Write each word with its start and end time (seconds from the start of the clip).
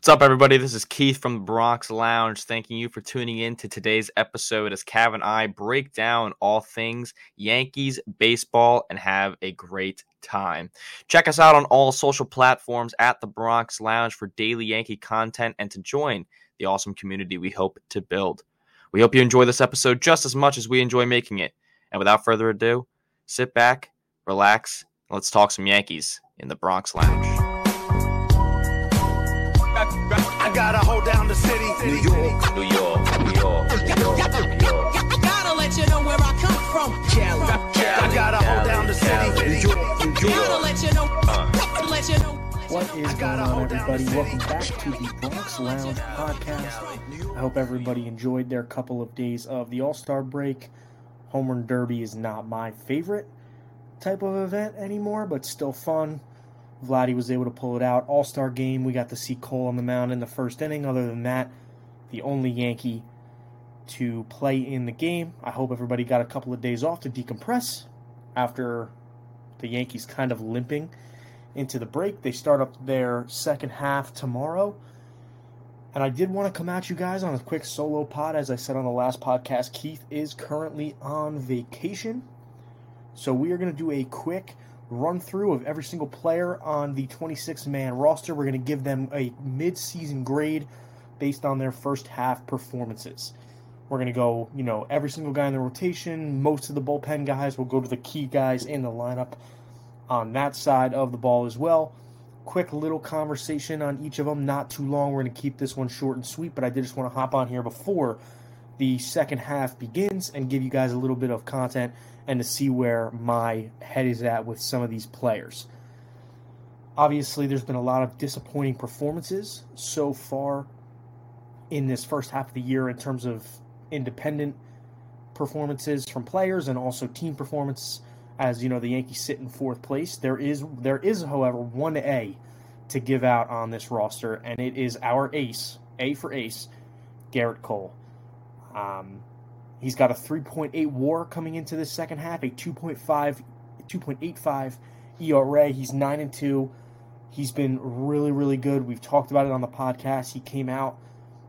What's 0.00 0.08
up, 0.08 0.22
everybody? 0.22 0.56
This 0.56 0.72
is 0.72 0.86
Keith 0.86 1.18
from 1.18 1.34
the 1.34 1.40
Bronx 1.40 1.90
Lounge. 1.90 2.44
Thanking 2.44 2.78
you 2.78 2.88
for 2.88 3.02
tuning 3.02 3.36
in 3.36 3.54
to 3.56 3.68
today's 3.68 4.10
episode 4.16 4.72
as 4.72 4.82
Cav 4.82 5.12
and 5.12 5.22
I 5.22 5.46
break 5.46 5.92
down 5.92 6.32
all 6.40 6.62
things 6.62 7.12
Yankees 7.36 8.00
baseball 8.18 8.86
and 8.88 8.98
have 8.98 9.36
a 9.42 9.52
great 9.52 10.02
time. 10.22 10.70
Check 11.08 11.28
us 11.28 11.38
out 11.38 11.54
on 11.54 11.66
all 11.66 11.92
social 11.92 12.24
platforms 12.24 12.94
at 12.98 13.20
the 13.20 13.26
Bronx 13.26 13.78
Lounge 13.78 14.14
for 14.14 14.28
daily 14.38 14.64
Yankee 14.64 14.96
content 14.96 15.54
and 15.58 15.70
to 15.70 15.78
join 15.80 16.24
the 16.58 16.64
awesome 16.64 16.94
community 16.94 17.36
we 17.36 17.50
hope 17.50 17.78
to 17.90 18.00
build. 18.00 18.42
We 18.92 19.02
hope 19.02 19.14
you 19.14 19.20
enjoy 19.20 19.44
this 19.44 19.60
episode 19.60 20.00
just 20.00 20.24
as 20.24 20.34
much 20.34 20.56
as 20.56 20.66
we 20.66 20.80
enjoy 20.80 21.04
making 21.04 21.40
it. 21.40 21.52
And 21.92 21.98
without 21.98 22.24
further 22.24 22.48
ado, 22.48 22.86
sit 23.26 23.52
back, 23.52 23.90
relax, 24.26 24.82
and 25.10 25.16
let's 25.16 25.30
talk 25.30 25.50
some 25.50 25.66
Yankees 25.66 26.22
in 26.38 26.48
the 26.48 26.56
Bronx 26.56 26.94
Lounge. 26.94 27.29
Gotta 30.60 30.84
hold 30.84 31.06
down 31.06 31.26
the 31.26 31.34
city. 31.34 31.64
New 31.86 31.96
York, 32.02 32.54
New 32.54 32.62
York, 32.62 33.00
New 33.24 33.32
York, 33.40 33.68
New 33.80 33.96
York, 33.96 34.18
New 34.44 34.66
York. 34.68 34.92
Gotta 35.22 35.54
let 35.56 35.74
you 35.74 35.86
know 35.86 36.02
where 36.02 36.20
I 36.20 36.32
come 36.38 36.62
from. 36.70 36.90
Cali, 37.08 37.50
I 37.50 38.14
gotta 38.14 38.36
hold 38.44 38.66
down 38.66 38.86
the 38.86 38.92
city. 38.92 39.28
New 39.40 39.54
York, 39.56 40.04
New 40.04 40.28
Gotta 40.28 40.62
let 40.62 40.82
you 40.82 40.92
know. 40.92 41.06
Uh. 41.26 41.86
Let 41.88 42.08
you 42.10 42.18
know. 42.18 42.34
What 42.68 42.84
is 42.94 43.14
going 43.14 43.40
on, 43.40 43.62
everybody? 43.62 44.04
Welcome 44.14 44.38
back 44.40 44.62
to 44.64 44.90
the 44.90 45.14
Bronx 45.22 45.58
Lounge 45.58 45.98
podcast. 45.98 47.36
I 47.36 47.40
hope 47.40 47.56
everybody 47.56 48.06
enjoyed 48.06 48.50
their 48.50 48.62
couple 48.62 49.00
of 49.00 49.14
days 49.14 49.46
of 49.46 49.70
the 49.70 49.80
All 49.80 49.94
Star 49.94 50.22
break. 50.22 50.68
Home 51.28 51.48
Run 51.48 51.66
Derby 51.66 52.02
is 52.02 52.14
not 52.14 52.46
my 52.46 52.70
favorite 52.70 53.26
type 53.98 54.22
of 54.22 54.36
event 54.36 54.74
anymore, 54.76 55.24
but 55.24 55.46
still 55.46 55.72
fun. 55.72 56.20
Vladdy 56.84 57.14
was 57.14 57.30
able 57.30 57.44
to 57.44 57.50
pull 57.50 57.76
it 57.76 57.82
out. 57.82 58.04
All 58.08 58.24
Star 58.24 58.50
game, 58.50 58.84
we 58.84 58.92
got 58.92 59.08
to 59.10 59.16
see 59.16 59.34
Cole 59.34 59.66
on 59.66 59.76
the 59.76 59.82
mound 59.82 60.12
in 60.12 60.20
the 60.20 60.26
first 60.26 60.62
inning. 60.62 60.86
Other 60.86 61.06
than 61.06 61.22
that, 61.24 61.50
the 62.10 62.22
only 62.22 62.50
Yankee 62.50 63.02
to 63.88 64.24
play 64.28 64.58
in 64.58 64.86
the 64.86 64.92
game. 64.92 65.34
I 65.42 65.50
hope 65.50 65.72
everybody 65.72 66.04
got 66.04 66.20
a 66.20 66.24
couple 66.24 66.52
of 66.52 66.60
days 66.60 66.84
off 66.84 67.00
to 67.00 67.10
decompress 67.10 67.84
after 68.36 68.88
the 69.58 69.68
Yankees 69.68 70.06
kind 70.06 70.32
of 70.32 70.40
limping 70.40 70.90
into 71.54 71.78
the 71.78 71.86
break. 71.86 72.22
They 72.22 72.32
start 72.32 72.60
up 72.60 72.86
their 72.86 73.24
second 73.28 73.70
half 73.70 74.14
tomorrow. 74.14 74.76
And 75.92 76.04
I 76.04 76.08
did 76.08 76.30
want 76.30 76.52
to 76.52 76.56
come 76.56 76.68
at 76.68 76.88
you 76.88 76.94
guys 76.94 77.24
on 77.24 77.34
a 77.34 77.38
quick 77.40 77.64
solo 77.64 78.04
pod. 78.04 78.36
As 78.36 78.48
I 78.48 78.56
said 78.56 78.76
on 78.76 78.84
the 78.84 78.90
last 78.90 79.20
podcast, 79.20 79.72
Keith 79.72 80.04
is 80.08 80.34
currently 80.34 80.94
on 81.02 81.38
vacation. 81.40 82.22
So 83.14 83.34
we 83.34 83.50
are 83.50 83.58
going 83.58 83.72
to 83.72 83.76
do 83.76 83.90
a 83.90 84.04
quick 84.04 84.54
run 84.90 85.20
through 85.20 85.52
of 85.52 85.64
every 85.64 85.84
single 85.84 86.08
player 86.08 86.60
on 86.60 86.94
the 86.94 87.06
26 87.06 87.66
man 87.66 87.94
roster. 87.94 88.34
We're 88.34 88.44
going 88.44 88.60
to 88.60 88.66
give 88.66 88.84
them 88.84 89.08
a 89.14 89.32
mid 89.42 89.78
season 89.78 90.24
grade 90.24 90.66
based 91.18 91.44
on 91.44 91.58
their 91.58 91.72
first 91.72 92.08
half 92.08 92.46
performances. 92.46 93.34
We're 93.88 93.98
going 93.98 94.06
to 94.06 94.12
go, 94.12 94.48
you 94.54 94.62
know, 94.62 94.86
every 94.88 95.10
single 95.10 95.32
guy 95.32 95.46
in 95.46 95.52
the 95.52 95.60
rotation, 95.60 96.42
most 96.42 96.68
of 96.68 96.74
the 96.74 96.82
bullpen 96.82 97.26
guys. 97.26 97.58
We'll 97.58 97.66
go 97.66 97.80
to 97.80 97.88
the 97.88 97.96
key 97.96 98.26
guys 98.26 98.64
in 98.64 98.82
the 98.82 98.90
lineup 98.90 99.32
on 100.08 100.32
that 100.32 100.56
side 100.56 100.94
of 100.94 101.12
the 101.12 101.18
ball 101.18 101.46
as 101.46 101.56
well. 101.56 101.92
Quick 102.44 102.72
little 102.72 102.98
conversation 102.98 103.82
on 103.82 104.04
each 104.04 104.18
of 104.18 104.26
them, 104.26 104.46
not 104.46 104.70
too 104.70 104.84
long. 104.88 105.12
We're 105.12 105.22
going 105.22 105.34
to 105.34 105.40
keep 105.40 105.58
this 105.58 105.76
one 105.76 105.88
short 105.88 106.16
and 106.16 106.26
sweet, 106.26 106.54
but 106.54 106.64
I 106.64 106.70
did 106.70 106.82
just 106.82 106.96
want 106.96 107.12
to 107.12 107.18
hop 107.18 107.34
on 107.34 107.48
here 107.48 107.62
before 107.62 108.18
the 108.80 108.96
second 108.96 109.36
half 109.36 109.78
begins 109.78 110.30
and 110.30 110.48
give 110.48 110.62
you 110.62 110.70
guys 110.70 110.92
a 110.92 110.96
little 110.96 111.14
bit 111.14 111.30
of 111.30 111.44
content 111.44 111.92
and 112.26 112.40
to 112.40 112.44
see 112.44 112.70
where 112.70 113.10
my 113.10 113.68
head 113.82 114.06
is 114.06 114.22
at 114.22 114.46
with 114.46 114.58
some 114.58 114.80
of 114.80 114.88
these 114.88 115.04
players. 115.04 115.66
Obviously, 116.96 117.46
there's 117.46 117.62
been 117.62 117.76
a 117.76 117.82
lot 117.82 118.02
of 118.02 118.16
disappointing 118.16 118.74
performances 118.74 119.64
so 119.74 120.14
far 120.14 120.66
in 121.68 121.88
this 121.88 122.06
first 122.06 122.30
half 122.30 122.48
of 122.48 122.54
the 122.54 122.62
year 122.62 122.88
in 122.88 122.96
terms 122.96 123.26
of 123.26 123.46
independent 123.90 124.56
performances 125.34 126.08
from 126.08 126.24
players 126.24 126.66
and 126.68 126.78
also 126.78 127.06
team 127.06 127.34
performance 127.34 128.00
as 128.38 128.62
you 128.62 128.70
know 128.70 128.80
the 128.80 128.88
Yankees 128.88 129.20
sit 129.20 129.38
in 129.38 129.50
fourth 129.50 129.82
place. 129.82 130.16
There 130.16 130.38
is 130.38 130.64
there 130.78 130.96
is 130.96 131.22
however 131.22 131.58
one 131.58 131.98
A 131.98 132.34
to 132.88 132.98
give 132.98 133.24
out 133.24 133.50
on 133.50 133.68
this 133.68 133.90
roster, 133.90 134.36
and 134.36 134.58
it 134.58 134.78
is 134.78 134.96
our 135.02 135.28
ace, 135.34 135.78
A 135.98 136.14
for 136.14 136.32
ace, 136.32 136.68
Gerrit 137.30 137.60
Cole. 137.60 137.94
Um, 138.74 139.22
he's 139.80 139.94
got 139.94 140.10
a 140.10 140.14
3.8 140.14 140.86
WAR 140.86 141.24
coming 141.24 141.54
into 141.54 141.76
the 141.76 141.86
second 141.86 142.18
half, 142.18 142.42
a 142.42 142.50
2.5, 142.50 143.42
2.85 143.88 144.76
ERA. 145.20 145.68
He's 145.68 145.92
nine 145.92 146.20
and 146.20 146.32
two. 146.32 146.70
He's 147.30 147.52
been 147.52 147.78
really 147.80 148.32
really 148.32 148.56
good. 148.56 148.86
We've 148.86 149.00
talked 149.00 149.30
about 149.30 149.46
it 149.46 149.52
on 149.52 149.60
the 149.60 149.68
podcast. 149.68 150.32
He 150.32 150.40
came 150.40 150.68
out 150.68 150.98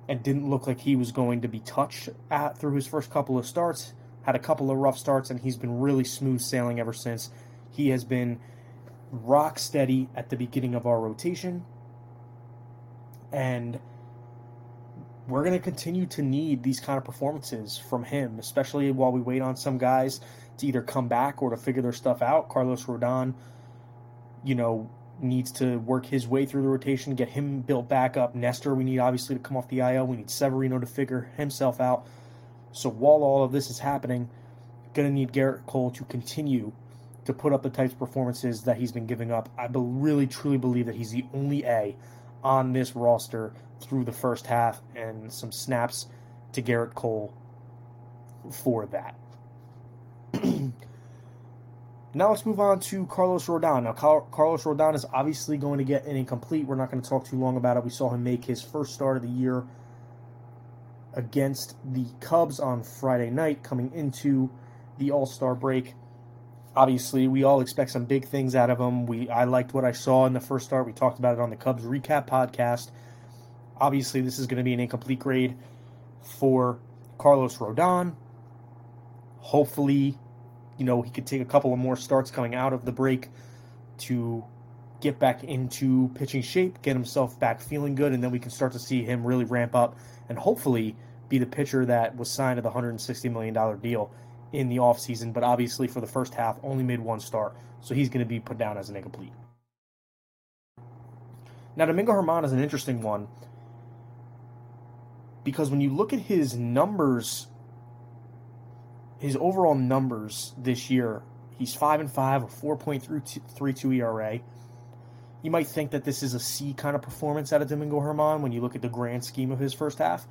and 0.07 0.21
didn't 0.21 0.49
look 0.49 0.67
like 0.67 0.81
he 0.81 0.95
was 0.95 1.11
going 1.11 1.41
to 1.41 1.47
be 1.47 1.59
touched 1.59 2.09
at 2.29 2.57
through 2.57 2.75
his 2.75 2.87
first 2.87 3.09
couple 3.09 3.37
of 3.37 3.45
starts. 3.45 3.93
Had 4.23 4.35
a 4.35 4.39
couple 4.39 4.69
of 4.69 4.77
rough 4.77 4.97
starts, 4.97 5.29
and 5.29 5.39
he's 5.39 5.57
been 5.57 5.79
really 5.79 6.03
smooth 6.03 6.41
sailing 6.41 6.79
ever 6.79 6.93
since. 6.93 7.31
He 7.71 7.89
has 7.89 8.03
been 8.03 8.39
rock 9.11 9.57
steady 9.57 10.09
at 10.15 10.29
the 10.29 10.35
beginning 10.35 10.75
of 10.75 10.85
our 10.85 10.99
rotation, 10.99 11.65
and 13.31 13.79
we're 15.27 15.43
going 15.43 15.53
to 15.57 15.63
continue 15.63 16.05
to 16.07 16.21
need 16.21 16.63
these 16.63 16.79
kind 16.79 16.97
of 16.97 17.03
performances 17.03 17.77
from 17.77 18.03
him, 18.03 18.39
especially 18.39 18.91
while 18.91 19.11
we 19.11 19.21
wait 19.21 19.41
on 19.41 19.55
some 19.55 19.77
guys 19.77 20.19
to 20.57 20.67
either 20.67 20.81
come 20.81 21.07
back 21.07 21.41
or 21.41 21.51
to 21.51 21.57
figure 21.57 21.81
their 21.81 21.93
stuff 21.93 22.21
out. 22.21 22.49
Carlos 22.49 22.85
Rodon, 22.85 23.33
you 24.43 24.55
know, 24.55 24.89
needs 25.21 25.51
to 25.51 25.77
work 25.77 26.05
his 26.05 26.27
way 26.27 26.45
through 26.45 26.63
the 26.63 26.67
rotation, 26.67 27.15
get 27.15 27.29
him 27.29 27.61
built 27.61 27.87
back 27.87 28.17
up. 28.17 28.35
Nestor, 28.35 28.73
we 28.73 28.83
need 28.83 28.99
obviously 28.99 29.35
to 29.35 29.41
come 29.41 29.55
off 29.55 29.67
the 29.69 29.79
IL. 29.79 30.07
We 30.07 30.17
need 30.17 30.29
Severino 30.29 30.79
to 30.79 30.87
figure 30.87 31.31
himself 31.37 31.79
out. 31.79 32.07
So 32.71 32.89
while 32.89 33.23
all 33.23 33.43
of 33.43 33.51
this 33.51 33.69
is 33.69 33.79
happening, 33.79 34.29
going 34.93 35.07
to 35.07 35.13
need 35.13 35.31
Gerrit 35.31 35.65
Cole 35.65 35.91
to 35.91 36.03
continue 36.05 36.71
to 37.25 37.33
put 37.33 37.53
up 37.53 37.61
the 37.61 37.69
types 37.69 37.93
of 37.93 37.99
performances 37.99 38.63
that 38.63 38.77
he's 38.77 38.91
been 38.91 39.05
giving 39.05 39.31
up. 39.31 39.49
I 39.57 39.67
be- 39.67 39.79
really 39.79 40.27
truly 40.27 40.57
believe 40.57 40.87
that 40.87 40.95
he's 40.95 41.11
the 41.11 41.25
only 41.33 41.63
A 41.63 41.95
on 42.43 42.73
this 42.73 42.95
roster 42.95 43.53
through 43.83 44.05
the 44.05 44.11
first 44.11 44.45
half, 44.47 44.81
and 44.95 45.31
some 45.31 45.51
snaps 45.51 46.07
to 46.53 46.61
Gerrit 46.61 46.93
Cole 46.93 47.33
for 48.49 48.85
that. 48.87 49.15
Now 52.13 52.29
let's 52.31 52.45
move 52.45 52.59
on 52.59 52.81
to 52.81 53.05
Carlos 53.05 53.45
Rodon. 53.45 53.83
Now, 53.83 53.93
Car- 53.93 54.25
Carlos 54.31 54.63
Rodon 54.65 54.95
is 54.95 55.05
obviously 55.13 55.55
going 55.57 55.77
to 55.77 55.85
get 55.85 56.05
an 56.05 56.17
incomplete. 56.17 56.65
We're 56.65 56.75
not 56.75 56.91
going 56.91 57.01
to 57.01 57.09
talk 57.09 57.25
too 57.25 57.37
long 57.37 57.55
about 57.55 57.77
it. 57.77 57.85
We 57.85 57.89
saw 57.89 58.09
him 58.09 58.21
make 58.21 58.43
his 58.43 58.61
first 58.61 58.93
start 58.93 59.15
of 59.15 59.23
the 59.23 59.29
year 59.29 59.63
against 61.13 61.77
the 61.93 62.05
Cubs 62.19 62.59
on 62.59 62.83
Friday 62.83 63.29
night, 63.29 63.63
coming 63.63 63.93
into 63.93 64.49
the 64.97 65.11
All 65.11 65.25
Star 65.25 65.55
break. 65.55 65.93
Obviously, 66.75 67.29
we 67.29 67.43
all 67.45 67.61
expect 67.61 67.91
some 67.91 68.03
big 68.03 68.27
things 68.27 68.55
out 68.55 68.69
of 68.69 68.79
him. 68.79 69.05
We 69.05 69.29
I 69.29 69.45
liked 69.45 69.73
what 69.73 69.85
I 69.85 69.93
saw 69.93 70.25
in 70.25 70.33
the 70.33 70.39
first 70.41 70.65
start. 70.65 70.85
We 70.85 70.93
talked 70.93 71.17
about 71.17 71.35
it 71.35 71.39
on 71.39 71.49
the 71.49 71.55
Cubs 71.55 71.83
recap 71.83 72.27
podcast. 72.27 72.91
Obviously, 73.81 74.21
this 74.21 74.37
is 74.37 74.45
going 74.45 74.59
to 74.59 74.63
be 74.63 74.73
an 74.73 74.79
incomplete 74.79 75.17
grade 75.17 75.57
for 76.21 76.77
Carlos 77.17 77.57
Rodon. 77.57 78.13
Hopefully, 79.39 80.15
you 80.77 80.85
know, 80.85 81.01
he 81.01 81.09
could 81.09 81.25
take 81.25 81.41
a 81.41 81.45
couple 81.45 81.73
of 81.73 81.79
more 81.79 81.95
starts 81.95 82.29
coming 82.29 82.53
out 82.53 82.73
of 82.73 82.85
the 82.85 82.91
break 82.91 83.29
to 83.97 84.45
get 85.01 85.17
back 85.17 85.43
into 85.43 86.11
pitching 86.13 86.43
shape, 86.43 86.79
get 86.83 86.95
himself 86.95 87.39
back 87.39 87.59
feeling 87.59 87.95
good, 87.95 88.13
and 88.13 88.23
then 88.23 88.29
we 88.29 88.37
can 88.37 88.51
start 88.51 88.71
to 88.73 88.79
see 88.79 89.03
him 89.03 89.25
really 89.25 89.45
ramp 89.45 89.75
up 89.75 89.97
and 90.29 90.37
hopefully 90.37 90.95
be 91.27 91.39
the 91.39 91.45
pitcher 91.47 91.83
that 91.83 92.15
was 92.15 92.29
signed 92.29 92.57
to 92.57 92.61
the 92.61 92.69
$160 92.69 93.31
million 93.31 93.79
deal 93.79 94.11
in 94.53 94.69
the 94.69 94.77
offseason. 94.77 95.33
But 95.33 95.41
obviously, 95.41 95.87
for 95.87 96.01
the 96.01 96.07
first 96.07 96.35
half, 96.35 96.59
only 96.61 96.83
made 96.83 96.99
one 96.99 97.19
start, 97.19 97.55
so 97.79 97.95
he's 97.95 98.09
going 98.09 98.23
to 98.23 98.29
be 98.29 98.39
put 98.39 98.59
down 98.59 98.77
as 98.77 98.89
an 98.91 98.95
incomplete. 98.95 99.33
Now, 101.75 101.87
Domingo 101.87 102.11
Germán 102.11 102.45
is 102.45 102.51
an 102.51 102.59
interesting 102.59 103.01
one 103.01 103.27
because 105.43 105.69
when 105.69 105.81
you 105.81 105.89
look 105.89 106.13
at 106.13 106.19
his 106.19 106.55
numbers 106.55 107.47
his 109.21 109.37
overall 109.39 109.75
numbers 109.75 110.51
this 110.57 110.89
year, 110.89 111.21
he's 111.59 111.75
five 111.75 111.99
and 111.99 112.11
five, 112.11 112.43
a 112.43 112.47
four 112.47 112.75
point 112.75 113.07
three 113.55 113.73
two 113.73 113.93
ERA. 113.93 114.39
You 115.43 115.51
might 115.51 115.67
think 115.67 115.91
that 115.91 116.03
this 116.03 116.23
is 116.23 116.33
a 116.33 116.39
C 116.39 116.73
kind 116.73 116.95
of 116.95 117.03
performance 117.03 117.53
out 117.53 117.61
of 117.61 117.69
Domingo 117.69 117.99
Germán 117.99 118.41
when 118.41 118.51
you 118.51 118.61
look 118.61 118.75
at 118.75 118.81
the 118.81 118.89
grand 118.89 119.23
scheme 119.23 119.51
of 119.51 119.59
his 119.59 119.73
first 119.73 119.99
half. 119.99 120.27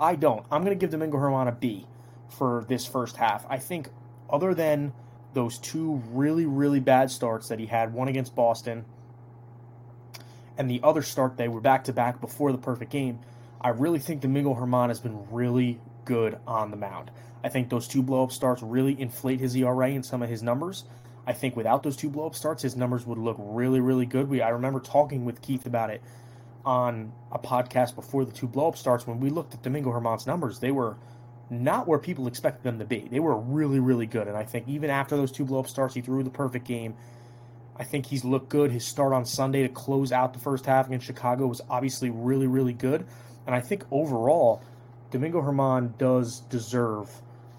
I 0.00 0.16
don't. 0.16 0.44
I'm 0.50 0.64
going 0.64 0.76
to 0.76 0.80
give 0.80 0.90
Domingo 0.90 1.18
Germán 1.18 1.48
a 1.48 1.52
B 1.52 1.86
for 2.30 2.64
this 2.68 2.84
first 2.84 3.16
half. 3.16 3.46
I 3.48 3.58
think, 3.58 3.90
other 4.28 4.54
than 4.54 4.92
those 5.34 5.58
two 5.58 6.02
really, 6.10 6.44
really 6.44 6.80
bad 6.80 7.12
starts 7.12 7.48
that 7.48 7.60
he 7.60 7.66
had, 7.66 7.94
one 7.94 8.08
against 8.08 8.34
Boston 8.34 8.84
and 10.58 10.68
the 10.68 10.80
other 10.82 11.02
start, 11.02 11.36
they 11.36 11.48
were 11.48 11.60
back 11.60 11.84
to 11.84 11.92
back 11.92 12.20
before 12.20 12.50
the 12.50 12.58
perfect 12.58 12.90
game. 12.90 13.20
I 13.62 13.70
really 13.70 13.98
think 13.98 14.20
Domingo 14.20 14.54
Germán 14.54 14.88
has 14.88 15.00
been 15.00 15.30
really 15.30 15.80
good 16.04 16.38
on 16.46 16.70
the 16.70 16.76
mound. 16.76 17.10
I 17.44 17.48
think 17.48 17.68
those 17.70 17.88
two 17.88 18.02
blow 18.02 18.24
up 18.24 18.32
starts 18.32 18.62
really 18.62 19.00
inflate 19.00 19.40
his 19.40 19.56
ERA 19.56 19.90
and 19.90 20.04
some 20.04 20.22
of 20.22 20.28
his 20.28 20.42
numbers. 20.42 20.84
I 21.26 21.32
think 21.32 21.56
without 21.56 21.82
those 21.82 21.96
two 21.96 22.10
blow 22.10 22.26
up 22.26 22.34
starts, 22.34 22.62
his 22.62 22.76
numbers 22.76 23.06
would 23.06 23.18
look 23.18 23.36
really, 23.38 23.80
really 23.80 24.06
good. 24.06 24.28
We 24.28 24.42
I 24.42 24.50
remember 24.50 24.80
talking 24.80 25.24
with 25.24 25.40
Keith 25.42 25.66
about 25.66 25.90
it 25.90 26.02
on 26.64 27.12
a 27.30 27.38
podcast 27.38 27.94
before 27.94 28.24
the 28.24 28.32
two 28.32 28.46
blow 28.46 28.68
up 28.68 28.76
starts 28.76 29.06
when 29.06 29.20
we 29.20 29.30
looked 29.30 29.54
at 29.54 29.62
Domingo 29.62 29.90
Germán's 29.90 30.26
numbers, 30.26 30.58
they 30.58 30.70
were 30.70 30.96
not 31.50 31.86
where 31.86 31.98
people 31.98 32.26
expected 32.26 32.62
them 32.62 32.78
to 32.78 32.84
be. 32.84 33.08
They 33.10 33.20
were 33.20 33.36
really, 33.36 33.78
really 33.78 34.06
good. 34.06 34.28
And 34.28 34.36
I 34.36 34.44
think 34.44 34.68
even 34.68 34.90
after 34.90 35.16
those 35.16 35.32
two 35.32 35.44
blow 35.44 35.60
up 35.60 35.68
starts, 35.68 35.94
he 35.94 36.00
threw 36.00 36.22
the 36.22 36.30
perfect 36.30 36.66
game. 36.66 36.94
I 37.76 37.84
think 37.84 38.06
he's 38.06 38.24
looked 38.24 38.48
good. 38.48 38.70
His 38.70 38.84
start 38.84 39.12
on 39.12 39.24
Sunday 39.24 39.62
to 39.62 39.68
close 39.68 40.12
out 40.12 40.32
the 40.32 40.38
first 40.38 40.66
half 40.66 40.86
against 40.86 41.06
Chicago 41.06 41.46
was 41.46 41.60
obviously 41.68 42.10
really, 42.10 42.46
really 42.46 42.72
good. 42.72 43.06
And 43.46 43.54
I 43.54 43.60
think 43.60 43.84
overall, 43.90 44.62
Domingo 45.10 45.42
Germán 45.42 45.96
does 45.98 46.40
deserve 46.40 47.10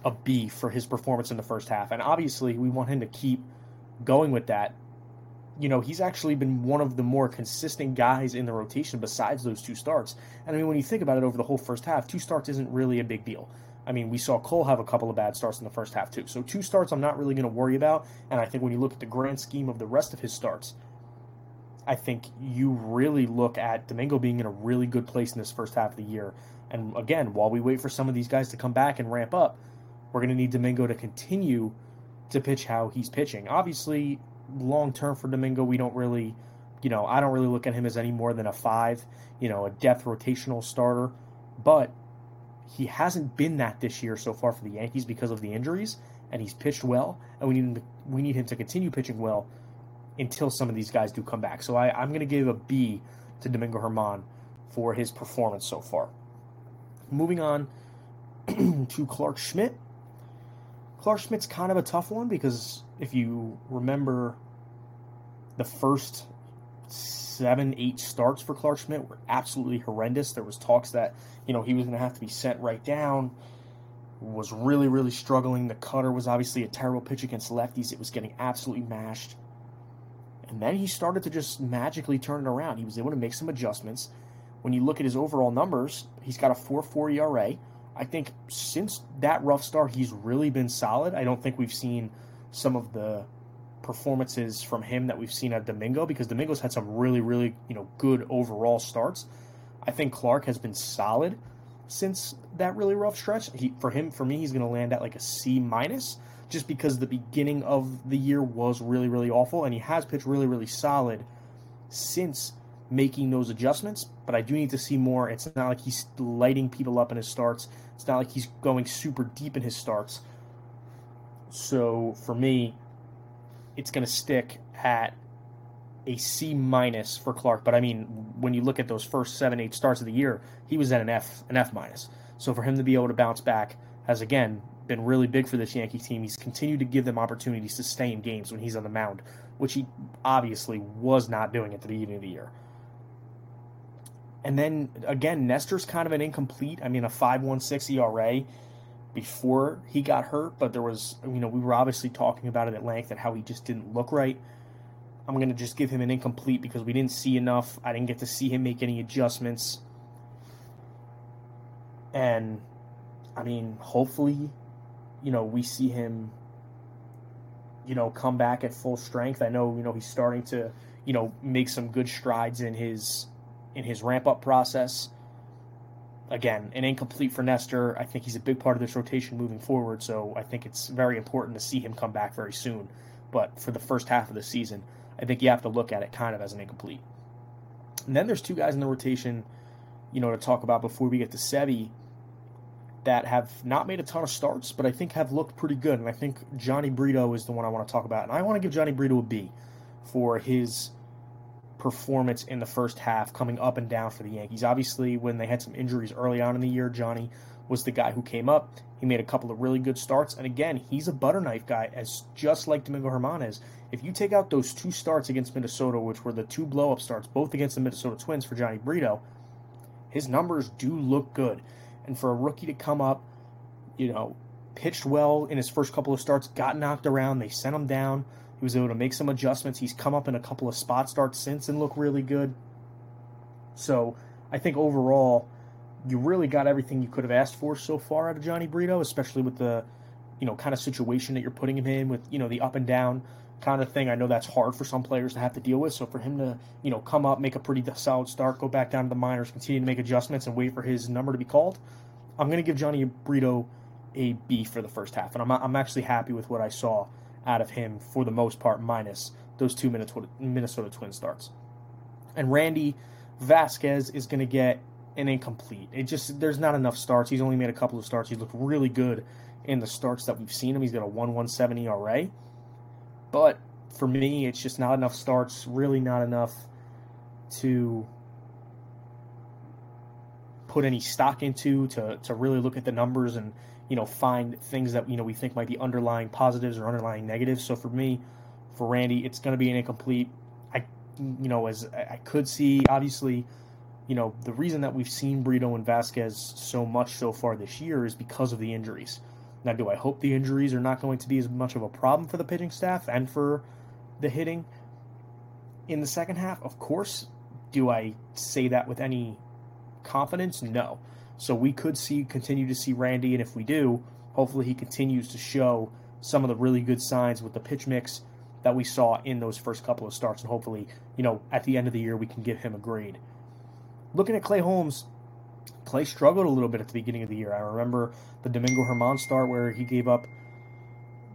a 0.05 0.11
B 0.11 0.49
for 0.49 0.69
his 0.69 0.85
performance 0.85 1.31
in 1.31 1.37
the 1.37 1.43
first 1.43 1.69
half. 1.69 1.91
And 1.91 2.01
obviously, 2.01 2.57
we 2.57 2.69
want 2.69 2.89
him 2.89 2.99
to 2.99 3.05
keep 3.05 3.41
going 4.03 4.31
with 4.31 4.47
that. 4.47 4.75
You 5.59 5.69
know, 5.69 5.81
he's 5.81 6.01
actually 6.01 6.35
been 6.35 6.63
one 6.63 6.81
of 6.81 6.97
the 6.97 7.03
more 7.03 7.29
consistent 7.29 7.95
guys 7.95 8.33
in 8.33 8.45
the 8.45 8.53
rotation 8.53 8.99
besides 8.99 9.43
those 9.43 9.61
two 9.61 9.75
starts. 9.75 10.15
And 10.47 10.55
I 10.55 10.57
mean, 10.57 10.67
when 10.67 10.77
you 10.77 10.83
think 10.83 11.03
about 11.03 11.17
it 11.17 11.23
over 11.23 11.37
the 11.37 11.43
whole 11.43 11.59
first 11.59 11.85
half, 11.85 12.07
two 12.07 12.19
starts 12.19 12.49
isn't 12.49 12.71
really 12.71 12.99
a 12.99 13.03
big 13.03 13.23
deal. 13.23 13.49
I 13.85 13.91
mean, 13.91 14.09
we 14.09 14.17
saw 14.17 14.39
Cole 14.39 14.63
have 14.63 14.79
a 14.79 14.83
couple 14.83 15.09
of 15.09 15.15
bad 15.15 15.35
starts 15.35 15.59
in 15.59 15.65
the 15.65 15.69
first 15.69 15.93
half, 15.93 16.09
too. 16.09 16.23
So, 16.25 16.41
two 16.41 16.61
starts 16.61 16.91
I'm 16.91 17.01
not 17.01 17.19
really 17.19 17.35
going 17.35 17.43
to 17.43 17.49
worry 17.49 17.75
about. 17.75 18.07
And 18.31 18.39
I 18.39 18.45
think 18.45 18.63
when 18.63 18.71
you 18.71 18.79
look 18.79 18.93
at 18.93 18.99
the 18.99 19.05
grand 19.05 19.39
scheme 19.39 19.69
of 19.69 19.77
the 19.77 19.85
rest 19.85 20.13
of 20.13 20.21
his 20.21 20.33
starts, 20.33 20.73
I 21.85 21.95
think 21.95 22.25
you 22.39 22.71
really 22.71 23.27
look 23.27 23.57
at 23.57 23.87
Domingo 23.87 24.17
being 24.19 24.39
in 24.39 24.45
a 24.45 24.49
really 24.49 24.87
good 24.87 25.05
place 25.05 25.33
in 25.33 25.39
this 25.39 25.51
first 25.51 25.75
half 25.75 25.91
of 25.91 25.97
the 25.97 26.03
year. 26.03 26.33
And 26.71 26.95
again, 26.97 27.33
while 27.33 27.49
we 27.49 27.59
wait 27.59 27.81
for 27.81 27.89
some 27.89 28.07
of 28.07 28.15
these 28.15 28.27
guys 28.27 28.49
to 28.49 28.57
come 28.57 28.73
back 28.73 28.99
and 28.99 29.11
ramp 29.11 29.33
up, 29.33 29.57
we're 30.11 30.21
going 30.21 30.29
to 30.29 30.35
need 30.35 30.51
Domingo 30.51 30.87
to 30.87 30.95
continue 30.95 31.73
to 32.29 32.39
pitch 32.39 32.65
how 32.65 32.89
he's 32.89 33.09
pitching. 33.09 33.47
Obviously, 33.47 34.19
long 34.57 34.93
term 34.93 35.15
for 35.15 35.27
Domingo, 35.27 35.63
we 35.63 35.77
don't 35.77 35.93
really, 35.93 36.35
you 36.81 36.89
know, 36.89 37.05
I 37.05 37.19
don't 37.19 37.31
really 37.31 37.47
look 37.47 37.67
at 37.67 37.73
him 37.73 37.85
as 37.85 37.97
any 37.97 38.11
more 38.11 38.33
than 38.33 38.47
a 38.47 38.53
five, 38.53 39.05
you 39.39 39.49
know, 39.49 39.65
a 39.65 39.69
depth 39.69 40.05
rotational 40.05 40.63
starter. 40.63 41.11
But 41.63 41.91
he 42.77 42.85
hasn't 42.85 43.35
been 43.35 43.57
that 43.57 43.81
this 43.81 44.01
year 44.01 44.17
so 44.17 44.33
far 44.33 44.51
for 44.51 44.63
the 44.63 44.71
Yankees 44.71 45.05
because 45.05 45.31
of 45.31 45.41
the 45.41 45.53
injuries, 45.53 45.97
and 46.31 46.41
he's 46.41 46.53
pitched 46.53 46.83
well, 46.83 47.19
and 47.39 47.49
we 47.49 47.55
need 47.55 47.63
him 47.63 47.75
to, 47.75 47.81
we 48.07 48.21
need 48.21 48.35
him 48.35 48.45
to 48.45 48.55
continue 48.55 48.89
pitching 48.89 49.19
well 49.19 49.47
until 50.17 50.49
some 50.49 50.69
of 50.69 50.75
these 50.75 50.91
guys 50.91 51.11
do 51.11 51.23
come 51.23 51.41
back. 51.41 51.63
So 51.63 51.75
I, 51.75 51.91
I'm 51.91 52.09
going 52.09 52.19
to 52.19 52.25
give 52.25 52.47
a 52.47 52.53
B 52.53 53.01
to 53.41 53.49
Domingo 53.49 53.79
Germán 53.79 54.23
for 54.71 54.93
his 54.93 55.11
performance 55.11 55.67
so 55.67 55.81
far. 55.81 56.09
Moving 57.11 57.39
on 57.39 57.67
to 58.47 59.05
Clarke 59.07 59.37
Schmidt. 59.37 59.75
Clarke 60.99 61.19
Schmidt's 61.19 61.47
kind 61.47 61.71
of 61.71 61.77
a 61.77 61.81
tough 61.81 62.11
one 62.11 62.27
because 62.27 62.83
if 62.99 63.13
you 63.13 63.59
remember 63.69 64.35
the 65.57 65.63
first 65.63 66.25
seven, 66.87 67.75
eight 67.77 67.99
starts 67.99 68.41
for 68.41 68.53
Clarke 68.53 68.79
Schmidt 68.79 69.09
were 69.09 69.17
absolutely 69.27 69.79
horrendous. 69.79 70.33
There 70.33 70.43
was 70.43 70.57
talks 70.57 70.91
that, 70.91 71.13
you 71.47 71.53
know, 71.53 71.61
he 71.61 71.73
was 71.73 71.83
going 71.83 71.93
to 71.93 71.99
have 71.99 72.13
to 72.13 72.19
be 72.19 72.27
sent 72.27 72.59
right 72.61 72.83
down. 72.83 73.31
Was 74.21 74.53
really, 74.53 74.87
really 74.87 75.11
struggling. 75.11 75.67
The 75.67 75.75
cutter 75.75 76.09
was 76.09 76.27
obviously 76.27 76.63
a 76.63 76.67
terrible 76.67 77.01
pitch 77.01 77.23
against 77.23 77.51
lefties. 77.51 77.91
It 77.91 77.99
was 77.99 78.09
getting 78.09 78.33
absolutely 78.39 78.85
mashed. 78.85 79.35
And 80.53 80.61
then 80.61 80.75
he 80.75 80.85
started 80.85 81.23
to 81.23 81.31
just 81.31 81.59
magically 81.59 82.19
turn 82.19 82.45
it 82.45 82.47
around. 82.47 82.77
He 82.77 82.85
was 82.85 82.99
able 82.99 83.09
to 83.09 83.15
make 83.15 83.33
some 83.33 83.49
adjustments. 83.49 84.09
When 84.61 84.71
you 84.71 84.85
look 84.85 84.99
at 84.99 85.03
his 85.03 85.15
overall 85.15 85.49
numbers, 85.49 86.05
he's 86.21 86.37
got 86.37 86.51
a 86.51 86.53
4.4 86.53 87.15
ERA. 87.15 87.57
I 87.95 88.03
think 88.03 88.31
since 88.49 89.01
that 89.19 89.43
rough 89.43 89.63
start, 89.63 89.95
he's 89.95 90.11
really 90.11 90.51
been 90.51 90.69
solid. 90.69 91.15
I 91.15 91.23
don't 91.23 91.41
think 91.41 91.57
we've 91.57 91.73
seen 91.73 92.11
some 92.51 92.75
of 92.75 92.93
the 92.93 93.25
performances 93.81 94.61
from 94.61 94.83
him 94.83 95.07
that 95.07 95.17
we've 95.17 95.33
seen 95.33 95.53
at 95.53 95.65
Domingo 95.65 96.05
because 96.05 96.27
Domingo's 96.27 96.59
had 96.59 96.71
some 96.71 96.97
really, 96.97 97.19
really, 97.19 97.55
you 97.67 97.73
know, 97.73 97.89
good 97.97 98.27
overall 98.29 98.77
starts. 98.77 99.25
I 99.81 99.89
think 99.89 100.13
Clarke 100.13 100.45
has 100.45 100.59
been 100.59 100.75
solid 100.75 101.35
since 101.87 102.35
that 102.57 102.75
really 102.75 102.95
rough 102.95 103.17
stretch. 103.17 103.49
He 103.53 103.73
for 103.79 103.89
him, 103.89 104.11
for 104.11 104.25
me, 104.25 104.37
he's 104.37 104.51
going 104.51 104.61
to 104.61 104.67
land 104.67 104.93
at 104.93 105.01
like 105.01 105.15
a 105.15 105.19
C 105.19 105.59
minus 105.59 106.17
just 106.49 106.67
because 106.67 106.99
the 106.99 107.07
beginning 107.07 107.63
of 107.63 108.09
the 108.09 108.17
year 108.17 108.41
was 108.41 108.81
really, 108.81 109.09
really 109.09 109.29
awful, 109.29 109.65
and 109.65 109.73
he 109.73 109.79
has 109.79 110.05
pitched 110.05 110.25
really, 110.25 110.45
really 110.45 110.67
solid 110.67 111.25
since 111.89 112.53
making 112.91 113.31
those 113.31 113.49
adjustments. 113.49 114.05
But 114.25 114.35
I 114.35 114.41
do 114.41 114.53
need 114.53 114.69
to 114.69 114.77
see 114.77 114.97
more. 114.97 115.29
It's 115.29 115.47
not 115.55 115.67
like 115.67 115.81
he's 115.81 116.05
lighting 116.17 116.69
people 116.69 116.99
up 116.99 117.11
in 117.11 117.17
his 117.17 117.27
starts. 117.27 117.67
It's 117.95 118.07
not 118.07 118.17
like 118.17 118.31
he's 118.31 118.47
going 118.61 118.85
super 118.85 119.23
deep 119.23 119.57
in 119.57 119.63
his 119.63 119.75
starts. 119.75 120.21
So 121.49 122.15
for 122.25 122.35
me, 122.35 122.75
it's 123.75 123.91
going 123.91 124.05
to 124.05 124.11
stick 124.11 124.59
at 124.83 125.15
a 126.05 126.17
C 126.17 126.53
minus 126.53 127.17
for 127.17 127.33
Clarke. 127.33 127.63
But 127.63 127.75
I 127.75 127.79
mean, 127.79 128.05
when 128.39 128.53
you 128.53 128.61
look 128.61 128.79
at 128.79 128.87
those 128.87 129.03
first 129.03 129.37
seven, 129.37 129.59
eight 129.59 129.73
starts 129.73 130.01
of 130.01 130.05
the 130.05 130.13
year, 130.13 130.41
he 130.67 130.77
was 130.77 130.91
at 130.91 131.01
an 131.01 131.09
F, 131.09 131.43
an 131.49 131.57
F 131.57 131.73
minus. 131.73 132.09
So 132.43 132.53
for 132.53 132.61
him 132.61 132.75
to 132.75 132.83
be 132.83 132.95
able 132.95 133.07
to 133.07 133.13
bounce 133.13 133.39
back 133.39 133.77
has 134.05 134.19
again 134.19 134.61
been 134.85 135.05
really 135.05 135.27
big 135.27 135.47
for 135.47 135.55
this 135.55 135.73
Yankee 135.73 135.97
team. 135.97 136.23
He's 136.23 136.35
continued 136.35 136.79
to 136.79 136.85
give 136.85 137.05
them 137.05 137.17
opportunities 137.17 137.77
to 137.77 137.83
stay 137.83 138.11
in 138.11 138.19
games 138.19 138.51
when 138.51 138.59
he's 138.59 138.75
on 138.75 138.83
the 138.83 138.89
mound, 138.89 139.21
which 139.59 139.71
he 139.71 139.85
obviously 140.25 140.79
was 140.79 141.29
not 141.29 141.53
doing 141.53 141.73
at 141.73 141.81
the 141.81 141.87
beginning 141.87 142.15
of 142.15 142.21
the 142.21 142.27
year. 142.27 142.51
And 144.43 144.59
then 144.59 144.89
again, 145.07 145.47
Nestor's 145.47 145.85
kind 145.85 146.05
of 146.05 146.11
an 146.11 146.19
incomplete. 146.19 146.79
I 146.83 146.89
mean, 146.89 147.05
a 147.05 147.09
5.16 147.09 147.95
ERA 147.95 148.43
before 149.13 149.81
he 149.87 150.01
got 150.01 150.25
hurt, 150.25 150.59
but 150.59 150.73
there 150.73 150.81
was, 150.81 151.15
you 151.23 151.39
know, 151.39 151.47
we 151.47 151.61
were 151.61 151.73
obviously 151.73 152.09
talking 152.09 152.49
about 152.49 152.67
it 152.67 152.73
at 152.73 152.83
length 152.83 153.09
and 153.09 153.17
how 153.21 153.33
he 153.33 153.41
just 153.41 153.63
didn't 153.63 153.93
look 153.93 154.11
right. 154.11 154.37
I'm 155.29 155.35
going 155.35 155.47
to 155.47 155.55
just 155.55 155.77
give 155.77 155.89
him 155.89 156.01
an 156.01 156.11
incomplete 156.11 156.61
because 156.61 156.83
we 156.83 156.91
didn't 156.91 157.11
see 157.11 157.37
enough. 157.37 157.79
I 157.85 157.93
didn't 157.93 158.07
get 158.07 158.17
to 158.17 158.25
see 158.25 158.49
him 158.49 158.63
make 158.63 158.83
any 158.83 158.99
adjustments. 158.99 159.79
And 162.13 162.61
I 163.35 163.43
mean, 163.43 163.77
hopefully, 163.79 164.49
you 165.23 165.31
know, 165.31 165.43
we 165.43 165.63
see 165.63 165.89
him, 165.89 166.31
you 167.87 167.95
know, 167.95 168.09
come 168.09 168.37
back 168.37 168.63
at 168.63 168.73
full 168.73 168.97
strength. 168.97 169.41
I 169.41 169.49
know, 169.49 169.75
you 169.75 169.83
know, 169.83 169.93
he's 169.93 170.05
starting 170.05 170.43
to, 170.43 170.71
you 171.05 171.13
know, 171.13 171.33
make 171.41 171.69
some 171.69 171.89
good 171.89 172.07
strides 172.07 172.61
in 172.61 172.73
his 172.73 173.27
in 173.75 173.83
his 173.83 174.03
ramp 174.03 174.27
up 174.27 174.41
process. 174.41 175.09
Again, 176.29 176.71
an 176.73 176.83
incomplete 176.83 177.33
for 177.33 177.43
Nestor. 177.43 177.97
I 177.97 178.05
think 178.05 178.23
he's 178.25 178.35
a 178.35 178.39
big 178.39 178.59
part 178.59 178.77
of 178.77 178.81
this 178.81 178.95
rotation 178.95 179.37
moving 179.37 179.59
forward, 179.59 180.01
so 180.01 180.33
I 180.35 180.43
think 180.43 180.65
it's 180.65 180.87
very 180.87 181.17
important 181.17 181.57
to 181.57 181.59
see 181.59 181.79
him 181.79 181.93
come 181.93 182.11
back 182.11 182.35
very 182.35 182.53
soon. 182.53 182.87
But 183.31 183.59
for 183.59 183.71
the 183.71 183.79
first 183.79 184.07
half 184.07 184.29
of 184.29 184.35
the 184.35 184.43
season, 184.43 184.83
I 185.19 185.25
think 185.25 185.41
you 185.41 185.49
have 185.49 185.63
to 185.63 185.69
look 185.69 185.91
at 185.91 186.01
it 186.03 186.11
kind 186.11 186.35
of 186.35 186.41
as 186.41 186.53
an 186.53 186.59
incomplete. 186.59 187.01
And 188.07 188.15
then 188.15 188.27
there's 188.27 188.41
two 188.41 188.55
guys 188.55 188.73
in 188.73 188.79
the 188.79 188.85
rotation, 188.85 189.43
you 190.11 190.21
know, 190.21 190.31
to 190.31 190.37
talk 190.37 190.63
about 190.63 190.81
before 190.81 191.07
we 191.07 191.17
get 191.17 191.31
to 191.31 191.37
Sevy 191.37 191.89
that 193.05 193.25
have 193.25 193.65
not 193.65 193.87
made 193.87 193.99
a 193.99 194.03
ton 194.03 194.23
of 194.23 194.29
starts, 194.29 194.71
but 194.71 194.85
I 194.85 194.91
think 194.91 195.13
have 195.13 195.31
looked 195.31 195.55
pretty 195.55 195.75
good. 195.75 195.99
And 195.99 196.07
I 196.07 196.13
think 196.13 196.37
Jhony 196.57 196.93
Brito 196.93 197.33
is 197.33 197.45
the 197.45 197.51
one 197.51 197.65
I 197.65 197.69
want 197.69 197.87
to 197.87 197.91
talk 197.91 198.05
about. 198.05 198.23
And 198.23 198.31
I 198.31 198.41
want 198.41 198.61
to 198.61 198.67
give 198.67 198.75
Jhony 198.75 198.95
Brito 198.95 199.19
a 199.19 199.21
B 199.21 199.51
for 200.11 200.39
his 200.39 200.91
performance 201.77 202.43
in 202.45 202.59
the 202.59 202.65
first 202.65 202.97
half, 202.99 203.33
coming 203.33 203.59
up 203.59 203.77
and 203.77 203.89
down 203.89 204.11
for 204.11 204.23
the 204.23 204.29
Yankees. 204.29 204.63
Obviously, 204.63 205.17
when 205.17 205.37
they 205.37 205.47
had 205.47 205.61
some 205.61 205.75
injuries 205.75 206.13
early 206.13 206.41
on 206.41 206.55
in 206.55 206.61
the 206.61 206.67
year, 206.69 206.89
Jhony 206.89 207.29
was 207.67 207.83
the 207.83 207.91
guy 207.91 208.11
who 208.11 208.21
came 208.21 208.47
up. 208.47 208.79
He 208.99 209.05
made 209.05 209.19
a 209.19 209.23
couple 209.25 209.51
of 209.51 209.59
really 209.59 209.79
good 209.79 209.97
starts, 209.97 210.35
and 210.35 210.45
again, 210.45 210.81
he's 210.89 211.09
a 211.09 211.11
butter 211.11 211.41
knife 211.41 211.65
guy, 211.65 211.89
as 211.93 212.23
just 212.35 212.69
like 212.69 212.85
Domingo 212.85 213.09
Germán 213.09 213.45
is. 213.45 213.59
If 213.91 214.01
you 214.01 214.13
take 214.13 214.31
out 214.31 214.49
those 214.49 214.73
two 214.73 214.91
starts 214.91 215.27
against 215.27 215.53
Minnesota, 215.53 215.99
which 215.99 216.23
were 216.23 216.31
the 216.31 216.43
two 216.43 216.65
blow-up 216.65 217.01
starts, 217.01 217.27
both 217.27 217.53
against 217.53 217.75
the 217.75 217.81
Minnesota 217.81 218.15
Twins 218.15 218.45
for 218.45 218.55
Jhony 218.55 218.81
Brito, 218.81 219.21
his 220.09 220.29
numbers 220.29 220.69
do 220.77 220.97
look 220.97 221.33
good. 221.33 221.61
And 222.05 222.17
for 222.17 222.31
a 222.31 222.35
rookie 222.35 222.65
to 222.67 222.73
come 222.73 223.01
up, 223.01 223.23
you 223.97 224.11
know, 224.11 224.35
pitched 224.75 225.05
well 225.05 225.45
in 225.45 225.57
his 225.57 225.69
first 225.69 225.93
couple 225.93 226.13
of 226.13 226.19
starts, 226.19 226.47
got 226.47 226.77
knocked 226.77 227.05
around, 227.05 227.39
they 227.39 227.49
sent 227.49 227.75
him 227.75 227.87
down 227.87 228.25
he 228.63 228.65
was 228.65 228.77
able 228.77 228.87
to 228.87 228.95
make 228.95 229.11
some 229.11 229.27
adjustments. 229.27 229.77
He's 229.77 229.91
come 229.91 230.15
up 230.15 230.29
in 230.29 230.35
a 230.35 230.39
couple 230.39 230.69
of 230.69 230.75
spot 230.77 231.09
starts 231.09 231.37
since 231.37 231.67
and 231.67 231.79
look 231.79 231.97
really 231.97 232.21
good. 232.21 232.53
So 233.75 234.15
I 234.53 234.57
think 234.57 234.77
overall, 234.77 235.49
you 236.07 236.17
really 236.17 236.47
got 236.47 236.65
everything 236.65 237.01
you 237.01 237.09
could 237.09 237.25
have 237.25 237.31
asked 237.31 237.57
for 237.57 237.75
so 237.75 237.97
far 237.97 238.29
out 238.29 238.37
of 238.37 238.43
Jhony 238.43 238.71
Brito, 238.71 239.01
especially 239.01 239.41
with 239.41 239.57
the, 239.57 239.83
you 240.39 240.47
know, 240.47 240.55
kind 240.55 240.71
of 240.71 240.79
situation 240.79 241.35
that 241.35 241.41
you're 241.41 241.51
putting 241.51 241.77
him 241.77 241.87
in 241.87 242.07
with, 242.07 242.21
you 242.31 242.39
know, 242.39 242.47
the 242.47 242.61
up 242.61 242.75
and 242.75 242.87
down 242.87 243.23
kind 243.63 243.81
of 243.81 243.91
thing. 243.91 244.09
I 244.09 244.15
know 244.15 244.27
that's 244.27 244.45
hard 244.45 244.75
for 244.75 244.83
some 244.83 245.03
players 245.03 245.33
to 245.33 245.39
have 245.39 245.53
to 245.53 245.59
deal 245.59 245.77
with. 245.77 245.93
So 245.93 246.05
for 246.05 246.19
him 246.19 246.37
to, 246.37 246.57
you 246.81 246.91
know, 246.91 246.99
come 246.99 247.25
up, 247.25 247.39
make 247.39 247.55
a 247.55 247.59
pretty 247.59 247.83
solid 247.95 248.27
start, 248.27 248.59
go 248.59 248.67
back 248.67 248.91
down 248.91 249.05
to 249.05 249.09
the 249.09 249.15
minors, 249.15 249.51
continue 249.51 249.79
to 249.79 249.85
make 249.85 249.99
adjustments, 249.99 250.47
and 250.47 250.55
wait 250.55 250.73
for 250.73 250.81
his 250.81 251.09
number 251.09 251.31
to 251.31 251.37
be 251.37 251.45
called, 251.45 251.79
I'm 252.37 252.47
going 252.47 252.63
to 252.63 252.63
give 252.63 252.77
Jhony 252.77 253.09
Brito 253.23 253.67
a 254.15 254.33
B 254.33 254.63
for 254.63 254.81
the 254.81 254.87
first 254.87 255.15
half, 255.15 255.35
and 255.35 255.41
I'm 255.41 255.51
I'm 255.51 255.75
actually 255.75 256.03
happy 256.03 256.33
with 256.33 256.49
what 256.49 256.61
I 256.61 256.69
saw 256.69 257.07
out 257.45 257.61
of 257.61 257.71
him 257.71 257.99
for 257.99 258.23
the 258.23 258.31
most 258.31 258.59
part, 258.59 258.81
minus 258.81 259.31
those 259.57 259.75
two 259.75 259.89
Minnesota, 259.89 260.27
Minnesota 260.39 260.89
Twin 260.89 261.13
starts. 261.13 261.49
And 262.35 262.51
Randy 262.51 262.95
Vasquez 263.39 264.09
is 264.09 264.27
going 264.27 264.39
to 264.39 264.45
get 264.45 264.79
an 265.17 265.27
incomplete. 265.27 265.89
It 265.91 266.03
just 266.03 266.39
there's 266.39 266.57
not 266.57 266.75
enough 266.75 266.97
starts. 266.97 267.29
He's 267.29 267.41
only 267.41 267.55
made 267.55 267.69
a 267.69 267.73
couple 267.73 267.99
of 267.99 268.05
starts. 268.05 268.29
He's 268.29 268.39
looked 268.39 268.55
really 268.55 268.89
good 268.89 269.25
in 269.65 269.79
the 269.79 269.87
starts 269.87 270.25
that 270.25 270.39
we've 270.39 270.51
seen 270.51 270.75
him. 270.75 270.81
He's 270.81 270.91
got 270.91 271.03
a 271.03 271.07
117 271.07 271.85
ERA. 271.85 272.27
But 273.33 273.57
for 273.97 274.07
me, 274.07 274.45
it's 274.45 274.61
just 274.61 274.79
not 274.79 274.93
enough 274.93 275.15
starts, 275.15 275.65
really 275.67 275.99
not 275.99 276.21
enough 276.21 276.53
to 277.61 278.07
put 280.67 280.85
any 280.85 280.99
stock 280.99 281.43
into 281.43 281.87
to 281.87 282.17
to 282.23 282.33
really 282.35 282.59
look 282.59 282.77
at 282.77 282.85
the 282.85 282.91
numbers 282.91 283.35
and 283.35 283.51
you 283.89 283.95
know 283.95 284.05
find 284.05 284.59
things 284.61 284.93
that 284.93 285.09
you 285.09 285.17
know 285.17 285.23
we 285.23 285.33
think 285.33 285.55
might 285.55 285.67
be 285.67 285.77
underlying 285.79 286.29
positives 286.29 286.77
or 286.77 286.87
underlying 286.87 287.25
negatives. 287.25 287.63
So 287.63 287.75
for 287.75 287.89
me, 287.89 288.21
for 288.75 288.87
Randy, 288.87 289.25
it's 289.25 289.39
going 289.39 289.53
to 289.53 289.57
be 289.57 289.69
an 289.71 289.77
incomplete. 289.77 290.29
I 290.73 290.85
you 291.17 291.49
know 291.49 291.65
as 291.65 291.89
I 291.91 292.19
could 292.23 292.47
see 292.47 292.81
obviously. 292.87 293.45
You 294.05 294.15
know, 294.15 294.35
the 294.43 294.51
reason 294.51 294.81
that 294.81 294.93
we've 294.93 295.09
seen 295.09 295.43
Brito 295.43 295.75
and 295.75 295.85
Vasquez 295.85 296.35
so 296.57 296.85
much 296.85 297.13
so 297.15 297.31
far 297.31 297.55
this 297.55 297.79
year 297.79 298.05
is 298.05 298.15
because 298.15 298.51
of 298.51 298.59
the 298.59 298.73
injuries. 298.73 299.21
Now, 299.63 299.73
do 299.73 299.89
I 299.89 299.95
hope 299.95 300.19
the 300.19 300.33
injuries 300.33 300.73
are 300.73 300.79
not 300.79 301.01
going 301.01 301.19
to 301.19 301.27
be 301.27 301.37
as 301.37 301.49
much 301.49 301.75
of 301.75 301.81
a 301.81 301.89
problem 301.89 302.27
for 302.27 302.37
the 302.37 302.43
pitching 302.43 302.71
staff 302.71 303.07
and 303.07 303.29
for 303.29 303.63
the 304.19 304.29
hitting 304.29 304.65
in 305.87 306.01
the 306.01 306.07
second 306.07 306.37
half? 306.37 306.61
Of 306.63 306.79
course. 306.79 307.27
Do 307.71 307.89
I 307.89 308.13
say 308.33 308.67
that 308.67 308.87
with 308.87 308.99
any 308.99 309.37
confidence? 310.03 310.61
No. 310.61 310.99
So 311.37 311.55
we 311.55 311.73
could 311.73 311.97
see 311.97 312.23
continue 312.23 312.67
to 312.67 312.75
see 312.75 312.93
Randy, 312.93 313.33
and 313.33 313.41
if 313.41 313.55
we 313.55 313.63
do, 313.63 314.03
hopefully 314.33 314.65
he 314.65 314.73
continues 314.73 315.29
to 315.29 315.37
show 315.37 315.91
some 316.21 316.43
of 316.43 316.49
the 316.49 316.55
really 316.55 316.81
good 316.81 317.01
signs 317.01 317.41
with 317.41 317.53
the 317.53 317.59
pitch 317.59 317.87
mix 317.87 318.21
that 318.63 318.75
we 318.75 318.83
saw 318.83 319.21
in 319.23 319.39
those 319.39 319.57
first 319.57 319.83
couple 319.85 320.07
of 320.07 320.13
starts, 320.13 320.41
and 320.41 320.49
hopefully, 320.49 320.87
you 321.17 321.23
know, 321.23 321.41
at 321.51 321.63
the 321.63 321.77
end 321.77 321.87
of 321.87 321.93
the 321.93 321.99
year 321.99 322.15
we 322.15 322.27
can 322.27 322.43
give 322.43 322.59
him 322.59 322.75
a 322.75 322.77
grade. 322.77 323.17
Looking 324.13 324.35
at 324.35 324.43
Clay 324.43 324.59
Holmes, 324.59 325.05
Clay 325.85 326.05
struggled 326.05 326.45
a 326.45 326.49
little 326.49 326.69
bit 326.69 326.81
at 326.81 326.87
the 326.87 326.93
beginning 326.93 327.23
of 327.23 327.29
the 327.29 327.35
year. 327.35 327.53
I 327.53 327.59
remember 327.59 328.13
the 328.41 328.49
Domingo 328.49 328.81
Germán 328.81 329.19
start 329.19 329.49
where 329.49 329.71
he 329.71 329.83
gave 329.83 330.07
up 330.07 330.25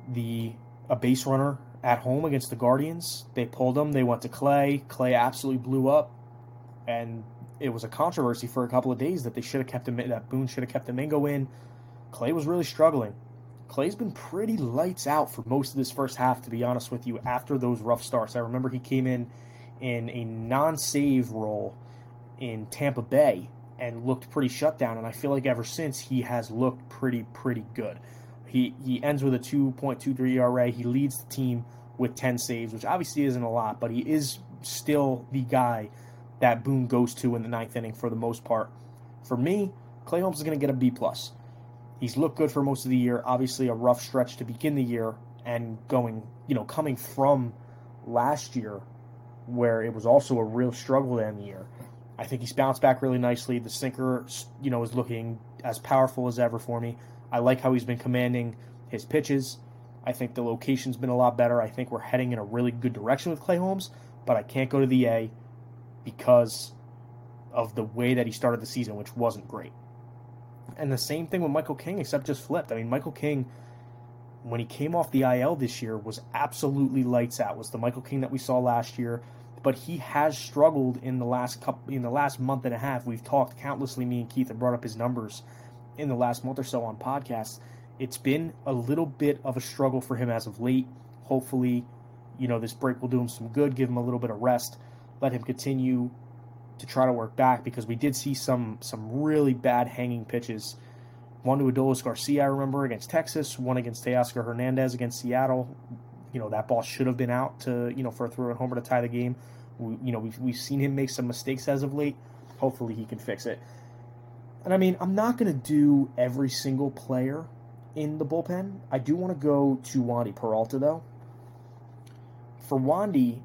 the 0.09 0.53
a 0.89 0.97
base 0.97 1.27
runner 1.27 1.59
at 1.85 1.99
home 1.99 2.25
against 2.25 2.51
the 2.51 2.57
Guardians. 2.57 3.27
They 3.35 3.45
pulled 3.45 3.77
him. 3.77 3.93
They 3.93 4.03
went 4.03 4.23
to 4.23 4.29
Clay. 4.29 4.83
Clay 4.89 5.15
absolutely 5.15 5.63
blew 5.63 5.89
up, 5.89 6.11
and 6.87 7.25
it 7.61 7.69
was 7.69 7.85
a 7.85 7.89
controversy 7.89 8.47
for 8.47 8.65
a 8.65 8.69
couple 8.69 8.91
of 8.91 8.99
days 8.99 9.25
that 9.25 9.35
they 9.35 9.41
should 9.41 9.61
have 9.61 9.69
kept 9.69 9.87
him. 9.87 9.97
That 9.97 10.29
Boone 10.29 10.47
should 10.47 10.63
have 10.63 10.73
kept 10.73 10.87
Domingo 10.87 11.27
in. 11.27 11.49
Clay 12.11 12.33
was 12.33 12.47
really 12.47 12.65
struggling. 12.65 13.15
Clay's 13.69 13.95
been 13.95 14.13
pretty 14.13 14.57
lights 14.57 15.07
out 15.07 15.33
for 15.33 15.43
most 15.47 15.73
of 15.73 15.77
this 15.77 15.91
first 15.91 16.17
half, 16.17 16.41
to 16.43 16.51
be 16.51 16.65
honest 16.65 16.91
with 16.91 17.07
you. 17.07 17.19
After 17.19 17.59
those 17.59 17.81
rough 17.81 18.03
starts, 18.03 18.35
I 18.35 18.41
remember 18.41 18.71
he 18.71 18.79
came 18.79 19.07
in 19.07 19.31
in 19.81 20.09
a 20.09 20.25
non-save 20.25 21.31
role 21.31 21.77
in 22.39 22.67
Tampa 22.67 23.03
Bay 23.03 23.51
and 23.79 24.05
looked 24.05 24.31
pretty 24.31 24.49
shut 24.49 24.79
down. 24.79 24.99
And 24.99 25.07
I 25.07 25.13
feel 25.13 25.31
like 25.31 25.47
ever 25.47 25.65
since 25.65 25.99
he 25.99 26.23
has 26.23 26.51
looked 26.51 26.89
pretty 26.89 27.25
pretty 27.33 27.65
good. 27.75 27.99
He 28.47 28.75
he 28.85 29.03
ends 29.03 29.23
with 29.23 29.35
a 29.35 29.39
2.23 29.39 30.35
ERA. 30.35 30.69
He 30.69 30.85
leads 30.85 31.23
the 31.23 31.31
team 31.31 31.65
with 31.99 32.15
10 32.15 32.39
saves, 32.39 32.73
which 32.73 32.85
obviously 32.85 33.25
isn't 33.25 33.43
a 33.43 33.51
lot, 33.51 33.81
but 33.81 33.91
he 33.91 34.01
is 34.01 34.39
still 34.63 35.27
the 35.33 35.43
guy 35.43 35.91
that 36.41 36.65
Boone 36.65 36.87
goes 36.87 37.15
to 37.15 37.35
in 37.37 37.43
the 37.43 37.49
ninth 37.49 37.77
inning 37.77 37.93
for 37.93 38.09
the 38.09 38.17
most 38.17 38.45
part. 38.45 38.71
For 39.27 39.37
me, 39.37 39.73
Clay 40.05 40.21
Holmes 40.21 40.39
is 40.39 40.45
going 40.45 40.59
to 40.59 40.61
get 40.61 40.71
a 40.71 40.77
B 40.77 40.91
plus. 40.91 41.33
He's 42.01 42.17
looked 42.17 42.39
good 42.39 42.51
for 42.53 42.63
most 42.63 42.85
of 42.85 42.91
the 42.91 42.97
year. 42.97 43.23
Obviously, 43.25 43.69
a 43.69 43.75
rough 43.75 44.01
stretch 44.01 44.37
to 44.37 44.45
begin 44.45 44.77
the 44.77 44.83
year, 44.83 45.17
and 45.45 45.79
going, 45.89 46.23
you 46.47 46.55
know, 46.55 46.65
coming 46.65 46.97
from 46.97 47.53
last 48.07 48.55
year, 48.55 48.81
where 49.47 49.83
it 49.83 49.93
was 49.93 50.07
also 50.07 50.39
a 50.39 50.45
real 50.45 50.73
struggle 50.73 51.17
to 51.17 51.27
end 51.27 51.39
the 51.39 51.45
year. 51.45 51.67
I 52.19 52.25
think 52.25 52.41
he's 52.41 52.53
bounced 52.53 52.83
back 52.83 53.01
really 53.01 53.19
nicely. 53.19 53.59
The 53.61 53.71
sinker, 53.71 54.27
you 54.61 54.71
know, 54.71 54.83
is 54.83 54.95
looking 54.95 55.39
as 55.63 55.79
powerful 55.79 56.27
as 56.27 56.39
ever 56.39 56.59
for 56.59 56.81
me. 56.81 56.97
I 57.31 57.39
like 57.39 57.61
how 57.61 57.73
he's 57.73 57.85
been 57.85 57.99
commanding 57.99 58.57
his 58.89 59.05
pitches. 59.05 59.59
I 60.05 60.13
think 60.13 60.35
the 60.35 60.43
location's 60.43 60.97
been 60.97 61.11
a 61.11 61.17
lot 61.17 61.37
better. 61.37 61.61
I 61.61 61.69
think 61.69 61.91
we're 61.91 62.01
heading 62.01 62.33
in 62.33 62.39
a 62.39 62.45
really 62.45 62.73
good 62.73 62.93
direction 62.93 63.31
with 63.31 63.41
Clay 63.41 63.57
Holmes, 63.57 63.91
but 64.27 64.37
I 64.37 64.43
can't 64.43 64.71
go 64.71 64.81
to 64.81 64.87
the 64.87 65.07
A 65.07 65.31
because 66.05 66.73
of 67.53 67.75
the 67.75 67.85
way 67.85 68.15
that 68.15 68.27
he 68.27 68.33
started 68.33 68.61
the 68.61 68.67
season, 68.67 68.97
which 68.97 69.15
wasn't 69.17 69.47
great. 69.47 69.73
And 70.77 70.91
the 70.91 70.99
same 70.99 71.27
thing 71.27 71.43
with 71.43 71.51
Michael 71.51 71.75
King, 71.75 71.99
except 71.99 72.27
just 72.27 72.43
flipped. 72.47 72.73
I 72.73 72.77
mean, 72.77 72.89
Michael 72.89 73.13
King, 73.13 73.47
when 74.43 74.61
he 74.61 74.67
came 74.67 74.95
off 74.95 75.11
the 75.11 75.23
IL 75.23 75.57
this 75.57 75.83
year, 75.83 75.97
was 75.97 76.21
absolutely 76.35 77.05
lights 77.05 77.41
out. 77.41 77.57
Was 77.57 77.71
the 77.71 77.79
Michael 77.79 78.03
King 78.03 78.21
that 78.21 78.31
we 78.31 78.39
saw 78.39 78.59
last 78.59 78.99
year? 78.99 79.23
But 79.63 79.75
he 79.75 79.99
has 79.99 80.37
struggled 80.39 80.99
in 81.03 81.19
the 81.19 81.25
last 81.25 81.61
couple 81.61 81.93
in 81.93 82.03
the 82.03 82.11
last 82.11 82.41
month 82.41 82.65
and 82.65 82.75
a 82.75 82.79
half. 82.79 83.07
We've 83.07 83.25
talked 83.25 83.59
countlessly. 83.59 84.05
Me 84.05 84.21
and 84.21 84.31
Keith 84.31 84.49
have 84.49 84.59
brought 84.59 84.75
up 84.75 84.83
his 84.83 84.97
numbers 84.97 85.43
in 85.97 86.09
the 86.09 86.15
last 86.15 86.45
month 86.45 86.59
or 86.59 86.65
so 86.65 86.85
on 86.85 86.97
podcasts. 86.97 87.61
It's 87.99 88.19
been 88.19 88.53
a 88.65 88.73
little 88.73 89.07
bit 89.07 89.41
of 89.45 89.57
a 89.57 89.61
struggle 89.61 90.01
for 90.01 90.17
him 90.17 90.31
as 90.31 90.47
of 90.47 90.61
late. 90.61 90.87
Hopefully, 91.25 91.85
you 92.39 92.49
know 92.49 92.59
this 92.59 92.73
break 92.73 93.01
will 93.03 93.09
do 93.09 93.21
him 93.21 93.29
some 93.29 93.49
good, 93.49 93.75
give 93.75 93.89
him 93.89 93.97
a 93.97 94.05
little 94.05 94.21
bit 94.21 94.31
of 94.31 94.41
rest, 94.41 94.79
let 95.21 95.33
him 95.33 95.43
continue 95.43 96.11
to 96.79 96.87
try 96.87 97.07
to 97.07 97.13
work 97.13 97.35
back 97.35 97.65
because 97.65 97.87
we 97.87 97.97
did 97.97 98.15
see 98.15 98.35
some 98.35 98.79
some 98.81 99.21
really 99.21 99.55
bad 99.55 99.89
hanging 99.89 100.25
pitches. 100.25 100.77
One 101.43 101.59
to 101.59 101.65
Adolis 101.65 102.03
Garcia, 102.03 102.43
I 102.43 102.47
remember 102.47 102.85
against 102.85 103.11
Texas. 103.11 103.59
One 103.59 103.77
against 103.77 104.05
Teoscar 104.05 104.45
Hernandez 104.45 104.95
against 104.95 105.21
Seattle 105.21 105.77
you 106.33 106.41
know 106.41 106.49
that 106.51 106.69
ball 106.69 106.83
should 106.83 107.07
have 107.07 107.17
been 107.17 107.31
out 107.31 107.61
to 107.61 107.93
you 107.97 108.03
know 108.03 108.11
for 108.11 108.27
a 108.27 108.29
throw 108.29 108.49
and 108.49 108.59
homer 108.59 108.77
to 108.77 108.83
tie 108.83 109.01
the 109.01 109.09
game. 109.09 109.37
We, 109.79 109.97
you 110.03 110.13
know 110.13 110.19
we've, 110.19 110.39
we've 110.39 110.57
seen 110.57 110.81
him 110.81 110.95
make 110.95 111.11
some 111.11 111.27
mistakes 111.27 111.69
as 111.69 111.83
of 111.83 111.95
late. 111.95 112.17
Hopefully 112.59 112.95
he 112.95 113.05
can 113.05 113.19
fix 113.19 113.47
it. 113.47 113.59
And 114.65 114.75
I 114.75 114.77
mean 114.77 114.97
I'm 115.01 115.15
not 115.15 115.39
going 115.39 115.53
to 115.53 115.59
do 115.59 116.11
every 116.19 116.51
single 116.51 116.91
player 116.91 117.47
in 117.95 118.19
the 118.19 118.27
bullpen. 118.27 118.81
I 118.91 118.99
do 118.99 119.17
want 119.17 119.39
to 119.39 119.47
go 119.47 119.81
to 119.85 120.03
Wandy 120.03 120.35
Peralta 120.35 120.79
though. 120.79 121.03
For 122.61 122.79
Wandy, 122.79 123.41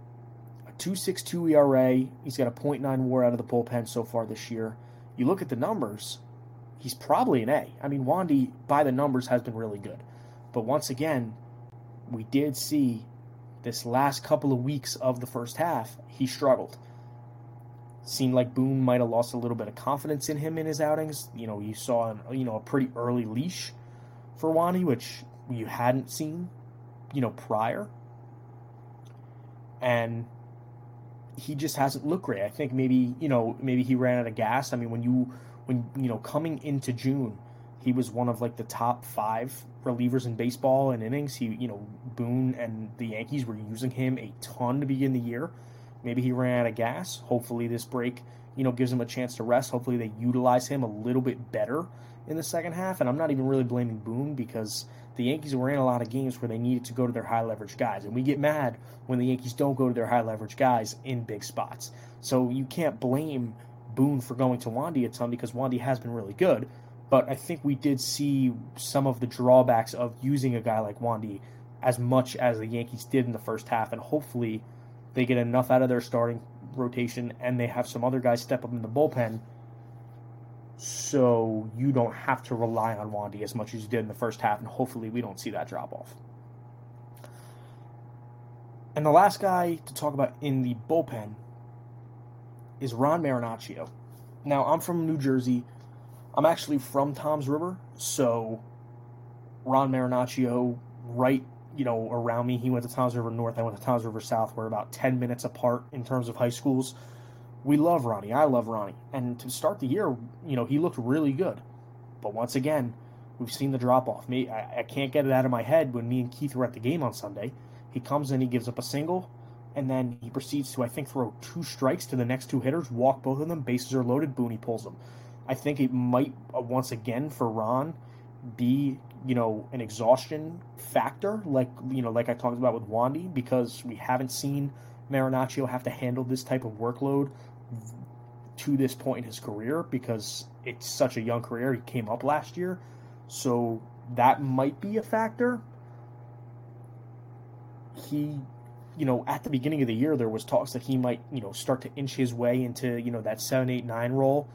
a 0.68 0.72
2.62 0.74 1.52
ERA. 1.52 2.08
He's 2.24 2.36
got 2.36 2.48
a 2.48 2.52
.9 2.52 2.98
WAR 3.00 3.24
out 3.24 3.32
of 3.32 3.38
the 3.38 3.44
bullpen 3.44 3.88
so 3.88 4.04
far 4.04 4.26
this 4.26 4.52
year. 4.52 4.76
You 5.16 5.26
look 5.26 5.42
at 5.42 5.50
the 5.50 5.56
numbers, 5.56 6.20
he's 6.80 6.94
probably 6.94 7.44
an 7.44 7.50
A. 7.50 7.68
I 7.82 7.88
mean 7.88 8.06
Wandy 8.06 8.52
by 8.68 8.84
the 8.84 8.92
numbers 8.92 9.28
has 9.28 9.42
been 9.42 9.56
really 9.56 9.80
good. 9.80 10.00
But 10.52 10.66
once 10.66 10.90
again, 10.90 11.36
we 12.12 12.24
did 12.24 12.56
see 12.56 13.06
this 13.64 13.86
last 13.86 14.24
couple 14.24 14.52
of 14.52 14.60
weeks 14.60 14.96
of 14.98 15.20
the 15.20 15.26
first 15.26 15.58
half, 15.58 15.98
he 16.08 16.28
struggled. 16.28 16.78
Seemed 18.06 18.34
like 18.34 18.54
Boone 18.54 18.82
might 18.82 19.00
have 19.00 19.10
lost 19.10 19.34
a 19.34 19.38
little 19.38 19.56
bit 19.56 19.70
of 19.70 19.76
confidence 19.76 20.28
in 20.28 20.38
him 20.38 20.58
in 20.58 20.66
his 20.66 20.82
outings. 20.82 21.30
You 21.34 21.48
know, 21.48 21.60
you 21.60 21.74
saw 21.74 22.12
an, 22.12 22.20
you 22.38 22.44
know 22.44 22.58
a 22.58 22.60
pretty 22.60 22.90
early 22.96 23.26
leash 23.26 23.72
for 24.38 24.54
Wandy, 24.54 24.84
which 24.84 25.24
you 25.50 25.66
hadn't 25.66 26.12
seen, 26.12 26.50
you 27.14 27.22
know, 27.22 27.30
prior. 27.30 27.88
And 29.82 30.26
he 31.38 31.56
just 31.56 31.78
hasn't 31.78 32.06
looked 32.06 32.24
great. 32.24 32.42
I 32.42 32.50
think 32.50 32.74
maybe 32.74 33.16
you 33.20 33.30
know 33.30 33.58
maybe 33.62 33.84
he 33.84 33.96
ran 33.96 34.20
out 34.20 34.28
of 34.28 34.36
gas. 34.36 34.74
I 34.74 34.76
mean, 34.76 34.90
when 34.90 35.04
you 35.04 35.34
when 35.66 35.90
you 35.96 36.10
know 36.10 36.18
coming 36.18 36.62
into 36.64 36.92
June, 36.92 37.38
he 37.82 37.94
was 37.94 38.12
one 38.12 38.28
of 38.28 38.42
like 38.42 38.58
the 38.58 38.64
top 38.64 39.06
five 39.06 39.64
relievers 39.84 40.26
in 40.26 40.36
baseball 40.36 40.92
and 40.92 41.04
innings. 41.04 41.36
He, 41.36 41.46
you 41.46 41.68
know, 41.68 41.88
Boone 42.16 42.56
and 42.56 42.92
the 42.98 43.08
Yankees 43.08 43.46
were 43.46 43.58
using 43.58 43.92
him 43.92 44.18
a 44.18 44.34
ton 44.42 44.80
to 44.80 44.86
begin 44.86 45.14
the 45.14 45.20
year. 45.20 45.52
Maybe 46.04 46.22
he 46.22 46.32
ran 46.32 46.62
out 46.62 46.68
of 46.68 46.76
gas. 46.76 47.18
Hopefully, 47.26 47.68
this 47.68 47.86
break, 47.86 48.22
you 48.56 48.64
know, 48.64 48.72
gives 48.72 48.92
him 48.92 49.02
a 49.02 49.06
chance 49.06 49.36
to 49.36 49.44
rest. 49.44 49.72
Hopefully, 49.72 49.98
they 49.98 50.12
utilize 50.20 50.68
him 50.68 50.84
a 50.84 50.88
little 50.88 51.22
bit 51.22 51.52
better 51.52 51.88
in 52.28 52.38
the 52.38 52.44
second 52.44 52.74
half. 52.74 53.00
And 53.00 53.10
I'm 53.10 53.18
not 53.18 53.32
even 53.32 53.46
really 53.46 53.64
blaming 53.64 53.98
Boone 53.98 54.36
because 54.36 54.86
the 55.16 55.26
Yankees 55.26 55.56
were 55.56 55.70
in 55.70 55.78
a 55.78 55.86
lot 55.86 56.02
of 56.02 56.10
games 56.10 56.42
where 56.42 56.50
they 56.50 56.58
needed 56.58 56.86
to 56.86 56.94
go 56.94 57.06
to 57.06 57.14
their 57.14 57.24
high 57.24 57.44
leverage 57.44 57.78
guys. 57.78 58.06
And 58.06 58.16
we 58.16 58.22
get 58.22 58.40
mad 58.40 58.78
when 59.06 59.20
the 59.20 59.28
Yankees 59.28 59.54
don't 59.54 59.76
go 59.76 59.88
to 59.88 59.94
their 59.94 60.08
high 60.08 60.22
leverage 60.22 60.58
guys 60.58 60.96
in 61.04 61.24
big 61.24 61.44
spots. 61.44 61.92
So 62.22 62.50
you 62.50 62.66
can't 62.66 63.00
blame 63.00 63.56
Boone 63.96 64.22
for 64.22 64.34
going 64.34 64.60
to 64.62 64.70
Wandy 64.70 65.06
a 65.06 65.10
ton 65.10 65.30
because 65.30 65.52
Wandy 65.52 65.80
has 65.80 66.00
been 66.00 66.12
really 66.12 66.34
good 66.34 66.68
but 67.10 67.30
I 67.30 67.36
think 67.36 67.62
we 67.64 67.76
did 67.76 68.02
see 68.02 68.54
some 68.76 69.08
of 69.08 69.20
the 69.20 69.28
drawbacks 69.28 69.94
of 69.94 70.16
using 70.22 70.56
a 70.56 70.62
guy 70.62 70.80
like 70.80 71.00
Wandy 71.00 71.42
as 71.82 72.00
much 72.00 72.36
as 72.36 72.60
the 72.60 72.66
Yankees 72.66 73.06
did 73.06 73.26
in 73.26 73.34
the 73.34 73.40
first 73.40 73.68
half, 73.68 73.92
and 73.92 74.02
hopefully 74.02 74.64
they 75.14 75.26
get 75.26 75.38
enough 75.38 75.70
out 75.70 75.82
of 75.82 75.90
their 75.90 76.02
starting 76.02 76.42
rotation 76.76 77.34
and 77.40 77.60
they 77.60 77.68
have 77.68 77.88
some 77.88 78.04
other 78.04 78.20
guys 78.20 78.42
step 78.42 78.66
up 78.66 78.72
in 78.72 78.82
the 78.82 78.88
bullpen 78.88 79.40
so 80.78 81.70
you 81.78 81.92
don't 81.92 82.14
have 82.14 82.42
to 82.44 82.56
rely 82.56 82.96
on 82.96 83.12
Wandy 83.12 83.42
as 83.44 83.54
much 83.54 83.74
as 83.74 83.84
you 83.84 83.88
did 83.88 84.00
in 84.00 84.08
the 84.08 84.14
first 84.14 84.42
half, 84.42 84.60
and 84.60 84.68
hopefully 84.68 85.10
we 85.10 85.22
don't 85.22 85.40
see 85.40 85.52
that 85.52 85.68
drop 85.68 85.94
off. 85.94 86.14
And 88.96 89.06
the 89.06 89.12
last 89.12 89.40
guy 89.40 89.76
to 89.86 89.94
talk 89.94 90.14
about 90.14 90.36
in 90.42 90.62
the 90.62 90.76
bullpen 90.90 91.36
is 92.80 92.94
Ron 92.94 93.24
Marinaccio. 93.24 93.90
Now, 94.46 94.66
I'm 94.66 94.82
from 94.82 95.08
New 95.08 95.18
Jersey. 95.18 95.64
I'm 96.36 96.46
actually 96.46 96.80
from 96.80 97.14
Toms 97.14 97.48
River, 97.48 97.78
so 97.96 98.64
Ron 99.66 99.92
Marinaccio, 99.92 100.80
right, 101.06 101.44
you 101.78 101.86
know, 101.86 102.10
around 102.12 102.48
me. 102.48 102.58
He 102.58 102.72
went 102.72 102.88
to 102.88 102.94
Toms 102.94 103.16
River 103.16 103.30
North. 103.30 103.60
I 103.60 103.62
went 103.62 103.78
to 103.78 103.84
Toms 103.84 104.04
River 104.04 104.20
South. 104.20 104.56
We're 104.56 104.66
about 104.66 104.92
10 104.92 105.20
minutes 105.20 105.44
apart 105.44 105.84
in 105.92 106.04
terms 106.04 106.30
of 106.30 106.36
high 106.36 106.50
schools. 106.50 106.96
We 107.64 107.78
love 107.78 108.06
Ronnie. 108.06 108.34
I 108.34 108.46
love 108.46 108.68
Ronnie. 108.68 108.96
And 109.14 109.40
to 109.42 109.50
start 109.52 109.80
the 109.80 109.86
year, 109.86 110.08
you 110.46 110.56
know, 110.56 110.66
he 110.66 110.80
looked 110.80 110.98
really 110.98 111.34
good. 111.34 111.62
But 112.22 112.34
once 112.34 112.56
again, 112.56 112.96
we've 113.38 113.52
seen 113.52 113.72
the 113.72 113.78
drop 113.78 114.08
off. 114.08 114.28
Me, 114.28 114.50
I, 114.50 114.80
I 114.80 114.84
can't 114.84 115.12
get 115.12 115.28
it 115.28 115.32
out 115.32 115.46
of 115.46 115.52
my 115.52 115.62
head 115.62 115.94
when 115.94 116.10
me 116.10 116.20
and 116.20 116.32
Keith 116.32 116.56
were 116.56 116.66
at 116.66 116.74
the 116.74 116.80
game 116.80 117.04
on 117.04 117.14
Sunday. 117.14 117.54
He 117.92 118.00
comes 118.00 118.32
in, 118.32 118.42
he 118.42 118.48
gives 118.48 118.68
up 118.68 118.80
a 118.80 118.84
single, 118.84 119.30
and 119.76 119.88
then 119.88 120.18
he 120.20 120.32
proceeds 120.32 120.74
to, 120.74 120.84
I 120.84 120.88
think, 120.88 121.10
throw 121.10 121.36
two 121.42 121.62
strikes 121.62 122.08
to 122.08 122.16
the 122.16 122.26
next 122.26 122.50
two 122.50 122.60
hitters, 122.60 122.90
walk 122.90 123.22
both 123.22 123.40
of 123.40 123.50
them, 123.50 123.62
bases 123.62 123.94
are 123.94 124.04
loaded, 124.04 124.36
Booney 124.36 124.60
pulls 124.60 124.84
them 124.84 124.96
I 125.48 125.54
think 125.54 125.80
it 125.80 125.92
might 125.92 126.34
uh, 126.56 126.62
once 126.62 126.92
again 126.92 127.30
for 127.30 127.50
Ron 127.50 127.94
be 128.58 129.00
you 129.26 129.36
know 129.36 129.68
an 129.72 129.82
exhaustion 129.82 130.62
factor, 130.78 131.42
like 131.46 131.70
you 131.90 132.02
know 132.02 132.12
like 132.12 132.30
I 132.30 132.34
talked 132.34 132.58
about 132.58 132.74
with 132.74 132.90
Wandy, 132.90 133.34
because 133.34 133.84
we 133.86 133.96
haven't 133.96 134.32
seen 134.32 134.72
Marinaccio 135.12 135.70
have 135.70 135.84
to 135.84 135.90
handle 135.90 136.24
this 136.24 136.44
type 136.44 136.66
of 136.66 136.74
workload 136.74 137.32
to 138.56 138.78
this 138.78 138.94
point 138.94 139.20
in 139.20 139.24
his 139.24 139.40
career 139.40 139.84
because 139.84 140.46
it's 140.64 140.90
such 140.90 141.18
a 141.18 141.22
young 141.22 141.42
career. 141.42 141.74
He 141.74 141.82
came 141.82 142.10
up 142.10 142.24
last 142.24 142.58
year, 142.58 142.80
so 143.28 143.82
that 144.16 144.42
might 144.42 144.80
be 144.80 144.98
a 144.98 145.02
factor. 145.02 145.62
He, 148.10 148.40
you 148.98 149.06
know, 149.06 149.24
at 149.28 149.44
the 149.44 149.50
beginning 149.50 149.82
of 149.82 149.88
the 149.88 149.94
year, 149.94 150.18
there 150.18 150.30
was 150.30 150.44
talks 150.44 150.74
that 150.74 150.84
he 150.84 150.98
might, 150.98 151.22
you 151.32 151.42
know, 151.42 151.52
start 151.52 151.82
to 151.82 151.90
inch 151.96 152.16
his 152.16 152.34
way 152.34 152.64
into, 152.64 153.00
you 153.00 153.12
know, 153.12 153.22
that 153.22 153.42
seven, 153.42 153.70
eight, 153.70 153.86
nine 153.86 154.12
role, 154.12 154.48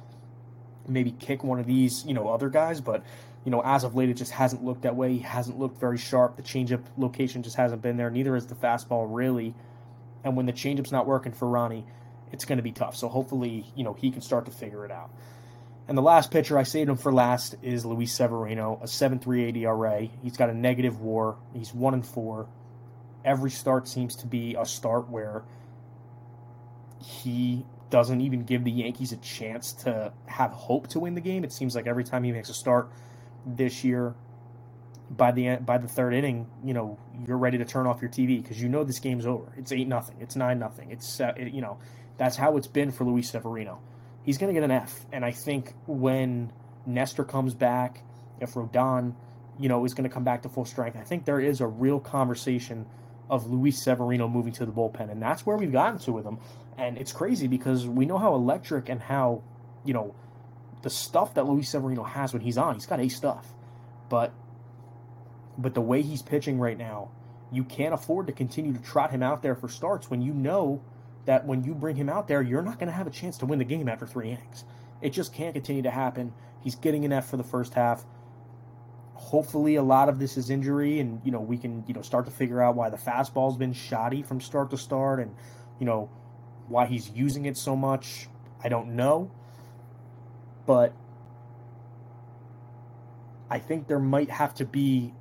maybe 0.89 1.13
kick 1.13 1.45
one 1.45 1.59
of 1.59 1.67
these, 1.67 2.05
you 2.07 2.15
know, 2.15 2.29
other 2.29 2.49
guys. 2.49 2.81
But, 2.81 3.05
you 3.45 3.51
know, 3.51 3.63
as 3.65 3.85
of 3.85 3.95
late, 3.95 4.09
it 4.09 4.15
just 4.15 4.33
hasn't 4.33 4.65
looked 4.65 4.83
that 4.83 4.97
way. 4.97 5.13
He 5.13 5.19
hasn't 5.21 5.59
looked 5.59 5.79
very 5.79 5.99
sharp. 5.99 6.37
The 6.37 6.43
changeup 6.43 6.85
location 6.97 7.43
just 7.43 7.57
hasn't 7.57 7.83
been 7.83 7.97
there. 7.97 8.11
Neither 8.11 8.37
is 8.37 8.47
the 8.47 8.55
fastball, 8.55 9.07
really. 9.09 9.55
And 10.25 10.37
when 10.37 10.47
the 10.47 10.53
changeup's 10.53 10.93
not 10.93 11.07
working 11.07 11.33
for 11.33 11.49
Ronnie, 11.49 11.87
it's 12.33 12.45
going 12.45 12.59
to 12.59 12.63
be 12.63 12.73
tough. 12.73 12.97
So 12.97 13.09
hopefully, 13.09 13.67
you 13.77 13.85
know, 13.85 13.95
he 13.95 14.11
can 14.11 14.21
start 14.21 14.47
to 14.47 14.51
figure 14.51 14.85
it 14.85 14.91
out. 14.91 15.11
And 15.87 15.97
the 15.97 16.03
last 16.03 16.31
pitcher 16.31 16.59
I 16.59 16.65
saved 16.65 16.91
him 16.91 16.99
for 16.99 17.11
last 17.11 17.55
is 17.63 17.87
Luis 17.87 18.13
Severino, 18.13 18.79
a 18.83 18.87
7.38 18.87 19.57
ERA. 19.57 20.09
He's 20.23 20.37
got 20.37 20.51
a 20.51 20.55
negative 20.55 21.01
WAR. 21.01 21.37
He's 21.55 21.73
one 21.73 21.95
and 21.95 22.07
four. 22.07 22.47
Every 23.25 23.51
start 23.51 23.89
seems 23.89 24.17
to 24.17 24.27
be 24.27 24.55
a 24.55 24.67
start 24.67 25.09
where 25.09 25.45
he 27.01 27.65
doesn't 27.91 28.21
even 28.21 28.45
give 28.45 28.65
the 28.65 28.71
Yankees 28.71 29.13
a 29.13 29.17
chance 29.19 29.73
to 29.73 30.13
have 30.27 30.51
hope 30.53 30.89
to 30.89 31.01
win 31.01 31.15
the 31.15 31.21
game. 31.21 31.45
It 31.45 31.53
seems 31.53 31.75
like 31.75 31.87
every 31.87 32.05
time 32.05 32.25
he 32.25 32.33
makes 32.33 32.49
a 32.49 32.55
start 32.55 32.91
this 33.47 33.85
year, 33.85 34.15
by 35.11 35.33
the 35.33 35.47
end, 35.47 35.67
by 35.67 35.79
the 35.79 35.89
third 35.89 36.13
inning, 36.13 36.47
you 36.63 36.75
know 36.75 36.99
you're 37.27 37.39
ready 37.39 37.59
to 37.59 37.65
turn 37.65 37.87
off 37.87 38.03
your 38.03 38.11
TV 38.11 38.43
because 38.43 38.61
you 38.61 38.69
know 38.69 38.85
this 38.85 38.99
game's 38.99 39.27
over. 39.27 39.53
It's 39.57 39.73
eight 39.73 39.89
nothing. 39.89 40.17
It's 40.21 40.37
nine 40.37 40.59
nothing. 40.59 40.91
It's 40.91 41.21
uh, 41.21 41.33
it, 41.37 41.53
you 41.53 41.63
know 41.63 41.79
that's 42.19 42.37
how 42.37 42.57
it's 42.57 42.67
been 42.67 42.91
for 42.91 43.05
Luis 43.05 43.31
Severino 43.31 43.81
he's 44.29 44.37
going 44.37 44.53
to 44.53 44.61
get 44.61 44.63
an 44.63 44.71
F. 44.71 45.07
And 45.11 45.25
I 45.25 45.31
think 45.31 45.73
when 45.87 46.53
Nestor 46.85 47.25
comes 47.25 47.55
back, 47.55 48.03
if 48.41 48.53
Rodon, 48.53 49.15
you 49.59 49.71
know, 49.71 49.87
is 49.87 49.95
going 49.95 50.07
to 50.07 50.13
come 50.13 50.23
back 50.23 50.43
to 50.43 50.51
full 50.51 50.67
strength, 50.67 50.99
I 50.99 51.03
think 51.03 51.25
there 51.25 51.41
is 51.41 51.63
a 51.63 51.67
real 51.67 51.99
conversation 51.99 52.85
of 53.31 53.51
Luis 53.51 53.83
Severino 53.83 54.29
moving 54.29 54.53
to 54.55 54.67
the 54.67 54.73
bullpen, 54.73 55.11
and 55.11 55.21
that's 55.21 55.45
where 55.45 55.57
we've 55.57 55.73
gotten 55.73 55.99
to 56.01 56.13
with 56.13 56.25
him. 56.25 56.39
And 56.77 56.97
it's 56.97 57.13
crazy 57.13 57.47
because 57.47 57.87
we 57.87 58.07
know 58.07 58.19
how 58.19 58.35
electric 58.35 58.89
and 58.89 59.01
how, 59.01 59.43
you 59.85 59.93
know, 59.93 60.15
the 60.83 60.91
stuff 60.91 61.35
that 61.35 61.47
Luis 61.47 61.71
Severino 61.71 62.05
has 62.05 62.33
when 62.33 62.43
he's 62.43 62.57
on, 62.57 62.75
he's 62.75 62.87
got 62.87 63.01
a 63.01 63.09
stuff. 63.09 63.47
But 64.09 64.33
but 65.59 65.75
the 65.75 65.81
way 65.81 66.03
he's 66.03 66.23
pitching 66.23 66.61
right 66.61 66.79
now, 66.79 67.11
you 67.51 67.65
can't 67.65 67.93
afford 67.93 68.29
to 68.29 68.33
continue 68.33 68.73
to 68.73 68.83
trot 68.83 69.11
him 69.11 69.23
out 69.23 69.43
there 69.43 69.57
for 69.57 69.69
starts 69.69 70.09
when 70.09 70.23
you 70.23 70.33
know 70.33 70.81
that 71.25 71.45
when 71.45 71.65
you 71.65 71.75
bring 71.75 71.97
him 71.97 72.09
out 72.09 72.29
there, 72.29 72.41
you're 72.41 72.63
not 72.63 72.79
going 72.79 72.87
to 72.87 72.97
have 72.97 73.07
a 73.07 73.11
chance 73.11 73.37
to 73.39 73.47
win 73.47 73.59
the 73.59 73.65
game 73.65 73.89
after 73.89 74.07
three 74.07 74.31
innings. 74.31 74.65
It 75.03 75.11
just 75.11 75.35
can't 75.35 75.55
continue 75.55 75.83
to 75.83 75.91
happen. 75.91 76.33
He's 76.63 76.77
getting 76.77 77.05
an 77.05 77.13
F 77.13 77.29
for 77.29 77.37
the 77.37 77.45
first 77.45 77.75
half. 77.75 78.05
Hopefully, 79.19 79.75
a 79.75 79.83
lot 79.83 80.09
of 80.09 80.21
this 80.21 80.37
is 80.37 80.49
injury, 80.49 81.01
and 81.01 81.21
you 81.25 81.33
know 81.33 81.41
we 81.41 81.59
can 81.59 81.85
you 81.87 81.93
know 81.93 82.03
start 82.03 82.25
to 82.27 82.31
figure 82.31 82.63
out 82.63 82.77
why 82.77 82.89
the 82.89 82.97
fastball's 82.97 83.57
been 83.57 83.73
shoddy 83.73 84.23
from 84.23 84.41
start 84.41 84.71
to 84.71 84.79
start, 84.79 85.19
and 85.19 85.35
you 85.81 85.87
know 85.87 86.09
why 86.69 86.87
he's 86.87 87.11
using 87.11 87.45
it 87.45 87.57
so 87.57 87.75
much. 87.75 88.29
I 88.63 88.69
don't 88.69 88.95
know, 88.95 89.31
but 90.67 90.93
I 93.51 93.59
think 93.59 93.89
there 93.89 93.99
might 93.99 94.31
have 94.31 94.55
to 94.55 94.65
be 94.65 95.13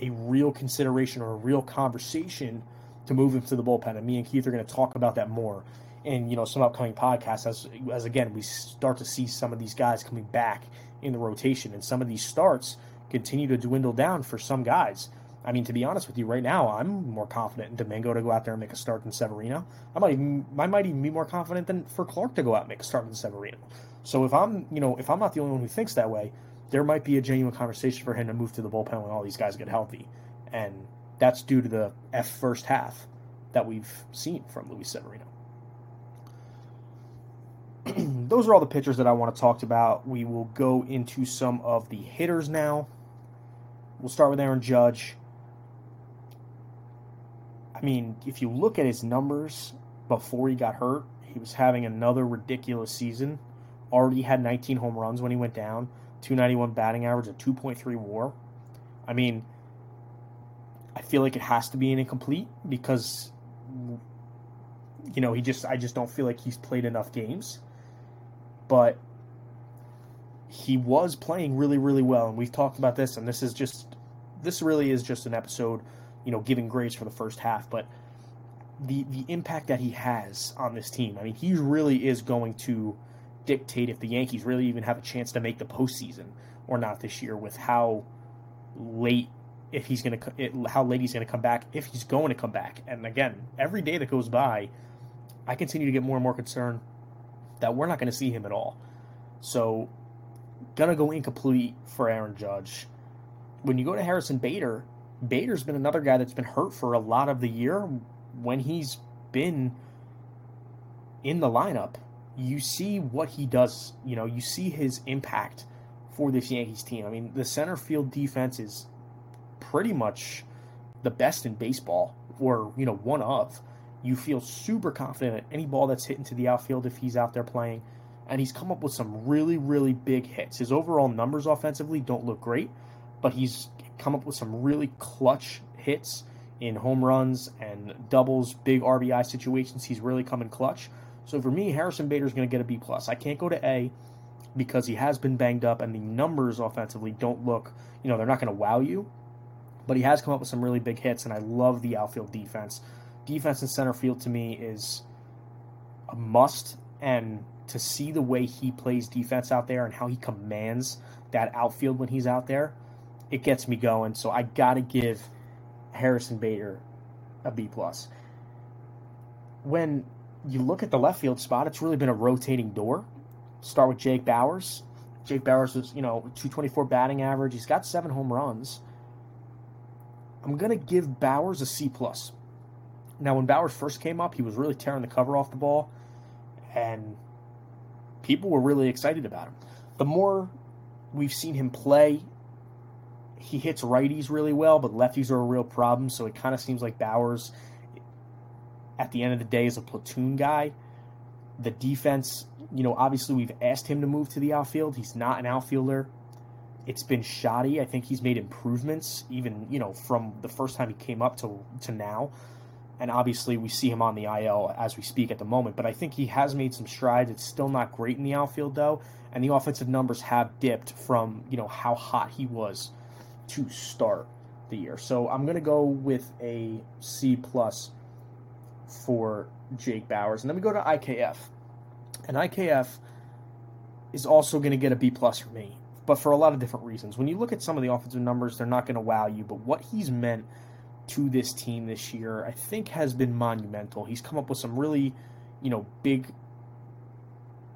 a 0.00 0.10
real 0.10 0.52
consideration 0.52 1.20
or 1.20 1.32
a 1.32 1.36
real 1.36 1.62
conversation 1.62 2.62
to 3.06 3.14
move 3.14 3.34
him 3.34 3.42
to 3.42 3.56
the 3.56 3.62
bullpen. 3.62 3.96
And 3.96 4.06
me 4.06 4.18
and 4.18 4.26
Keith 4.26 4.46
are 4.46 4.52
going 4.52 4.64
to 4.64 4.74
talk 4.74 4.94
about 4.94 5.16
that 5.16 5.28
more 5.28 5.64
in 6.04 6.30
you 6.30 6.36
know 6.36 6.44
some 6.44 6.62
upcoming 6.62 6.94
podcasts 6.94 7.44
as 7.44 7.68
as 7.92 8.04
again 8.04 8.32
we 8.32 8.40
start 8.40 8.96
to 8.96 9.04
see 9.04 9.26
some 9.26 9.52
of 9.52 9.58
these 9.58 9.74
guys 9.74 10.04
coming 10.04 10.22
back 10.24 10.62
in 11.02 11.12
the 11.12 11.18
rotation 11.18 11.72
and 11.72 11.84
some 11.84 12.02
of 12.02 12.08
these 12.08 12.24
starts 12.24 12.76
continue 13.10 13.46
to 13.48 13.56
dwindle 13.56 13.92
down 13.92 14.22
for 14.22 14.38
some 14.38 14.62
guys. 14.62 15.08
I 15.44 15.52
mean, 15.52 15.64
to 15.64 15.72
be 15.72 15.84
honest 15.84 16.08
with 16.08 16.18
you, 16.18 16.26
right 16.26 16.42
now 16.42 16.68
I'm 16.68 17.10
more 17.10 17.26
confident 17.26 17.70
in 17.70 17.76
Domingo 17.76 18.12
to 18.12 18.20
go 18.20 18.32
out 18.32 18.44
there 18.44 18.54
and 18.54 18.60
make 18.60 18.72
a 18.72 18.76
start 18.76 19.02
than 19.02 19.12
Severino. 19.12 19.66
I 19.94 19.98
might 19.98 20.12
even 20.12 20.44
I 20.58 20.66
might 20.66 20.86
even 20.86 21.00
be 21.00 21.10
more 21.10 21.24
confident 21.24 21.66
than 21.66 21.84
for 21.86 22.04
Clarke 22.04 22.34
to 22.34 22.42
go 22.42 22.54
out 22.54 22.62
and 22.62 22.68
make 22.68 22.80
a 22.80 22.84
start 22.84 23.06
than 23.06 23.14
Severino. 23.14 23.56
So 24.02 24.24
if 24.24 24.34
I'm 24.34 24.66
you 24.70 24.80
know 24.80 24.96
if 24.96 25.08
I'm 25.08 25.18
not 25.18 25.34
the 25.34 25.40
only 25.40 25.52
one 25.52 25.60
who 25.62 25.68
thinks 25.68 25.94
that 25.94 26.10
way, 26.10 26.32
there 26.70 26.84
might 26.84 27.04
be 27.04 27.16
a 27.16 27.22
genuine 27.22 27.54
conversation 27.54 28.04
for 28.04 28.14
him 28.14 28.26
to 28.26 28.34
move 28.34 28.52
to 28.54 28.62
the 28.62 28.68
bullpen 28.68 29.00
when 29.02 29.10
all 29.10 29.22
these 29.22 29.36
guys 29.36 29.56
get 29.56 29.68
healthy. 29.68 30.06
And 30.52 30.86
that's 31.18 31.42
due 31.42 31.62
to 31.62 31.68
the 31.68 31.92
F 32.12 32.28
first 32.38 32.66
half 32.66 33.06
that 33.52 33.64
we've 33.64 33.90
seen 34.12 34.44
from 34.48 34.70
Luis 34.70 34.90
Severino. 34.90 35.24
Those 38.28 38.46
are 38.46 38.52
all 38.52 38.60
the 38.60 38.66
pitchers 38.66 38.98
that 38.98 39.06
I 39.06 39.12
want 39.12 39.34
to 39.34 39.40
talk 39.40 39.62
about. 39.62 40.06
We 40.06 40.24
will 40.24 40.44
go 40.44 40.84
into 40.86 41.24
some 41.24 41.62
of 41.62 41.88
the 41.88 41.96
hitters 41.96 42.48
now. 42.48 42.86
We'll 44.00 44.10
start 44.10 44.30
with 44.30 44.38
Aaron 44.38 44.60
Judge. 44.60 45.16
I 47.74 47.80
mean, 47.80 48.16
if 48.26 48.42
you 48.42 48.50
look 48.50 48.78
at 48.78 48.84
his 48.84 49.02
numbers 49.02 49.72
before 50.08 50.48
he 50.50 50.54
got 50.54 50.74
hurt, 50.74 51.04
he 51.22 51.38
was 51.38 51.54
having 51.54 51.86
another 51.86 52.26
ridiculous 52.26 52.90
season. 52.90 53.38
Already 53.90 54.20
had 54.20 54.42
19 54.42 54.76
home 54.76 54.98
runs 54.98 55.22
when 55.22 55.30
he 55.30 55.36
went 55.36 55.54
down, 55.54 55.88
291 56.20 56.72
batting 56.72 57.06
average, 57.06 57.28
a 57.28 57.32
2.3 57.32 57.96
WAR. 57.96 58.34
I 59.06 59.14
mean, 59.14 59.42
I 60.94 61.00
feel 61.00 61.22
like 61.22 61.34
it 61.34 61.42
has 61.42 61.70
to 61.70 61.78
be 61.78 61.92
an 61.92 61.98
incomplete 61.98 62.48
because 62.68 63.32
you 65.14 65.22
know, 65.22 65.32
he 65.32 65.40
just 65.40 65.64
I 65.64 65.78
just 65.78 65.94
don't 65.94 66.10
feel 66.10 66.26
like 66.26 66.40
he's 66.40 66.58
played 66.58 66.84
enough 66.84 67.10
games. 67.12 67.60
But 68.68 68.98
he 70.48 70.76
was 70.76 71.14
playing 71.14 71.56
really 71.56 71.76
really 71.76 72.02
well 72.02 72.28
and 72.28 72.36
we've 72.36 72.52
talked 72.52 72.78
about 72.78 72.96
this 72.96 73.18
and 73.18 73.28
this 73.28 73.42
is 73.42 73.52
just 73.52 73.96
this 74.42 74.62
really 74.62 74.90
is 74.90 75.02
just 75.02 75.26
an 75.26 75.34
episode, 75.34 75.80
you 76.24 76.32
know, 76.32 76.40
giving 76.40 76.68
grace 76.68 76.94
for 76.94 77.04
the 77.04 77.10
first 77.10 77.38
half, 77.38 77.68
but 77.68 77.86
the 78.80 79.04
the 79.10 79.24
impact 79.28 79.66
that 79.68 79.80
he 79.80 79.90
has 79.90 80.54
on 80.56 80.74
this 80.74 80.90
team. 80.90 81.18
I 81.20 81.24
mean, 81.24 81.34
he 81.34 81.54
really 81.54 82.06
is 82.06 82.22
going 82.22 82.54
to 82.54 82.96
dictate 83.46 83.88
if 83.88 83.98
the 83.98 84.08
Yankees 84.08 84.44
really 84.44 84.66
even 84.66 84.82
have 84.84 84.98
a 84.98 85.00
chance 85.00 85.32
to 85.32 85.40
make 85.40 85.58
the 85.58 85.64
postseason 85.64 86.26
or 86.66 86.78
not 86.78 87.00
this 87.00 87.22
year 87.22 87.36
with 87.36 87.56
how 87.56 88.04
late 88.76 89.28
if 89.72 89.86
he's 89.86 90.02
going 90.02 90.18
to 90.18 90.68
how 90.68 90.84
late 90.84 91.00
he's 91.00 91.12
going 91.12 91.24
to 91.24 91.30
come 91.30 91.40
back 91.40 91.64
if 91.72 91.86
he's 91.86 92.04
going 92.04 92.28
to 92.28 92.34
come 92.34 92.50
back 92.50 92.82
and 92.86 93.04
again 93.04 93.46
every 93.58 93.82
day 93.82 93.98
that 93.98 94.06
goes 94.06 94.28
by 94.28 94.68
i 95.46 95.54
continue 95.54 95.86
to 95.86 95.92
get 95.92 96.02
more 96.02 96.16
and 96.16 96.22
more 96.22 96.32
concerned 96.32 96.80
that 97.60 97.74
we're 97.74 97.86
not 97.86 97.98
going 97.98 98.10
to 98.10 98.16
see 98.16 98.30
him 98.30 98.44
at 98.46 98.52
all. 98.52 98.76
So 99.40 99.88
gonna 100.74 100.96
go 100.96 101.10
incomplete 101.10 101.74
for 101.84 102.08
aaron 102.08 102.36
judge. 102.36 102.86
When 103.62 103.78
you 103.78 103.84
go 103.84 103.94
to 103.94 104.02
harrison 104.02 104.38
bader 104.38 104.84
bader's 105.26 105.64
been 105.64 105.74
another 105.74 106.00
guy 106.00 106.16
that's 106.16 106.32
been 106.32 106.44
hurt 106.44 106.72
for 106.72 106.92
a 106.92 106.98
lot 106.98 107.28
of 107.28 107.40
the 107.40 107.48
year 107.48 107.80
when 108.40 108.60
he's 108.60 108.98
been 109.32 109.74
in 111.24 111.40
the 111.40 111.48
lineup. 111.48 111.94
You 112.36 112.60
see 112.60 113.00
what 113.00 113.30
he 113.30 113.46
does 113.46 113.92
you 114.04 114.16
know 114.16 114.24
you 114.24 114.40
see 114.40 114.70
his 114.70 115.00
impact 115.06 115.64
for 116.12 116.30
this 116.30 116.50
yankees 116.50 116.82
team. 116.82 117.06
I 117.06 117.10
mean 117.10 117.32
the 117.34 117.44
center 117.44 117.76
field 117.76 118.10
defense 118.10 118.58
is 118.58 118.86
pretty 119.60 119.92
much 119.92 120.44
the 121.02 121.10
best 121.10 121.46
in 121.46 121.54
baseball, 121.54 122.14
or 122.38 122.72
you 122.76 122.86
know, 122.86 122.96
one 122.96 123.22
of. 123.22 123.60
You 124.02 124.16
feel 124.16 124.40
super 124.40 124.90
confident 124.90 125.38
at 125.38 125.44
any 125.52 125.66
ball 125.66 125.86
that's 125.86 126.06
hit 126.06 126.18
into 126.18 126.34
the 126.34 126.48
outfield 126.48 126.86
if 126.86 126.96
he's 126.96 127.16
out 127.16 127.32
there 127.32 127.44
playing, 127.44 127.82
and 128.28 128.40
he's 128.40 128.52
come 128.52 128.70
up 128.70 128.82
with 128.82 128.92
some 128.92 129.26
really, 129.26 129.58
really 129.58 129.92
big 129.92 130.26
hits. 130.26 130.58
His 130.58 130.72
overall 130.72 131.08
numbers 131.08 131.46
offensively 131.46 132.00
don't 132.00 132.24
look 132.24 132.40
great, 132.40 132.70
but 133.20 133.32
he's 133.32 133.68
come 133.98 134.14
up 134.14 134.24
with 134.24 134.36
some 134.36 134.62
really 134.62 134.90
clutch 134.98 135.60
hits 135.76 136.24
in 136.60 136.76
home 136.76 137.04
runs 137.04 137.50
and 137.60 137.94
doubles, 138.08 138.54
big 138.54 138.82
RBI 138.82 139.24
situations. 139.26 139.84
He's 139.84 140.00
really 140.00 140.24
come 140.24 140.42
in 140.42 140.48
clutch. 140.48 140.90
So 141.24 141.40
for 141.40 141.50
me, 141.50 141.72
Harrison 141.72 142.08
Bader 142.08 142.26
is 142.26 142.32
going 142.32 142.48
to 142.48 142.50
get 142.50 142.60
a 142.60 142.64
B 142.64 142.78
plus. 142.80 143.08
I 143.08 143.14
can't 143.14 143.38
go 143.38 143.48
to 143.48 143.64
A 143.66 143.90
because 144.56 144.86
he 144.86 144.94
has 144.94 145.18
been 145.18 145.36
banged 145.36 145.64
up, 145.64 145.80
and 145.80 145.94
the 145.94 145.98
numbers 145.98 146.58
offensively 146.60 147.10
don't 147.12 147.44
look, 147.44 147.72
you 148.02 148.10
know, 148.10 148.16
they're 148.16 148.26
not 148.26 148.40
going 148.40 148.52
to 148.52 148.58
wow 148.58 148.80
you 148.80 149.10
but 149.88 149.96
he 149.96 150.04
has 150.04 150.20
come 150.20 150.34
up 150.34 150.38
with 150.38 150.48
some 150.48 150.62
really 150.62 150.78
big 150.78 151.00
hits, 151.00 151.24
and 151.24 151.32
I 151.32 151.38
love 151.38 151.82
the 151.82 151.96
outfield 151.96 152.30
defense. 152.30 152.82
Defense 153.28 153.60
in 153.60 153.68
center 153.68 153.92
field 153.92 154.22
to 154.22 154.30
me 154.30 154.54
is 154.54 155.02
a 156.08 156.16
must, 156.16 156.78
and 157.02 157.44
to 157.66 157.78
see 157.78 158.10
the 158.10 158.22
way 158.22 158.46
he 158.46 158.72
plays 158.72 159.06
defense 159.06 159.52
out 159.52 159.68
there 159.68 159.84
and 159.84 159.92
how 159.92 160.06
he 160.06 160.16
commands 160.16 160.96
that 161.32 161.54
outfield 161.54 161.98
when 161.98 162.08
he's 162.08 162.26
out 162.26 162.46
there, 162.46 162.72
it 163.30 163.42
gets 163.42 163.68
me 163.68 163.76
going. 163.76 164.14
So 164.14 164.30
I 164.30 164.44
got 164.44 164.74
to 164.74 164.80
give 164.80 165.20
Harrison 165.92 166.38
Bader 166.38 166.80
a 167.44 167.50
B 167.50 167.68
plus. 167.70 168.08
When 169.62 170.06
you 170.48 170.62
look 170.62 170.82
at 170.82 170.90
the 170.90 170.98
left 170.98 171.20
field 171.20 171.38
spot, 171.38 171.66
it's 171.66 171.82
really 171.82 171.98
been 171.98 172.08
a 172.08 172.14
rotating 172.14 172.70
door. 172.70 173.04
Start 173.60 173.90
with 173.90 173.98
Jake 173.98 174.24
Bauers. 174.24 174.84
Jake 175.26 175.44
Bauers 175.44 175.76
is, 175.76 175.92
you 175.94 176.00
know, 176.00 176.20
224 176.36 176.86
batting 176.86 177.20
average. 177.20 177.52
He's 177.52 177.66
got 177.66 177.84
seven 177.84 178.10
home 178.10 178.32
runs. 178.32 178.80
I'm 180.42 180.56
gonna 180.56 180.76
give 180.76 181.20
Bauers 181.20 181.60
a 181.60 181.66
C 181.66 181.90
plus. 181.90 182.32
Now, 183.20 183.34
when 183.34 183.46
Bauers 183.46 183.72
first 183.72 184.00
came 184.00 184.20
up, 184.20 184.34
he 184.34 184.42
was 184.42 184.54
really 184.54 184.74
tearing 184.74 185.02
the 185.02 185.08
cover 185.08 185.36
off 185.36 185.50
the 185.50 185.56
ball, 185.56 185.90
and 186.74 187.16
people 188.22 188.50
were 188.50 188.60
really 188.60 188.88
excited 188.88 189.26
about 189.26 189.48
him. 189.48 189.54
The 189.96 190.04
more 190.04 190.48
we've 191.12 191.32
seen 191.32 191.54
him 191.54 191.70
play, 191.70 192.22
he 193.38 193.58
hits 193.58 193.82
righties 193.82 194.30
really 194.30 194.52
well, 194.52 194.78
but 194.78 194.92
lefties 194.92 195.30
are 195.30 195.38
a 195.38 195.44
real 195.44 195.64
problem. 195.64 196.10
So 196.10 196.26
it 196.26 196.34
kind 196.34 196.54
of 196.54 196.60
seems 196.60 196.82
like 196.82 196.98
Bauers, 196.98 197.50
at 198.98 199.10
the 199.12 199.22
end 199.22 199.32
of 199.32 199.38
the 199.38 199.44
day, 199.44 199.66
is 199.66 199.76
a 199.76 199.82
platoon 199.82 200.36
guy. 200.36 200.72
The 201.58 201.70
defense, 201.70 202.46
you 202.72 202.84
know, 202.84 202.94
obviously 202.94 203.34
we've 203.34 203.52
asked 203.60 203.88
him 203.88 204.00
to 204.02 204.06
move 204.06 204.28
to 204.30 204.40
the 204.40 204.52
outfield. 204.52 204.96
He's 204.96 205.16
not 205.16 205.40
an 205.40 205.46
outfielder. 205.46 206.08
It's 206.86 207.02
been 207.02 207.22
shoddy. 207.22 207.80
I 207.80 207.84
think 207.84 208.04
he's 208.04 208.22
made 208.22 208.36
improvements, 208.36 209.24
even 209.28 209.66
you 209.70 209.78
know, 209.78 209.92
from 209.92 210.34
the 210.40 210.48
first 210.48 210.76
time 210.76 210.88
he 210.88 210.94
came 210.94 211.20
up 211.20 211.36
to 211.38 211.58
to 211.82 211.92
now. 211.92 212.30
And 213.00 213.10
obviously, 213.10 213.56
we 213.56 213.68
see 213.68 213.90
him 213.90 214.02
on 214.02 214.14
the 214.14 214.24
IL 214.24 214.74
as 214.76 214.96
we 214.96 215.02
speak 215.02 215.30
at 215.30 215.38
the 215.38 215.44
moment. 215.44 215.76
But 215.76 215.86
I 215.86 215.92
think 215.92 216.14
he 216.14 216.26
has 216.26 216.54
made 216.54 216.74
some 216.74 216.86
strides. 216.86 217.30
It's 217.30 217.44
still 217.44 217.68
not 217.68 217.92
great 217.92 218.16
in 218.16 218.24
the 218.24 218.34
outfield, 218.34 218.74
though. 218.74 219.00
And 219.32 219.44
the 219.44 219.52
offensive 219.52 219.88
numbers 219.88 220.22
have 220.22 220.58
dipped 220.58 220.92
from 220.92 221.44
you 221.50 221.56
know 221.56 221.68
how 221.68 221.94
hot 221.94 222.30
he 222.30 222.46
was 222.46 222.90
to 223.48 223.68
start 223.68 224.26
the 224.70 224.76
year. 224.76 224.98
So 224.98 225.28
I'm 225.28 225.44
going 225.44 225.54
to 225.56 225.60
go 225.60 225.82
with 225.82 226.30
a 226.40 226.80
C 227.00 227.36
plus 227.36 227.90
for 229.06 229.48
Jake 229.76 230.08
Bauers, 230.08 230.42
and 230.42 230.50
then 230.50 230.56
we 230.56 230.62
go 230.62 230.72
to 230.72 230.80
IKF, 230.80 231.36
and 232.26 232.36
IKF 232.36 232.88
is 234.12 234.24
also 234.24 234.58
going 234.58 234.70
to 234.70 234.76
get 234.76 234.92
a 234.92 234.96
B 234.96 235.10
plus 235.10 235.38
for 235.38 235.50
me, 235.50 235.76
but 236.06 236.16
for 236.16 236.32
a 236.32 236.36
lot 236.36 236.52
of 236.52 236.58
different 236.58 236.86
reasons. 236.86 237.18
When 237.18 237.28
you 237.28 237.38
look 237.38 237.52
at 237.52 237.62
some 237.62 237.76
of 237.76 237.82
the 237.82 237.92
offensive 237.92 238.20
numbers, 238.20 238.56
they're 238.56 238.66
not 238.66 238.86
going 238.86 238.94
to 238.94 239.00
wow 239.00 239.26
you, 239.26 239.44
but 239.44 239.60
what 239.60 239.82
he's 239.92 240.10
meant 240.10 240.46
to 241.08 241.28
this 241.28 241.52
team 241.52 241.86
this 241.86 242.12
year, 242.12 242.44
I 242.44 242.52
think, 242.52 242.88
has 242.88 243.14
been 243.14 243.34
monumental. 243.34 244.04
He's 244.04 244.20
come 244.20 244.38
up 244.38 244.48
with 244.48 244.58
some 244.58 244.78
really, 244.78 245.14
you 245.62 245.70
know, 245.70 245.86
big 246.02 246.32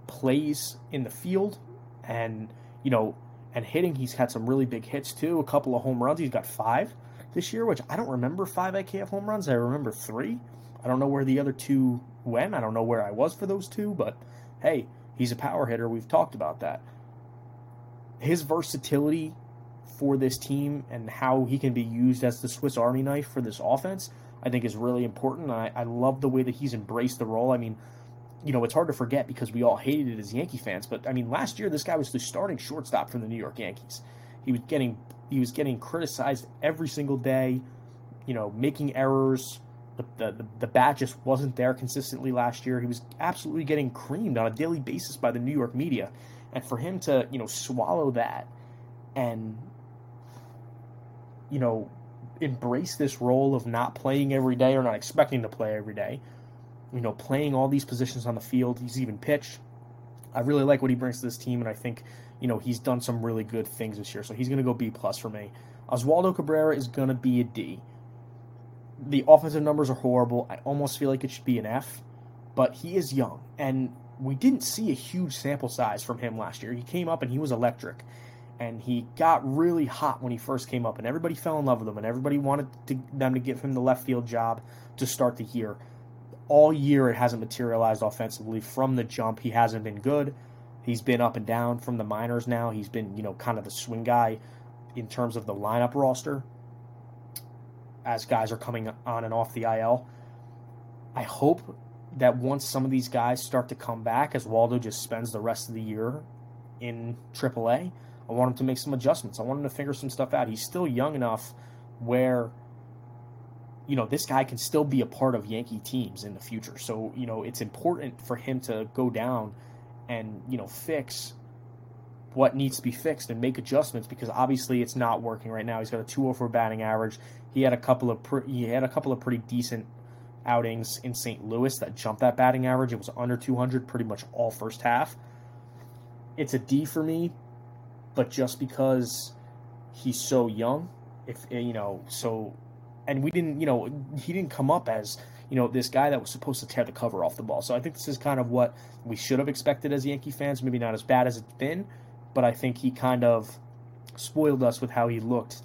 plays 0.07 0.77
in 0.91 1.05
the 1.05 1.11
field, 1.11 1.59
and 2.05 2.53
you 2.83 2.91
know 2.91 3.17
and 3.55 3.65
hitting. 3.65 3.95
He's 3.95 4.15
had 4.15 4.31
some 4.31 4.49
really 4.49 4.67
big 4.67 4.85
hits 4.85 5.13
too. 5.13 5.41
A 5.41 5.45
couple 5.45 5.75
of 5.75 5.83
home 5.83 6.03
runs. 6.03 6.19
He's 6.19 6.31
got 6.31 6.47
five 6.47 6.95
this 7.35 7.53
year, 7.53 7.65
which 7.65 7.81
I 7.89 7.97
don't 7.97 8.09
remember 8.09 8.47
five 8.47 8.75
IKF 8.75 9.09
home 9.09 9.29
runs. 9.29 9.49
I 9.49 9.55
remember 9.55 9.93
three. 9.93 10.39
I 10.85 10.89
don't 10.89 10.99
know 10.99 11.07
where 11.07 11.25
the 11.25 11.39
other 11.39 11.53
two 11.53 12.01
went. 12.25 12.55
I 12.55 12.61
don't 12.61 12.75
know 12.75 12.83
where 12.83 13.05
I 13.05 13.11
was 13.11 13.35
for 13.35 13.47
those 13.47 13.69
two, 13.69 13.95
but 13.95 14.17
hey, 14.61 14.87
he's 15.17 15.33
a 15.33 15.37
power 15.37 15.67
hitter. 15.67 15.89
We've 15.89 16.09
talked 16.09 16.35
about 16.35 16.61
that. 16.61 16.83
His 18.19 18.43
versatility 18.43 19.35
for 19.99 20.17
this 20.17 20.39
team 20.39 20.85
and 20.91 21.09
how 21.09 21.45
he 21.45 21.59
can 21.59 21.73
be 21.73 21.83
used 21.83 22.25
as 22.25 22.41
the 22.41 22.49
Swiss 22.49 22.77
Army 22.77 23.03
knife 23.03 23.29
for 23.29 23.41
this 23.41 23.61
offense, 23.63 24.11
I 24.43 24.51
think 24.51 24.65
is 24.65 24.77
really 24.77 25.05
important. 25.05 25.51
I, 25.51 25.71
I 25.75 25.85
love 25.85 26.21
the 26.21 26.29
way 26.29 26.43
that 26.43 26.55
he's 26.55 26.75
embraced 26.75 27.19
the 27.19 27.27
role. 27.27 27.53
I 27.53 27.57
mean, 27.57 27.77
you 28.45 28.53
know, 28.53 28.65
it's 28.65 28.75
hard 28.75 28.89
to 28.89 28.93
forget 28.93 29.27
because 29.27 29.53
we 29.53 29.63
all 29.63 29.77
hated 29.77 30.09
it 30.09 30.19
as 30.19 30.35
Yankee 30.35 30.59
fans. 30.59 30.87
But 30.87 31.07
I 31.09 31.13
mean, 31.13 31.31
last 31.31 31.59
year 31.59 31.71
this 31.71 31.85
guy 31.85 31.97
was 31.97 32.11
the 32.11 32.19
starting 32.19 32.59
shortstop 32.59 33.11
for 33.11 33.19
the 33.19 33.29
New 33.29 33.37
York 33.37 33.59
Yankees. 33.59 34.03
He 34.45 34.53
was 34.53 34.61
getting 34.67 34.99
he 35.31 35.39
was 35.39 35.53
getting 35.53 35.79
criticized 35.79 36.47
every 36.63 36.89
single 36.89 37.17
day. 37.17 37.61
You 38.27 38.35
know, 38.35 38.51
making 38.51 38.97
errors. 38.97 39.61
The, 39.97 40.33
the, 40.33 40.47
the 40.59 40.67
bat 40.67 40.97
just 40.97 41.17
wasn't 41.25 41.55
there 41.55 41.75
consistently 41.75 42.33
last 42.33 42.65
year. 42.65 42.81
He 42.81 42.87
was 42.87 43.03
absolutely 43.21 43.65
getting 43.65 43.91
creamed 43.91 44.39
on 44.39 44.47
a 44.47 44.51
daily 44.51 44.81
basis 44.81 45.19
by 45.19 45.33
the 45.33 45.39
New 45.39 45.53
York 45.53 45.75
media. 45.75 46.11
And 46.55 46.65
for 46.65 46.79
him 46.79 46.99
to, 47.01 47.29
you 47.31 47.39
know, 47.39 47.47
swallow 47.47 48.11
that 48.13 48.49
and, 49.15 49.59
you 51.53 51.59
know, 51.59 51.91
embrace 52.41 52.97
this 52.97 53.21
role 53.21 53.55
of 53.55 53.67
not 53.67 53.95
playing 53.95 54.33
every 54.33 54.57
day 54.57 54.75
or 54.75 54.83
not 54.83 54.95
expecting 54.95 55.43
to 55.43 55.49
play 55.49 55.77
every 55.77 55.95
day, 55.95 56.21
you 56.93 57.01
know, 57.01 57.13
playing 57.13 57.55
all 57.55 57.69
these 57.69 57.85
positions 57.85 58.27
on 58.27 58.35
the 58.35 58.41
field. 58.41 58.81
He's 58.81 59.01
even 59.01 59.19
pitched. 59.19 59.61
I 60.35 60.41
really 60.41 60.65
like 60.65 60.81
what 60.81 60.91
he 60.91 60.95
brings 60.95 61.21
to 61.21 61.27
this 61.27 61.37
team, 61.37 61.61
and 61.61 61.69
I 61.69 61.75
think 61.75 62.03
you 62.41 62.49
know 62.49 62.59
he's 62.59 62.79
done 62.79 63.03
some 63.03 63.25
really 63.25 63.45
good 63.45 63.69
things 63.69 63.99
this 63.99 64.13
year. 64.15 64.25
So 64.25 64.33
he's 64.33 64.49
going 64.49 64.57
to 64.57 64.65
go 64.65 64.73
B 64.73 64.91
plus 64.91 65.19
for 65.19 65.29
me. 65.29 65.53
Oswaldo 65.91 66.35
Cabrera 66.35 66.75
is 66.75 66.89
going 66.89 67.09
to 67.09 67.15
be 67.15 67.41
a 67.41 67.45
D. 67.45 67.81
The 68.99 69.25
offensive 69.29 69.63
numbers 69.63 69.91
are 69.91 69.95
horrible. 69.95 70.47
I 70.49 70.57
almost 70.65 70.99
feel 70.99 71.11
like 71.11 71.23
it 71.23 71.31
should 71.31 71.45
be 71.45 71.59
an 71.59 71.67
F, 71.67 72.03
but 72.55 72.75
he 72.75 72.97
is 72.97 73.13
young, 73.13 73.41
and 73.59 73.95
we 74.19 74.35
didn't 74.35 74.63
see 74.63 74.91
a 74.91 74.95
huge 74.95 75.37
sample 75.37 75.69
size 75.69 76.03
from 76.03 76.17
him 76.17 76.39
last 76.39 76.63
year. 76.63 76.73
He 76.73 76.83
came 76.83 77.11
up 77.11 77.21
and 77.21 77.31
he 77.31 77.39
was 77.39 77.53
electric, 77.53 78.05
and 78.63 78.81
he 78.81 79.07
got 79.17 79.41
really 79.45 79.87
hot 79.87 80.23
when 80.23 80.33
he 80.33 80.39
first 80.39 80.69
came 80.69 80.87
up, 80.87 80.99
and 80.99 81.07
everybody 81.07 81.35
fell 81.35 81.59
in 81.59 81.65
love 81.65 81.81
with 81.81 81.89
him, 81.89 81.97
and 81.97 82.07
everybody 82.07 82.39
wanted 82.39 82.67
to, 82.87 82.99
them 83.13 83.35
to 83.35 83.41
give 83.41 83.61
him 83.61 83.73
the 83.73 83.81
left 83.81 84.05
field 84.05 84.27
job 84.27 84.61
to 84.97 85.07
start 85.07 85.37
the 85.37 85.45
year 85.45 85.77
all 86.53 86.71
year 86.71 87.09
it 87.09 87.17
hasn't 87.17 87.41
materialized 87.41 88.03
offensively 88.03 88.61
from 88.61 88.95
the 88.95 89.05
jump. 89.05 89.41
He 89.41 89.49
hasn't 89.49 89.85
been 89.85 90.01
good. 90.01 90.35
He's 90.83 91.01
been 91.01 91.23
up 91.23 91.37
and 91.37 91.47
down 91.47 91.79
from 91.79 91.97
the 91.97 92.05
minors 92.05 92.47
now. 92.47 92.71
He's 92.71 92.91
been, 92.91 93.17
you 93.17 93.23
know, 93.23 93.33
kind 93.33 93.57
of 93.57 93.65
the 93.65 93.71
swing 93.71 94.05
guy 94.05 94.39
in 94.95 95.09
terms 95.09 95.37
of 95.37 95.47
the 95.47 95.55
lineup 95.55 95.95
roster 95.95 96.45
as 98.05 98.27
guys 98.27 98.53
are 98.53 98.59
coming 98.59 98.91
on 99.07 99.25
and 99.25 99.33
off 99.33 99.55
the 99.55 99.63
IL. 99.63 100.07
I 101.15 101.23
hope 101.23 101.79
that 102.19 102.37
once 102.37 102.69
some 102.69 102.85
of 102.85 102.91
these 102.91 103.09
guys 103.09 103.43
start 103.43 103.71
to 103.71 103.75
come 103.75 104.03
back, 104.03 104.35
Oswaldo 104.35 104.79
just 104.79 105.03
spends 105.03 105.33
the 105.33 105.41
rest 105.41 105.71
of 105.71 105.75
the 105.75 105.81
year 105.81 106.23
in 106.81 107.17
AAA, 107.33 107.93
I 108.29 108.33
want 108.33 108.53
him 108.53 108.57
to 108.59 108.65
make 108.65 108.79
some 108.79 108.95
adjustments. 108.95 109.41
I 109.41 109.43
want 109.43 109.61
him 109.61 109.65
to 109.65 109.75
figure 109.75 109.95
some 109.95 110.11
stuff 110.11 110.35
out. 110.35 110.49
He's 110.49 110.65
still 110.65 110.87
young 110.87 111.15
enough 111.15 111.55
where 111.99 112.51
you 113.87 113.97
know, 113.97 114.07
this 114.07 114.27
guy 114.27 114.45
can 114.45 114.59
still 114.59 114.85
be 114.85 115.01
a 115.01 115.07
part 115.07 115.35
of 115.35 115.47
Yankee 115.47 115.81
teams 115.81 116.25
in 116.25 116.35
the 116.35 116.41
future. 116.41 116.79
So, 116.79 117.13
you 117.17 117.27
know, 117.27 117.43
it's 117.43 117.61
important 117.61 118.25
for 118.27 118.37
him 118.37 118.61
to 118.61 118.89
go 118.95 119.11
down 119.11 119.55
and, 120.09 120.43
you 120.49 120.57
know, 120.57 120.67
fix 120.67 121.35
what 122.35 122.57
needs 122.57 122.77
to 122.77 122.83
be 122.83 122.93
fixed 122.93 123.29
and 123.29 123.41
make 123.41 123.59
adjustments 123.59 124.09
because 124.09 124.31
obviously 124.31 124.81
it's 124.81 124.97
not 124.97 125.21
working 125.21 125.51
right 125.51 125.67
now. 125.67 125.81
He's 125.81 125.91
got 125.91 126.01
a 126.01 126.05
204 126.05 126.49
batting 126.49 126.83
average. 126.83 127.19
He 127.53 127.63
had 127.63 127.73
a 127.73 127.77
couple 127.77 128.11
of 128.11 128.23
pre- 128.23 128.51
he 128.51 128.65
had 128.65 128.85
a 128.85 128.89
couple 128.89 129.13
of 129.13 129.21
pretty 129.21 129.39
decent 129.39 129.87
outings 130.47 130.99
in 131.03 131.15
St. 131.15 131.45
Louis 131.45 131.77
that 131.81 131.95
jumped 131.95 132.21
that 132.21 132.37
batting 132.37 132.67
average. 132.67 132.93
It 132.93 132.97
was 132.97 133.11
under 133.17 133.37
200 133.37 133.87
pretty 133.87 134.05
much 134.05 134.25
all 134.33 134.51
first 134.51 134.81
half. 134.83 135.17
It's 136.37 136.55
a 136.55 136.59
D 136.59 136.87
for 136.87 137.03
me, 137.03 137.31
but 138.15 138.31
just 138.31 138.59
because 138.59 139.33
he's 139.93 140.21
so 140.21 140.47
young, 140.49 140.89
if 141.27 141.47
eh, 141.51 141.59
you 141.59 141.73
know, 141.73 142.05
so 142.09 142.57
and 143.07 143.23
we 143.23 143.31
didn't, 143.31 143.61
you 143.61 143.67
know, 143.67 143.89
he 144.19 144.33
didn't 144.33 144.51
come 144.51 144.71
up 144.71 144.89
as 144.89 145.19
you 145.51 145.57
know 145.57 145.69
this 145.69 145.89
guy 145.89 146.11
that 146.11 146.21
was 146.21 146.31
supposed 146.31 146.61
to 146.61 146.67
tear 146.67 146.85
the 146.85 146.93
cover 146.93 147.25
off 147.25 147.37
the 147.37 147.43
ball. 147.43 147.63
So 147.63 147.75
I 147.75 147.81
think 147.81 147.95
this 147.95 148.09
is 148.09 148.19
kind 148.19 148.41
of 148.41 148.51
what 148.51 148.77
we 149.05 149.17
should 149.17 149.39
have 149.39 149.49
expected 149.49 149.93
as 149.93 150.07
Yankee 150.07 150.31
fans. 150.31 150.63
Maybe 150.63 150.79
not 150.79 150.95
as 150.95 151.03
bad 151.03 151.27
as 151.27 151.37
it's 151.37 151.53
been, 151.55 151.87
but 152.35 152.45
I 152.45 152.53
think 152.53 152.79
he 152.79 152.91
kind 152.91 153.25
of 153.25 153.59
spoiled 154.17 154.63
us 154.63 154.81
with 154.81 154.91
how 154.91 155.09
he 155.09 155.21
looked 155.21 155.63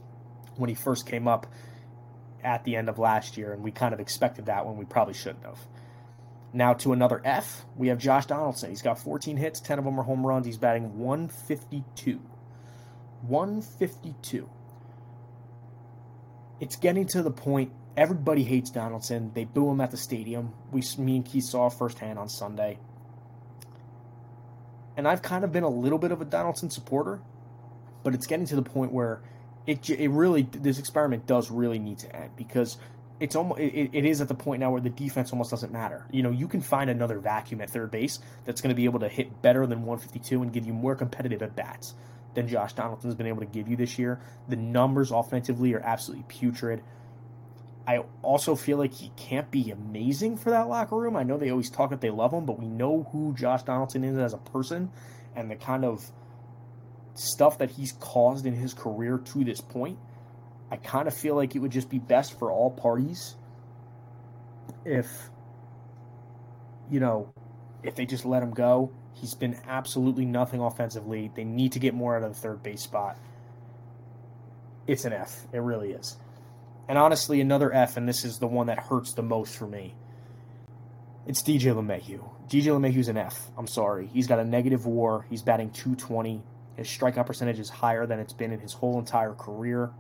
when 0.55 0.69
he 0.69 0.75
first 0.75 1.05
came 1.05 1.27
up 1.27 1.47
at 2.43 2.63
the 2.63 2.75
end 2.75 2.89
of 2.89 2.99
last 2.99 3.37
year, 3.37 3.53
and 3.53 3.63
we 3.63 3.71
kind 3.71 3.93
of 3.93 3.99
expected 3.99 4.45
that 4.45 4.65
when 4.65 4.77
we 4.77 4.85
probably 4.85 5.13
shouldn't 5.13 5.43
have. 5.43 5.59
Now 6.53 6.73
to 6.75 6.93
another 6.93 7.21
F, 7.23 7.65
we 7.75 7.89
have 7.89 7.97
Josh 7.97 8.25
Donaldson. 8.25 8.69
He's 8.69 8.81
got 8.81 8.99
14 8.99 9.37
hits, 9.37 9.59
10 9.59 9.79
of 9.79 9.85
them 9.85 9.99
are 9.99 10.03
home 10.03 10.25
runs. 10.25 10.45
He's 10.45 10.57
batting 10.57 10.97
152. 10.97 12.21
152 13.23 14.49
it's 16.59 16.75
getting 16.75 17.05
to 17.07 17.21
the 17.21 17.31
point 17.31 17.71
everybody 17.95 18.43
hates 18.43 18.69
Donaldson. 18.69 19.31
They 19.33 19.45
boo 19.45 19.69
him 19.69 19.81
at 19.81 19.91
the 19.91 19.97
stadium. 19.97 20.53
We, 20.71 20.83
me 20.97 21.17
and 21.17 21.25
Keith 21.25 21.45
saw 21.45 21.69
firsthand 21.69 22.19
on 22.19 22.29
Sunday. 22.29 22.79
And 24.95 25.07
I've 25.07 25.21
kind 25.21 25.43
of 25.43 25.51
been 25.51 25.63
a 25.63 25.69
little 25.69 25.99
bit 25.99 26.11
of 26.11 26.21
a 26.21 26.25
Donaldson 26.25 26.69
supporter, 26.69 27.21
but 28.03 28.13
it's 28.15 28.25
getting 28.25 28.47
to 28.47 28.55
the 28.55 28.63
point 28.63 28.91
where 28.91 29.21
it, 29.67 29.87
it 29.89 30.09
really 30.09 30.47
this 30.51 30.79
experiment 30.79 31.27
does 31.27 31.51
really 31.51 31.77
need 31.77 31.99
to 31.99 32.15
end 32.15 32.31
because 32.35 32.77
it's 33.19 33.35
almost 33.35 33.59
it, 33.59 33.91
it 33.93 34.05
is 34.05 34.21
at 34.21 34.27
the 34.27 34.33
point 34.33 34.61
now 34.61 34.71
where 34.71 34.81
the 34.81 34.89
defense 34.89 35.31
almost 35.31 35.51
doesn't 35.51 35.71
matter. 35.71 36.07
You 36.11 36.23
know, 36.23 36.31
you 36.31 36.47
can 36.47 36.61
find 36.61 36.89
another 36.89 37.19
vacuum 37.19 37.61
at 37.61 37.69
third 37.69 37.91
base 37.91 38.19
that's 38.45 38.61
going 38.61 38.69
to 38.69 38.75
be 38.75 38.85
able 38.85 39.01
to 39.01 39.09
hit 39.09 39.41
better 39.43 39.67
than 39.67 39.83
152 39.83 40.41
and 40.41 40.51
give 40.51 40.65
you 40.65 40.73
more 40.73 40.95
competitive 40.95 41.43
at 41.43 41.55
bats 41.55 41.93
than 42.37 42.47
Josh 42.47 42.73
Donaldson's 42.73 43.15
been 43.15 43.25
able 43.25 43.39
to 43.39 43.47
give 43.47 43.67
you 43.67 43.75
this 43.75 43.97
year. 43.97 44.21
The 44.47 44.55
numbers 44.55 45.09
offensively 45.09 45.73
are 45.73 45.79
absolutely 45.79 46.25
putrid. 46.27 46.83
I 47.87 48.03
also 48.21 48.55
feel 48.55 48.77
like 48.77 48.93
he 48.93 49.11
can't 49.17 49.49
be 49.49 49.71
amazing 49.71 50.37
for 50.37 50.51
that 50.51 50.69
locker 50.69 50.95
room. 50.95 51.15
I 51.15 51.23
know 51.23 51.37
they 51.37 51.49
always 51.49 51.71
talk 51.71 51.89
that 51.89 51.99
they 51.99 52.11
love 52.11 52.31
him, 52.31 52.45
but 52.45 52.59
we 52.59 52.67
know 52.67 53.09
who 53.11 53.33
Josh 53.33 53.63
Donaldson 53.63 54.03
is 54.03 54.19
as 54.19 54.33
a 54.33 54.37
person 54.37 54.91
and 55.35 55.49
the 55.49 55.55
kind 55.55 55.83
of 55.83 56.11
stuff 57.15 57.57
that 57.57 57.71
he's 57.71 57.93
caused 57.93 58.45
in 58.45 58.53
his 58.53 58.75
career 58.75 59.17
to 59.17 59.43
this 59.43 59.59
point. 59.59 59.97
I 60.69 60.75
kind 60.75 61.07
of 61.07 61.15
feel 61.15 61.35
like 61.35 61.55
it 61.55 61.59
would 61.59 61.71
just 61.71 61.89
be 61.89 61.97
best 61.97 62.37
for 62.37 62.51
all 62.51 62.69
parties 62.69 63.35
if, 64.85 65.31
you 66.91 66.99
know, 66.99 67.33
if 67.81 67.95
they 67.95 68.05
just 68.05 68.25
let 68.25 68.43
him 68.43 68.51
go 68.51 68.91
He's 69.19 69.33
been 69.33 69.57
absolutely 69.67 70.25
nothing 70.25 70.61
offensively. 70.61 71.31
They 71.33 71.43
need 71.43 71.71
to 71.73 71.79
get 71.79 71.93
more 71.93 72.15
out 72.15 72.23
of 72.23 72.33
the 72.33 72.39
third 72.39 72.61
base 72.61 72.81
spot. 72.81 73.17
It's 74.85 75.05
an 75.05 75.13
F. 75.13 75.45
It 75.51 75.59
really 75.59 75.91
is. 75.91 76.17
And 76.87 76.97
honestly, 76.97 77.41
another 77.41 77.73
F, 77.73 77.97
and 77.97 78.07
this 78.07 78.23
is 78.23 78.37
the 78.39 78.47
one 78.47 78.67
that 78.67 78.79
hurts 78.79 79.13
the 79.13 79.23
most 79.23 79.57
for 79.57 79.67
me. 79.67 79.95
It's 81.25 81.43
DJ 81.43 81.73
LeMahieu. 81.73 82.23
DJ 82.47 82.67
LeMahieu's 82.67 83.09
an 83.09 83.17
F. 83.17 83.51
I'm 83.57 83.67
sorry. 83.67 84.07
He's 84.07 84.27
got 84.27 84.39
a 84.39 84.45
negative 84.45 84.85
war. 84.85 85.25
He's 85.29 85.41
batting 85.41 85.71
220. 85.71 86.41
His 86.77 86.87
strikeout 86.87 87.25
percentage 87.25 87.59
is 87.59 87.69
higher 87.69 88.05
than 88.05 88.19
it's 88.19 88.31
been 88.31 88.53
in 88.53 88.59
his 88.59 88.71
whole 88.71 88.99
entire 88.99 89.33
career. 89.33 89.91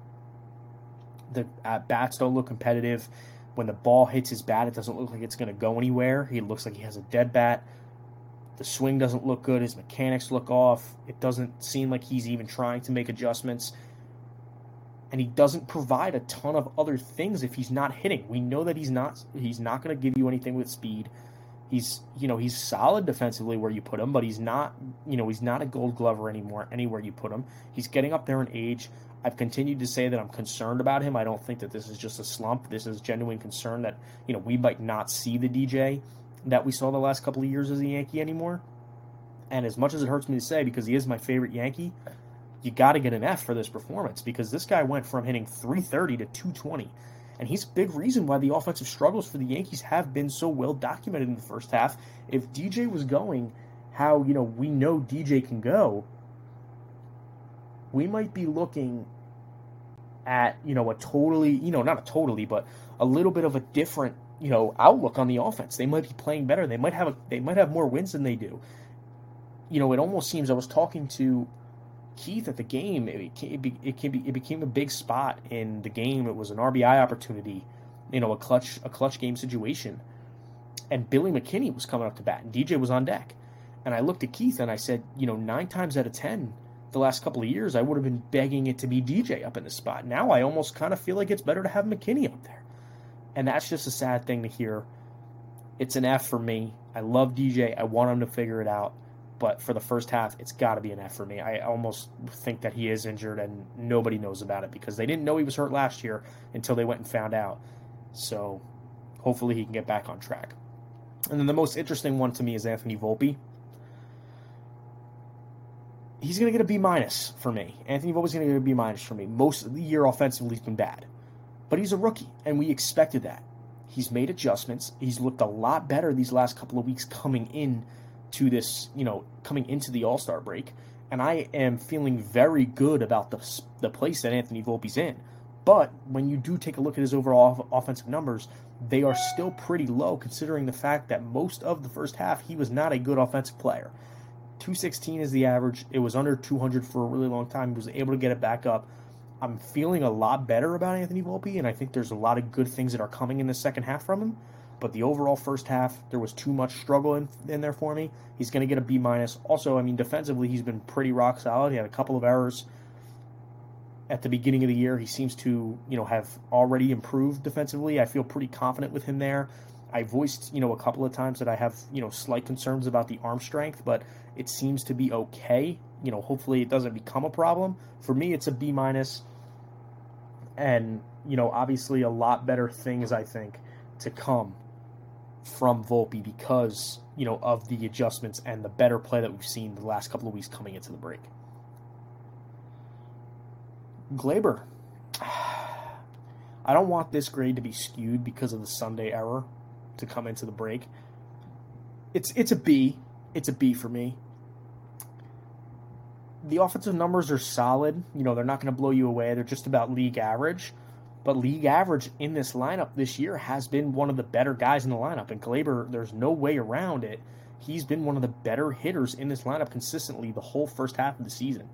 The 1.33 1.45
at 1.65 1.89
bats 1.89 2.17
don't 2.17 2.33
look 2.33 2.47
competitive. 2.47 3.09
When 3.55 3.67
the 3.67 3.73
ball 3.73 4.05
hits 4.05 4.29
his 4.29 4.41
bat, 4.41 4.67
it 4.67 4.75
doesn't 4.75 4.97
look 4.97 5.11
like 5.11 5.21
it's 5.21 5.35
going 5.35 5.47
to 5.47 5.59
go 5.59 5.77
anywhere. 5.77 6.23
He 6.25 6.39
looks 6.39 6.65
like 6.65 6.77
he 6.77 6.83
has 6.83 6.95
a 6.95 7.01
dead 7.01 7.33
bat. 7.33 7.67
The 8.57 8.63
swing 8.63 8.97
doesn't 8.97 9.25
look 9.25 9.43
good. 9.43 9.61
His 9.61 9.75
mechanics 9.75 10.31
look 10.31 10.49
off. 10.49 10.95
It 11.07 11.19
doesn't 11.19 11.63
seem 11.63 11.89
like 11.89 12.03
he's 12.03 12.27
even 12.27 12.47
trying 12.47 12.81
to 12.81 12.91
make 12.91 13.07
adjustments. 13.07 13.71
And 15.11 15.21
he 15.21 15.27
doesn't 15.27 15.67
provide 15.67 16.15
a 16.15 16.19
ton 16.21 16.55
of 16.55 16.71
other 16.77 16.97
things 16.97 17.43
if 17.43 17.53
he's 17.53 17.71
not 17.71 17.93
hitting. 17.93 18.27
We 18.27 18.39
know 18.39 18.63
that 18.65 18.75
he's 18.75 18.91
not 18.91 19.23
he's 19.37 19.59
not 19.59 19.83
going 19.83 19.95
to 19.95 20.01
give 20.01 20.17
you 20.17 20.27
anything 20.27 20.55
with 20.55 20.69
speed. 20.69 21.09
He's 21.69 22.01
you 22.17 22.27
know, 22.27 22.37
he's 22.37 22.57
solid 22.57 23.05
defensively 23.05 23.57
where 23.57 23.71
you 23.71 23.81
put 23.81 23.99
him, 23.99 24.11
but 24.11 24.23
he's 24.23 24.39
not, 24.39 24.75
you 25.05 25.17
know, 25.17 25.27
he's 25.27 25.41
not 25.41 25.61
a 25.61 25.65
gold 25.65 25.95
glover 25.95 26.29
anymore 26.29 26.67
anywhere 26.71 26.99
you 26.99 27.11
put 27.11 27.31
him. 27.31 27.45
He's 27.73 27.87
getting 27.87 28.11
up 28.11 28.25
there 28.25 28.41
in 28.41 28.49
age. 28.53 28.89
I've 29.23 29.37
continued 29.37 29.79
to 29.79 29.87
say 29.87 30.09
that 30.09 30.19
I'm 30.19 30.29
concerned 30.29 30.81
about 30.81 31.03
him. 31.03 31.15
I 31.15 31.23
don't 31.23 31.41
think 31.41 31.59
that 31.59 31.71
this 31.71 31.89
is 31.89 31.97
just 31.97 32.19
a 32.19 32.23
slump. 32.23 32.69
This 32.69 32.87
is 32.87 33.01
genuine 33.01 33.39
concern 33.39 33.81
that, 33.81 33.97
you 34.27 34.33
know, 34.33 34.39
we 34.39 34.57
might 34.57 34.79
not 34.79 35.11
see 35.11 35.37
the 35.37 35.49
DJ 35.49 36.01
that 36.45 36.65
we 36.65 36.71
saw 36.71 36.91
the 36.91 36.97
last 36.97 37.23
couple 37.23 37.43
of 37.43 37.49
years 37.49 37.71
as 37.71 37.79
a 37.79 37.85
Yankee 37.85 38.21
anymore. 38.21 38.61
And 39.49 39.65
as 39.65 39.77
much 39.77 39.93
as 39.93 40.03
it 40.03 40.07
hurts 40.07 40.27
me 40.27 40.35
to 40.37 40.43
say, 40.43 40.63
because 40.63 40.85
he 40.85 40.95
is 40.95 41.07
my 41.07 41.17
favorite 41.17 41.53
Yankee, 41.53 41.93
you 42.61 42.71
got 42.71 42.93
to 42.93 42.99
get 42.99 43.13
an 43.13 43.23
F 43.23 43.43
for 43.43 43.53
this 43.53 43.69
performance 43.69 44.21
because 44.21 44.51
this 44.51 44.65
guy 44.65 44.83
went 44.83 45.05
from 45.05 45.23
hitting 45.23 45.45
330 45.45 46.17
to 46.17 46.25
220. 46.25 46.89
And 47.39 47.47
he's 47.47 47.63
a 47.63 47.67
big 47.67 47.93
reason 47.93 48.25
why 48.25 48.39
the 48.39 48.53
offensive 48.53 48.87
struggles 48.87 49.29
for 49.29 49.37
the 49.37 49.45
Yankees 49.45 49.81
have 49.81 50.13
been 50.13 50.29
so 50.29 50.49
well 50.49 50.73
documented 50.73 51.29
in 51.29 51.35
the 51.35 51.41
first 51.41 51.71
half. 51.71 51.97
If 52.29 52.51
DJ 52.51 52.89
was 52.89 53.03
going 53.03 53.51
how, 53.91 54.23
you 54.23 54.33
know, 54.33 54.43
we 54.43 54.69
know 54.69 54.99
DJ 54.99 55.47
can 55.47 55.61
go, 55.61 56.03
we 57.91 58.07
might 58.07 58.33
be 58.33 58.45
looking 58.45 59.05
at, 60.25 60.57
you 60.65 60.75
know, 60.75 60.89
a 60.91 60.95
totally, 60.95 61.51
you 61.51 61.71
know, 61.71 61.83
not 61.83 61.99
a 61.99 62.11
totally, 62.11 62.45
but 62.45 62.67
a 62.99 63.05
little 63.05 63.31
bit 63.31 63.45
of 63.45 63.55
a 63.55 63.59
different 63.59 64.15
you 64.39 64.49
know 64.49 64.75
outlook 64.79 65.17
on 65.19 65.27
the 65.27 65.37
offense. 65.37 65.77
They 65.77 65.85
might 65.85 66.03
be 66.03 66.13
playing 66.17 66.45
better. 66.45 66.67
They 66.67 66.77
might 66.77 66.93
have 66.93 67.07
a, 67.07 67.15
they 67.29 67.39
might 67.39 67.57
have 67.57 67.71
more 67.71 67.87
wins 67.87 68.11
than 68.11 68.23
they 68.23 68.35
do. 68.35 68.59
You 69.69 69.79
know, 69.79 69.91
it 69.93 69.99
almost 69.99 70.29
seems 70.29 70.49
I 70.49 70.53
was 70.53 70.67
talking 70.67 71.07
to 71.09 71.47
Keith 72.15 72.47
at 72.47 72.57
the 72.57 72.63
game. 72.63 73.07
It, 73.07 73.31
it, 73.41 73.73
it, 73.83 73.97
can 73.97 74.11
be, 74.11 74.23
it 74.25 74.31
became 74.31 74.63
a 74.63 74.67
big 74.67 74.91
spot 74.91 75.39
in 75.49 75.81
the 75.81 75.89
game. 75.89 76.27
It 76.27 76.35
was 76.35 76.51
an 76.51 76.57
RBI 76.57 77.01
opportunity, 77.01 77.65
you 78.11 78.19
know, 78.19 78.31
a 78.31 78.37
clutch 78.37 78.79
a 78.83 78.89
clutch 78.89 79.19
game 79.19 79.35
situation. 79.35 80.01
And 80.89 81.09
Billy 81.09 81.31
McKinney 81.31 81.73
was 81.73 81.85
coming 81.85 82.07
up 82.07 82.15
to 82.15 82.23
bat, 82.23 82.43
and 82.43 82.53
DJ 82.53 82.79
was 82.79 82.89
on 82.89 83.05
deck. 83.05 83.35
And 83.85 83.93
I 83.93 83.99
looked 83.99 84.23
at 84.23 84.33
Keith 84.33 84.59
and 84.59 84.69
I 84.69 84.75
said, 84.75 85.03
you 85.17 85.27
know, 85.27 85.35
nine 85.35 85.67
times 85.67 85.97
out 85.97 86.05
of 86.05 86.11
ten, 86.11 86.53
the 86.91 86.99
last 86.99 87.23
couple 87.23 87.41
of 87.41 87.47
years, 87.47 87.75
I 87.75 87.81
would 87.81 87.95
have 87.95 88.03
been 88.03 88.23
begging 88.31 88.67
it 88.67 88.79
to 88.79 88.87
be 88.87 89.01
DJ 89.01 89.45
up 89.45 89.57
in 89.57 89.63
the 89.63 89.69
spot. 89.69 90.05
Now 90.05 90.31
I 90.31 90.41
almost 90.41 90.75
kind 90.75 90.93
of 90.93 90.99
feel 90.99 91.15
like 91.15 91.31
it's 91.31 91.41
better 91.41 91.63
to 91.63 91.69
have 91.69 91.85
McKinney 91.85 92.25
up 92.25 92.43
there. 92.43 92.56
And 93.37 93.47
that's 93.47 93.69
just 93.69 93.85
a 93.85 93.91
sad 93.91 94.25
thing 94.25 94.41
to 94.41 94.49
hear. 94.49 94.83
It's 95.77 95.95
an 95.95 96.05
F 96.05 96.27
for 96.27 96.39
me. 96.39 96.73
I 96.95 97.01
love 97.01 97.35
DJ. 97.35 97.79
I 97.79 97.83
want 97.83 98.09
him 98.09 98.19
to 98.21 98.25
figure 98.25 98.61
it 98.61 98.67
out. 98.67 98.95
But 99.37 99.61
for 99.61 99.75
the 99.75 99.79
first 99.79 100.09
half, 100.09 100.35
it's 100.39 100.53
got 100.53 100.73
to 100.73 100.81
be 100.81 100.91
an 100.91 100.99
F 100.99 101.15
for 101.15 101.23
me. 101.23 101.39
I 101.39 101.59
almost 101.59 102.09
think 102.27 102.61
that 102.61 102.73
he 102.73 102.89
is 102.89 103.05
injured 103.05 103.37
and 103.37 103.67
nobody 103.77 104.17
knows 104.17 104.41
about 104.41 104.63
it 104.63 104.71
because 104.71 104.97
they 104.97 105.05
didn't 105.05 105.23
know 105.23 105.37
he 105.37 105.43
was 105.43 105.55
hurt 105.55 105.71
last 105.71 106.03
year 106.03 106.23
until 106.55 106.75
they 106.75 106.83
went 106.83 107.01
and 107.01 107.07
found 107.07 107.35
out. 107.35 107.61
So 108.11 108.59
hopefully 109.19 109.53
he 109.53 109.63
can 109.65 109.71
get 109.71 109.85
back 109.85 110.09
on 110.09 110.19
track. 110.19 110.55
And 111.29 111.39
then 111.39 111.45
the 111.45 111.53
most 111.53 111.77
interesting 111.77 112.17
one 112.17 112.31
to 112.31 112.43
me 112.43 112.55
is 112.55 112.65
Anthony 112.65 112.97
Volpe. 112.97 113.35
He's 116.21 116.39
going 116.39 116.51
to 116.51 116.57
get 116.57 116.61
a 116.61 116.67
B 116.67 116.79
minus 116.79 117.33
for 117.37 117.51
me. 117.51 117.77
Anthony 117.85 118.13
Volpe's 118.13 118.33
going 118.33 118.47
to 118.47 118.51
get 118.51 118.57
a 118.57 118.61
B 118.61 118.73
minus 118.73 119.03
for 119.03 119.13
me. 119.13 119.27
Most 119.27 119.63
of 119.63 119.75
the 119.75 119.81
year 119.83 120.05
offensively 120.05 120.55
he's 120.55 120.65
been 120.65 120.75
bad. 120.75 121.05
But 121.69 121.79
he's 121.79 121.91
a 121.91 121.97
rookie, 121.97 122.29
and 122.45 122.57
we 122.57 122.69
expected 122.69 123.23
that. 123.23 123.43
He's 123.89 124.11
made 124.11 124.29
adjustments. 124.29 124.91
He's 124.99 125.19
looked 125.19 125.41
a 125.41 125.45
lot 125.45 125.87
better 125.87 126.13
these 126.13 126.31
last 126.31 126.57
couple 126.57 126.79
of 126.79 126.85
weeks 126.85 127.03
coming 127.05 127.47
in 127.47 127.85
to 128.31 128.49
this, 128.49 128.89
you 128.95 129.03
know, 129.03 129.23
coming 129.43 129.67
into 129.67 129.91
the 129.91 130.03
All 130.03 130.17
Star 130.17 130.39
break. 130.39 130.73
And 131.09 131.21
I 131.21 131.47
am 131.53 131.77
feeling 131.77 132.21
very 132.21 132.65
good 132.65 133.01
about 133.01 133.31
the, 133.31 133.61
the 133.81 133.89
place 133.89 134.21
that 134.21 134.33
Anthony 134.33 134.61
Volpe's 134.61 134.97
in. 134.97 135.17
But 135.63 135.91
when 136.05 136.29
you 136.29 136.37
do 136.37 136.57
take 136.57 136.77
a 136.77 136.81
look 136.81 136.97
at 136.97 137.01
his 137.01 137.13
overall 137.13 137.67
offensive 137.71 138.07
numbers, 138.07 138.47
they 138.87 139.03
are 139.03 139.15
still 139.33 139.51
pretty 139.51 139.87
low 139.87 140.15
considering 140.15 140.65
the 140.65 140.73
fact 140.73 141.09
that 141.09 141.23
most 141.23 141.63
of 141.63 141.83
the 141.83 141.89
first 141.89 142.15
half 142.17 142.47
he 142.47 142.55
was 142.55 142.69
not 142.69 142.93
a 142.93 142.99
good 142.99 143.17
offensive 143.17 143.57
player. 143.57 143.91
216 144.59 145.21
is 145.21 145.31
the 145.31 145.45
average. 145.45 145.85
It 145.91 145.99
was 145.99 146.15
under 146.15 146.35
200 146.35 146.85
for 146.85 147.03
a 147.03 147.05
really 147.05 147.27
long 147.27 147.47
time. 147.47 147.71
He 147.71 147.75
was 147.75 147.89
able 147.89 148.13
to 148.13 148.17
get 148.17 148.31
it 148.31 148.39
back 148.39 148.65
up. 148.65 148.87
I'm 149.41 149.59
feeling 149.59 150.03
a 150.03 150.09
lot 150.09 150.47
better 150.47 150.73
about 150.73 150.95
Anthony 150.95 151.21
Volpe, 151.21 151.57
and 151.57 151.67
I 151.67 151.71
think 151.71 151.93
there's 151.93 152.11
a 152.11 152.15
lot 152.15 152.37
of 152.37 152.51
good 152.51 152.67
things 152.67 152.91
that 152.93 153.01
are 153.01 153.07
coming 153.07 153.39
in 153.39 153.47
the 153.47 153.53
second 153.53 153.83
half 153.83 154.03
from 154.03 154.21
him. 154.21 154.37
But 154.79 154.93
the 154.93 155.03
overall 155.03 155.35
first 155.35 155.67
half, 155.67 155.97
there 156.09 156.19
was 156.19 156.33
too 156.33 156.53
much 156.53 156.77
struggle 156.77 157.15
in, 157.15 157.29
in 157.47 157.61
there 157.61 157.73
for 157.73 157.95
me. 157.95 158.11
He's 158.37 158.51
going 158.51 158.61
to 158.61 158.67
get 158.67 158.77
a 158.77 158.81
B 158.81 158.97
minus. 158.97 159.39
Also, 159.43 159.77
I 159.77 159.81
mean, 159.81 159.95
defensively, 159.95 160.47
he's 160.47 160.61
been 160.61 160.79
pretty 160.81 161.11
rock 161.11 161.39
solid. 161.39 161.71
He 161.71 161.77
had 161.77 161.85
a 161.85 161.89
couple 161.89 162.15
of 162.15 162.23
errors 162.23 162.65
at 164.09 164.21
the 164.21 164.29
beginning 164.29 164.63
of 164.63 164.67
the 164.67 164.75
year. 164.75 164.97
He 164.97 165.05
seems 165.05 165.35
to, 165.37 165.77
you 165.89 165.97
know, 165.97 166.05
have 166.05 166.29
already 166.51 166.91
improved 166.91 167.43
defensively. 167.43 167.99
I 167.99 168.05
feel 168.05 168.23
pretty 168.23 168.47
confident 168.47 168.93
with 168.93 169.05
him 169.05 169.19
there. 169.19 169.49
I 169.93 170.03
voiced, 170.03 170.53
you 170.53 170.59
know, 170.59 170.73
a 170.73 170.77
couple 170.77 171.05
of 171.05 171.13
times 171.13 171.39
that 171.39 171.47
I 171.47 171.55
have, 171.55 171.75
you 171.93 172.01
know, 172.01 172.09
slight 172.09 172.45
concerns 172.45 172.87
about 172.87 173.07
the 173.07 173.19
arm 173.23 173.39
strength, 173.39 173.83
but 173.85 174.03
it 174.35 174.49
seems 174.49 174.83
to 174.85 174.93
be 174.93 175.11
okay. 175.11 175.79
You 176.03 176.11
know, 176.11 176.21
hopefully 176.21 176.61
it 176.61 176.69
doesn't 176.69 176.93
become 176.93 177.23
a 177.25 177.29
problem. 177.29 177.77
For 178.01 178.13
me, 178.13 178.33
it's 178.33 178.47
a 178.47 178.51
B 178.51 178.71
minus 178.71 179.23
and 180.57 181.01
you 181.27 181.37
know 181.37 181.51
obviously 181.51 182.01
a 182.01 182.09
lot 182.09 182.45
better 182.45 182.67
things 182.67 183.11
I 183.11 183.23
think 183.23 183.59
to 183.99 184.09
come 184.09 184.55
from 185.57 185.83
Volpe 185.83 186.21
because 186.21 186.99
you 187.15 187.25
know 187.25 187.39
of 187.41 187.69
the 187.69 187.85
adjustments 187.85 188.41
and 188.45 188.65
the 188.65 188.69
better 188.69 188.99
play 188.99 189.21
that 189.21 189.31
we've 189.31 189.45
seen 189.45 189.75
the 189.75 189.85
last 189.85 190.09
couple 190.09 190.27
of 190.27 190.33
weeks 190.33 190.47
coming 190.47 190.75
into 190.75 190.91
the 190.91 190.97
break. 190.97 191.21
Gleyber, 194.13 194.63
I 195.21 196.73
don't 196.73 196.89
want 196.89 197.11
this 197.11 197.29
grade 197.29 197.55
to 197.57 197.61
be 197.61 197.71
skewed 197.71 198.23
because 198.23 198.51
of 198.51 198.59
the 198.59 198.67
Sunday 198.67 199.11
error 199.11 199.45
to 199.97 200.05
come 200.05 200.27
into 200.27 200.45
the 200.45 200.51
break. 200.51 200.83
It's 202.13 202.31
it's 202.35 202.51
a 202.51 202.55
B. 202.55 202.97
It's 203.33 203.49
a 203.49 203.53
B 203.53 203.73
for 203.73 203.89
me 203.89 204.15
the 206.47 206.61
offensive 206.61 206.95
numbers 206.95 207.31
are 207.31 207.37
solid. 207.37 208.03
You 208.15 208.23
know, 208.23 208.35
they're 208.35 208.43
not 208.43 208.59
going 208.59 208.73
to 208.73 208.77
blow 208.77 208.91
you 208.91 209.07
away. 209.07 209.33
They're 209.33 209.43
just 209.43 209.67
about 209.67 209.91
league 209.91 210.17
average. 210.17 210.73
But 211.23 211.37
league 211.37 211.65
average 211.65 212.09
in 212.19 212.33
this 212.33 212.53
lineup 212.53 212.95
this 212.95 213.19
year 213.19 213.37
has 213.37 213.67
been 213.67 213.93
one 213.93 214.09
of 214.09 214.15
the 214.15 214.23
better 214.23 214.53
guys 214.53 214.85
in 214.85 214.91
the 214.91 214.97
lineup. 214.97 215.29
And 215.29 215.41
Gleyber, 215.41 215.91
there's 215.91 216.13
no 216.13 216.31
way 216.31 216.57
around 216.57 217.03
it. 217.03 217.19
He's 217.59 217.83
been 217.83 218.05
one 218.05 218.15
of 218.15 218.21
the 218.21 218.27
better 218.27 218.71
hitters 218.71 219.13
in 219.13 219.27
this 219.27 219.41
lineup 219.41 219.71
consistently 219.71 220.31
the 220.31 220.41
whole 220.41 220.67
first 220.67 220.95
half 220.95 221.19
of 221.19 221.25
the 221.25 221.31
season. 221.31 221.69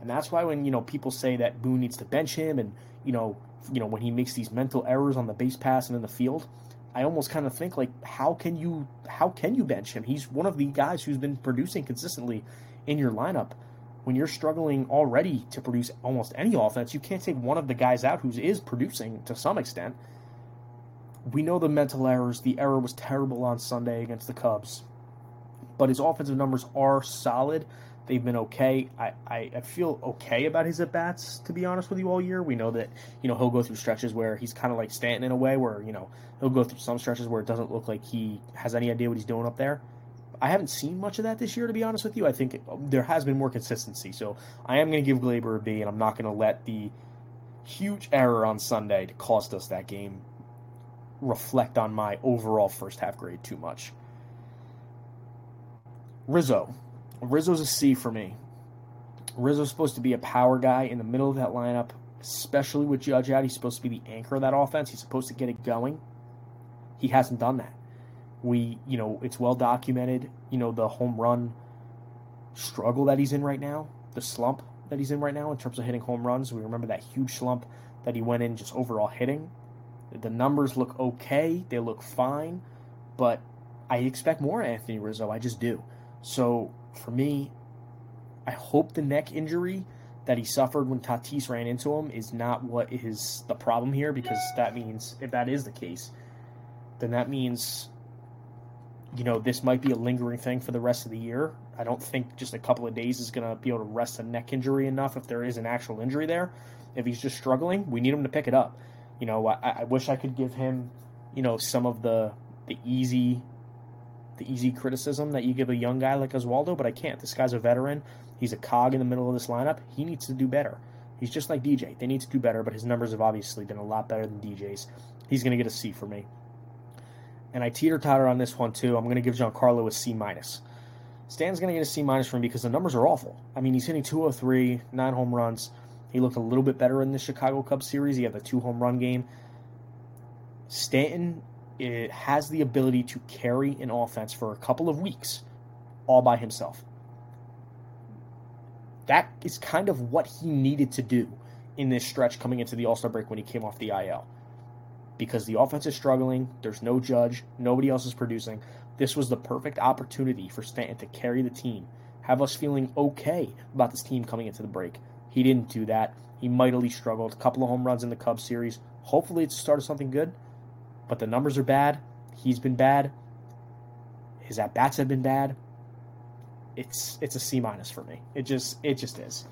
And 0.00 0.08
that's 0.08 0.32
why 0.32 0.44
when, 0.44 0.64
you 0.64 0.70
know, 0.70 0.80
people 0.80 1.10
say 1.10 1.36
that 1.36 1.62
Boone 1.62 1.80
needs 1.80 1.96
to 1.98 2.04
bench 2.04 2.34
him 2.34 2.58
and, 2.58 2.72
you 3.04 3.12
know, 3.12 3.36
you 3.70 3.78
know, 3.78 3.86
when 3.86 4.00
he 4.00 4.10
makes 4.10 4.32
these 4.34 4.50
mental 4.50 4.84
errors 4.88 5.16
on 5.16 5.26
the 5.26 5.34
base 5.34 5.56
pass 5.56 5.88
and 5.88 5.96
in 5.96 6.02
the 6.02 6.08
field, 6.08 6.48
I 6.94 7.04
almost 7.04 7.30
kind 7.30 7.46
of 7.46 7.54
think 7.54 7.76
like 7.76 7.90
how 8.04 8.34
can 8.34 8.56
you 8.56 8.88
how 9.08 9.28
can 9.30 9.54
you 9.54 9.64
bench 9.64 9.92
him? 9.92 10.04
He's 10.04 10.30
one 10.30 10.46
of 10.46 10.56
the 10.56 10.66
guys 10.66 11.02
who's 11.02 11.18
been 11.18 11.36
producing 11.36 11.84
consistently 11.84 12.44
in 12.86 12.98
your 12.98 13.10
lineup 13.10 13.52
when 14.08 14.16
you're 14.16 14.26
struggling 14.26 14.86
already 14.88 15.44
to 15.50 15.60
produce 15.60 15.90
almost 16.02 16.32
any 16.34 16.54
offense, 16.54 16.94
you 16.94 17.00
can't 17.00 17.22
take 17.22 17.36
one 17.36 17.58
of 17.58 17.68
the 17.68 17.74
guys 17.74 18.04
out 18.04 18.22
who 18.22 18.30
is 18.30 18.38
is 18.38 18.58
producing 18.58 19.22
to 19.24 19.36
some 19.36 19.58
extent. 19.58 19.94
We 21.30 21.42
know 21.42 21.58
the 21.58 21.68
mental 21.68 22.06
errors. 22.06 22.40
The 22.40 22.58
error 22.58 22.78
was 22.78 22.94
terrible 22.94 23.44
on 23.44 23.58
Sunday 23.58 24.02
against 24.02 24.26
the 24.26 24.32
Cubs, 24.32 24.82
but 25.76 25.90
his 25.90 26.00
offensive 26.00 26.38
numbers 26.38 26.64
are 26.74 27.02
solid. 27.02 27.66
They've 28.08 28.24
been 28.24 28.36
okay. 28.36 28.88
I, 28.98 29.12
I, 29.26 29.50
I 29.56 29.60
feel 29.60 30.00
okay 30.02 30.46
about 30.46 30.66
his 30.66 30.80
at 30.80 30.90
bats, 30.92 31.40
to 31.40 31.52
be 31.52 31.66
honest 31.66 31.90
with 31.90 31.98
you, 31.98 32.10
all 32.10 32.20
year. 32.20 32.42
We 32.42 32.56
know 32.56 32.70
that, 32.70 32.88
you 33.22 33.28
know, 33.28 33.36
he'll 33.36 33.50
go 33.50 33.62
through 33.62 33.76
stretches 33.76 34.14
where 34.14 34.36
he's 34.36 34.54
kind 34.54 34.72
of 34.72 34.78
like 34.78 34.90
Stanton 34.90 35.24
in 35.24 35.30
a 35.30 35.36
way, 35.36 35.56
where, 35.56 35.82
you 35.82 35.92
know, 35.92 36.10
he'll 36.40 36.48
go 36.48 36.64
through 36.64 36.78
some 36.78 36.98
stretches 36.98 37.28
where 37.28 37.40
it 37.40 37.46
doesn't 37.46 37.70
look 37.70 37.86
like 37.86 38.04
he 38.04 38.40
has 38.54 38.74
any 38.74 38.90
idea 38.90 39.08
what 39.08 39.18
he's 39.18 39.26
doing 39.26 39.46
up 39.46 39.58
there. 39.58 39.82
I 40.40 40.48
haven't 40.48 40.68
seen 40.70 40.98
much 40.98 41.18
of 41.18 41.24
that 41.24 41.38
this 41.38 41.56
year, 41.56 41.66
to 41.66 41.72
be 41.72 41.82
honest 41.82 42.04
with 42.04 42.16
you. 42.16 42.26
I 42.26 42.32
think 42.32 42.60
um, 42.70 42.88
there 42.88 43.02
has 43.02 43.24
been 43.24 43.36
more 43.36 43.50
consistency. 43.50 44.12
So 44.12 44.36
I 44.64 44.78
am 44.78 44.90
going 44.90 45.04
to 45.04 45.06
give 45.06 45.20
Gleyber 45.20 45.56
a 45.56 45.60
B, 45.60 45.80
and 45.80 45.88
I'm 45.88 45.98
not 45.98 46.16
going 46.16 46.24
to 46.24 46.38
let 46.38 46.64
the 46.64 46.90
huge 47.64 48.08
error 48.12 48.46
on 48.46 48.58
Sunday 48.58 49.06
to 49.06 49.14
cost 49.14 49.52
us 49.52 49.68
that 49.68 49.86
game 49.86 50.22
reflect 51.20 51.76
on 51.76 51.92
my 51.92 52.18
overall 52.22 52.68
first 52.68 53.00
half 53.00 53.18
grade 53.18 53.42
too 53.42 53.56
much. 53.56 53.92
Rizzo. 56.26 56.74
Rizzo's 57.20 57.60
a 57.60 57.66
C 57.66 57.94
for 57.94 58.10
me. 58.10 58.36
Rizzo's 59.36 59.70
supposed 59.70 59.94
to 59.94 60.00
be 60.00 60.12
a 60.12 60.18
power 60.18 60.58
guy 60.58 60.84
in 60.84 60.98
the 60.98 61.04
middle 61.04 61.30
of 61.30 61.36
that 61.36 61.50
lineup, 61.50 61.90
especially 62.20 62.86
with 62.86 63.00
Judge 63.00 63.30
out. 63.30 63.44
He's 63.44 63.54
supposed 63.54 63.76
to 63.76 63.88
be 63.88 64.00
the 64.00 64.10
anchor 64.10 64.36
of 64.36 64.42
that 64.42 64.54
offense. 64.54 64.90
He's 64.90 65.00
supposed 65.00 65.28
to 65.28 65.34
get 65.34 65.48
it 65.48 65.62
going. 65.62 66.00
He 66.98 67.08
hasn't 67.08 67.38
done 67.38 67.58
that. 67.58 67.72
We, 68.42 68.78
you 68.86 68.98
know, 68.98 69.20
it's 69.22 69.38
well 69.38 69.54
documented, 69.54 70.30
you 70.50 70.58
know, 70.58 70.72
the 70.72 70.88
home 70.88 71.20
run 71.20 71.52
struggle 72.54 73.06
that 73.06 73.18
he's 73.18 73.32
in 73.32 73.42
right 73.42 73.60
now, 73.60 73.88
the 74.14 74.20
slump 74.20 74.62
that 74.90 74.98
he's 74.98 75.10
in 75.10 75.20
right 75.20 75.34
now 75.34 75.52
in 75.52 75.58
terms 75.58 75.78
of 75.78 75.84
hitting 75.84 76.00
home 76.00 76.26
runs. 76.26 76.52
We 76.52 76.62
remember 76.62 76.88
that 76.88 77.02
huge 77.14 77.34
slump 77.34 77.66
that 78.04 78.14
he 78.14 78.22
went 78.22 78.42
in 78.42 78.56
just 78.56 78.74
overall 78.74 79.08
hitting. 79.08 79.50
The 80.12 80.30
numbers 80.30 80.76
look 80.76 80.98
okay, 80.98 81.64
they 81.68 81.78
look 81.78 82.02
fine, 82.02 82.62
but 83.16 83.40
I 83.90 83.98
expect 83.98 84.40
more 84.40 84.62
Anthony 84.62 84.98
Rizzo. 84.98 85.30
I 85.30 85.38
just 85.38 85.60
do. 85.60 85.84
So 86.22 86.72
for 86.98 87.10
me, 87.10 87.50
I 88.46 88.52
hope 88.52 88.92
the 88.92 89.02
neck 89.02 89.32
injury 89.32 89.84
that 90.26 90.38
he 90.38 90.44
suffered 90.44 90.88
when 90.88 91.00
Tatis 91.00 91.48
ran 91.48 91.66
into 91.66 91.94
him 91.94 92.10
is 92.10 92.32
not 92.32 92.62
what 92.62 92.92
is 92.92 93.44
the 93.48 93.54
problem 93.54 93.92
here 93.92 94.12
because 94.12 94.38
that 94.56 94.74
means 94.74 95.16
if 95.20 95.30
that 95.30 95.48
is 95.48 95.64
the 95.64 95.72
case, 95.72 96.10
then 96.98 97.12
that 97.12 97.30
means 97.30 97.88
you 99.16 99.24
know 99.24 99.38
this 99.38 99.64
might 99.64 99.80
be 99.80 99.90
a 99.90 99.94
lingering 99.94 100.38
thing 100.38 100.60
for 100.60 100.72
the 100.72 100.80
rest 100.80 101.06
of 101.06 101.10
the 101.10 101.18
year. 101.18 101.54
I 101.78 101.84
don't 101.84 102.02
think 102.02 102.36
just 102.36 102.54
a 102.54 102.58
couple 102.58 102.86
of 102.86 102.94
days 102.94 103.20
is 103.20 103.30
going 103.30 103.48
to 103.48 103.54
be 103.56 103.70
able 103.70 103.80
to 103.80 103.84
rest 103.84 104.18
a 104.18 104.22
neck 104.22 104.52
injury 104.52 104.86
enough 104.86 105.16
if 105.16 105.26
there 105.26 105.44
is 105.44 105.56
an 105.56 105.66
actual 105.66 106.00
injury 106.00 106.26
there. 106.26 106.52
If 106.94 107.06
he's 107.06 107.20
just 107.20 107.36
struggling, 107.36 107.90
we 107.90 108.00
need 108.00 108.12
him 108.12 108.24
to 108.24 108.28
pick 108.28 108.48
it 108.48 108.54
up. 108.54 108.78
You 109.20 109.26
know, 109.26 109.46
I, 109.46 109.80
I 109.80 109.84
wish 109.84 110.08
I 110.08 110.16
could 110.16 110.36
give 110.36 110.54
him, 110.54 110.90
you 111.34 111.42
know, 111.42 111.56
some 111.56 111.86
of 111.86 112.02
the 112.02 112.32
the 112.66 112.76
easy 112.84 113.42
the 114.38 114.52
easy 114.52 114.70
criticism 114.70 115.32
that 115.32 115.44
you 115.44 115.54
give 115.54 115.70
a 115.70 115.76
young 115.76 115.98
guy 115.98 116.14
like 116.14 116.32
Oswaldo, 116.32 116.76
but 116.76 116.86
I 116.86 116.92
can't. 116.92 117.20
This 117.20 117.34
guy's 117.34 117.52
a 117.52 117.58
veteran. 117.58 118.02
He's 118.40 118.52
a 118.52 118.56
cog 118.56 118.94
in 118.94 119.00
the 119.00 119.04
middle 119.04 119.28
of 119.28 119.34
this 119.34 119.48
lineup. 119.48 119.80
He 119.96 120.04
needs 120.04 120.26
to 120.26 120.32
do 120.32 120.46
better. 120.46 120.78
He's 121.20 121.30
just 121.30 121.50
like 121.50 121.62
DJ. 121.62 121.98
They 121.98 122.06
need 122.06 122.20
to 122.20 122.28
do 122.28 122.38
better, 122.38 122.62
but 122.62 122.72
his 122.72 122.84
numbers 122.84 123.10
have 123.10 123.20
obviously 123.20 123.64
been 123.64 123.76
a 123.76 123.84
lot 123.84 124.08
better 124.08 124.26
than 124.26 124.40
DJ's. 124.40 124.86
He's 125.28 125.42
going 125.42 125.50
to 125.50 125.56
get 125.56 125.66
a 125.66 125.74
C 125.74 125.92
for 125.92 126.06
me. 126.06 126.26
And 127.52 127.64
I 127.64 127.70
teeter 127.70 127.98
totter 127.98 128.28
on 128.28 128.38
this 128.38 128.56
one 128.56 128.72
too. 128.72 128.96
I'm 128.96 129.04
going 129.04 129.16
to 129.16 129.20
give 129.20 129.34
Giancarlo 129.34 129.86
a 129.86 129.90
C 129.90 130.14
minus. 130.14 130.62
Stan's 131.28 131.60
going 131.60 131.68
to 131.68 131.74
get 131.74 131.82
a 131.82 131.90
C 131.90 132.02
minus 132.02 132.28
for 132.28 132.36
me 132.36 132.48
because 132.48 132.62
the 132.62 132.70
numbers 132.70 132.94
are 132.94 133.06
awful. 133.06 133.40
I 133.56 133.60
mean, 133.60 133.74
he's 133.74 133.86
hitting 133.86 134.02
203, 134.02 134.82
nine 134.92 135.12
home 135.12 135.34
runs. 135.34 135.70
He 136.10 136.20
looked 136.20 136.36
a 136.36 136.40
little 136.40 136.62
bit 136.62 136.78
better 136.78 137.02
in 137.02 137.12
the 137.12 137.18
Chicago 137.18 137.62
Cubs 137.62 137.88
series. 137.88 138.16
He 138.16 138.22
had 138.22 138.32
the 138.32 138.40
two 138.40 138.60
home 138.60 138.82
run 138.82 138.98
game. 138.98 139.24
Stanton 140.68 141.42
it 141.78 142.10
has 142.10 142.48
the 142.48 142.60
ability 142.60 143.04
to 143.04 143.20
carry 143.28 143.76
an 143.80 143.90
offense 143.90 144.32
for 144.32 144.52
a 144.52 144.56
couple 144.56 144.88
of 144.88 145.00
weeks 145.00 145.42
all 146.06 146.22
by 146.22 146.36
himself. 146.36 146.84
That 149.06 149.30
is 149.44 149.58
kind 149.58 149.88
of 149.88 150.12
what 150.12 150.26
he 150.26 150.48
needed 150.48 150.92
to 150.92 151.02
do 151.02 151.32
in 151.76 151.88
this 151.88 152.06
stretch 152.06 152.40
coming 152.40 152.60
into 152.60 152.76
the 152.76 152.86
All 152.86 152.96
Star 152.96 153.10
break 153.10 153.30
when 153.30 153.38
he 153.38 153.44
came 153.44 153.64
off 153.64 153.78
the 153.78 153.90
IL. 153.90 154.26
Because 155.16 155.46
the 155.46 155.58
offense 155.58 155.86
is 155.86 155.94
struggling, 155.94 156.48
there's 156.62 156.82
no 156.82 157.00
judge, 157.00 157.44
nobody 157.58 157.88
else 157.88 158.06
is 158.06 158.14
producing. 158.14 158.60
This 158.98 159.16
was 159.16 159.28
the 159.28 159.36
perfect 159.36 159.78
opportunity 159.78 160.48
for 160.48 160.62
Stanton 160.62 160.96
to 160.96 161.06
carry 161.06 161.42
the 161.42 161.50
team, 161.50 161.86
have 162.22 162.42
us 162.42 162.54
feeling 162.54 162.92
okay 162.96 163.50
about 163.74 163.92
this 163.92 164.02
team 164.02 164.24
coming 164.24 164.46
into 164.46 164.62
the 164.62 164.68
break. 164.68 164.96
He 165.30 165.42
didn't 165.42 165.68
do 165.68 165.86
that. 165.86 166.14
He 166.40 166.48
mightily 166.48 166.90
struggled. 166.90 167.32
A 167.32 167.36
couple 167.36 167.62
of 167.62 167.68
home 167.68 167.84
runs 167.84 168.02
in 168.02 168.10
the 168.10 168.16
Cubs 168.16 168.44
series. 168.44 168.78
Hopefully, 169.02 169.44
it's 169.44 169.54
the 169.54 169.62
start 169.62 169.78
of 169.78 169.84
something 169.84 170.10
good 170.10 170.32
but 171.08 171.18
the 171.18 171.26
numbers 171.26 171.58
are 171.58 171.62
bad. 171.62 171.98
He's 172.36 172.58
been 172.58 172.76
bad. 172.76 173.10
His 174.40 174.58
at 174.58 174.74
bats 174.74 174.96
have 174.98 175.08
been 175.08 175.22
bad. 175.22 175.56
It's 176.76 177.18
it's 177.20 177.34
a 177.34 177.40
C 177.40 177.60
minus 177.60 177.90
for 177.90 178.04
me. 178.04 178.22
It 178.34 178.42
just 178.42 178.78
it 178.82 178.94
just 178.94 179.18
is. 179.18 179.46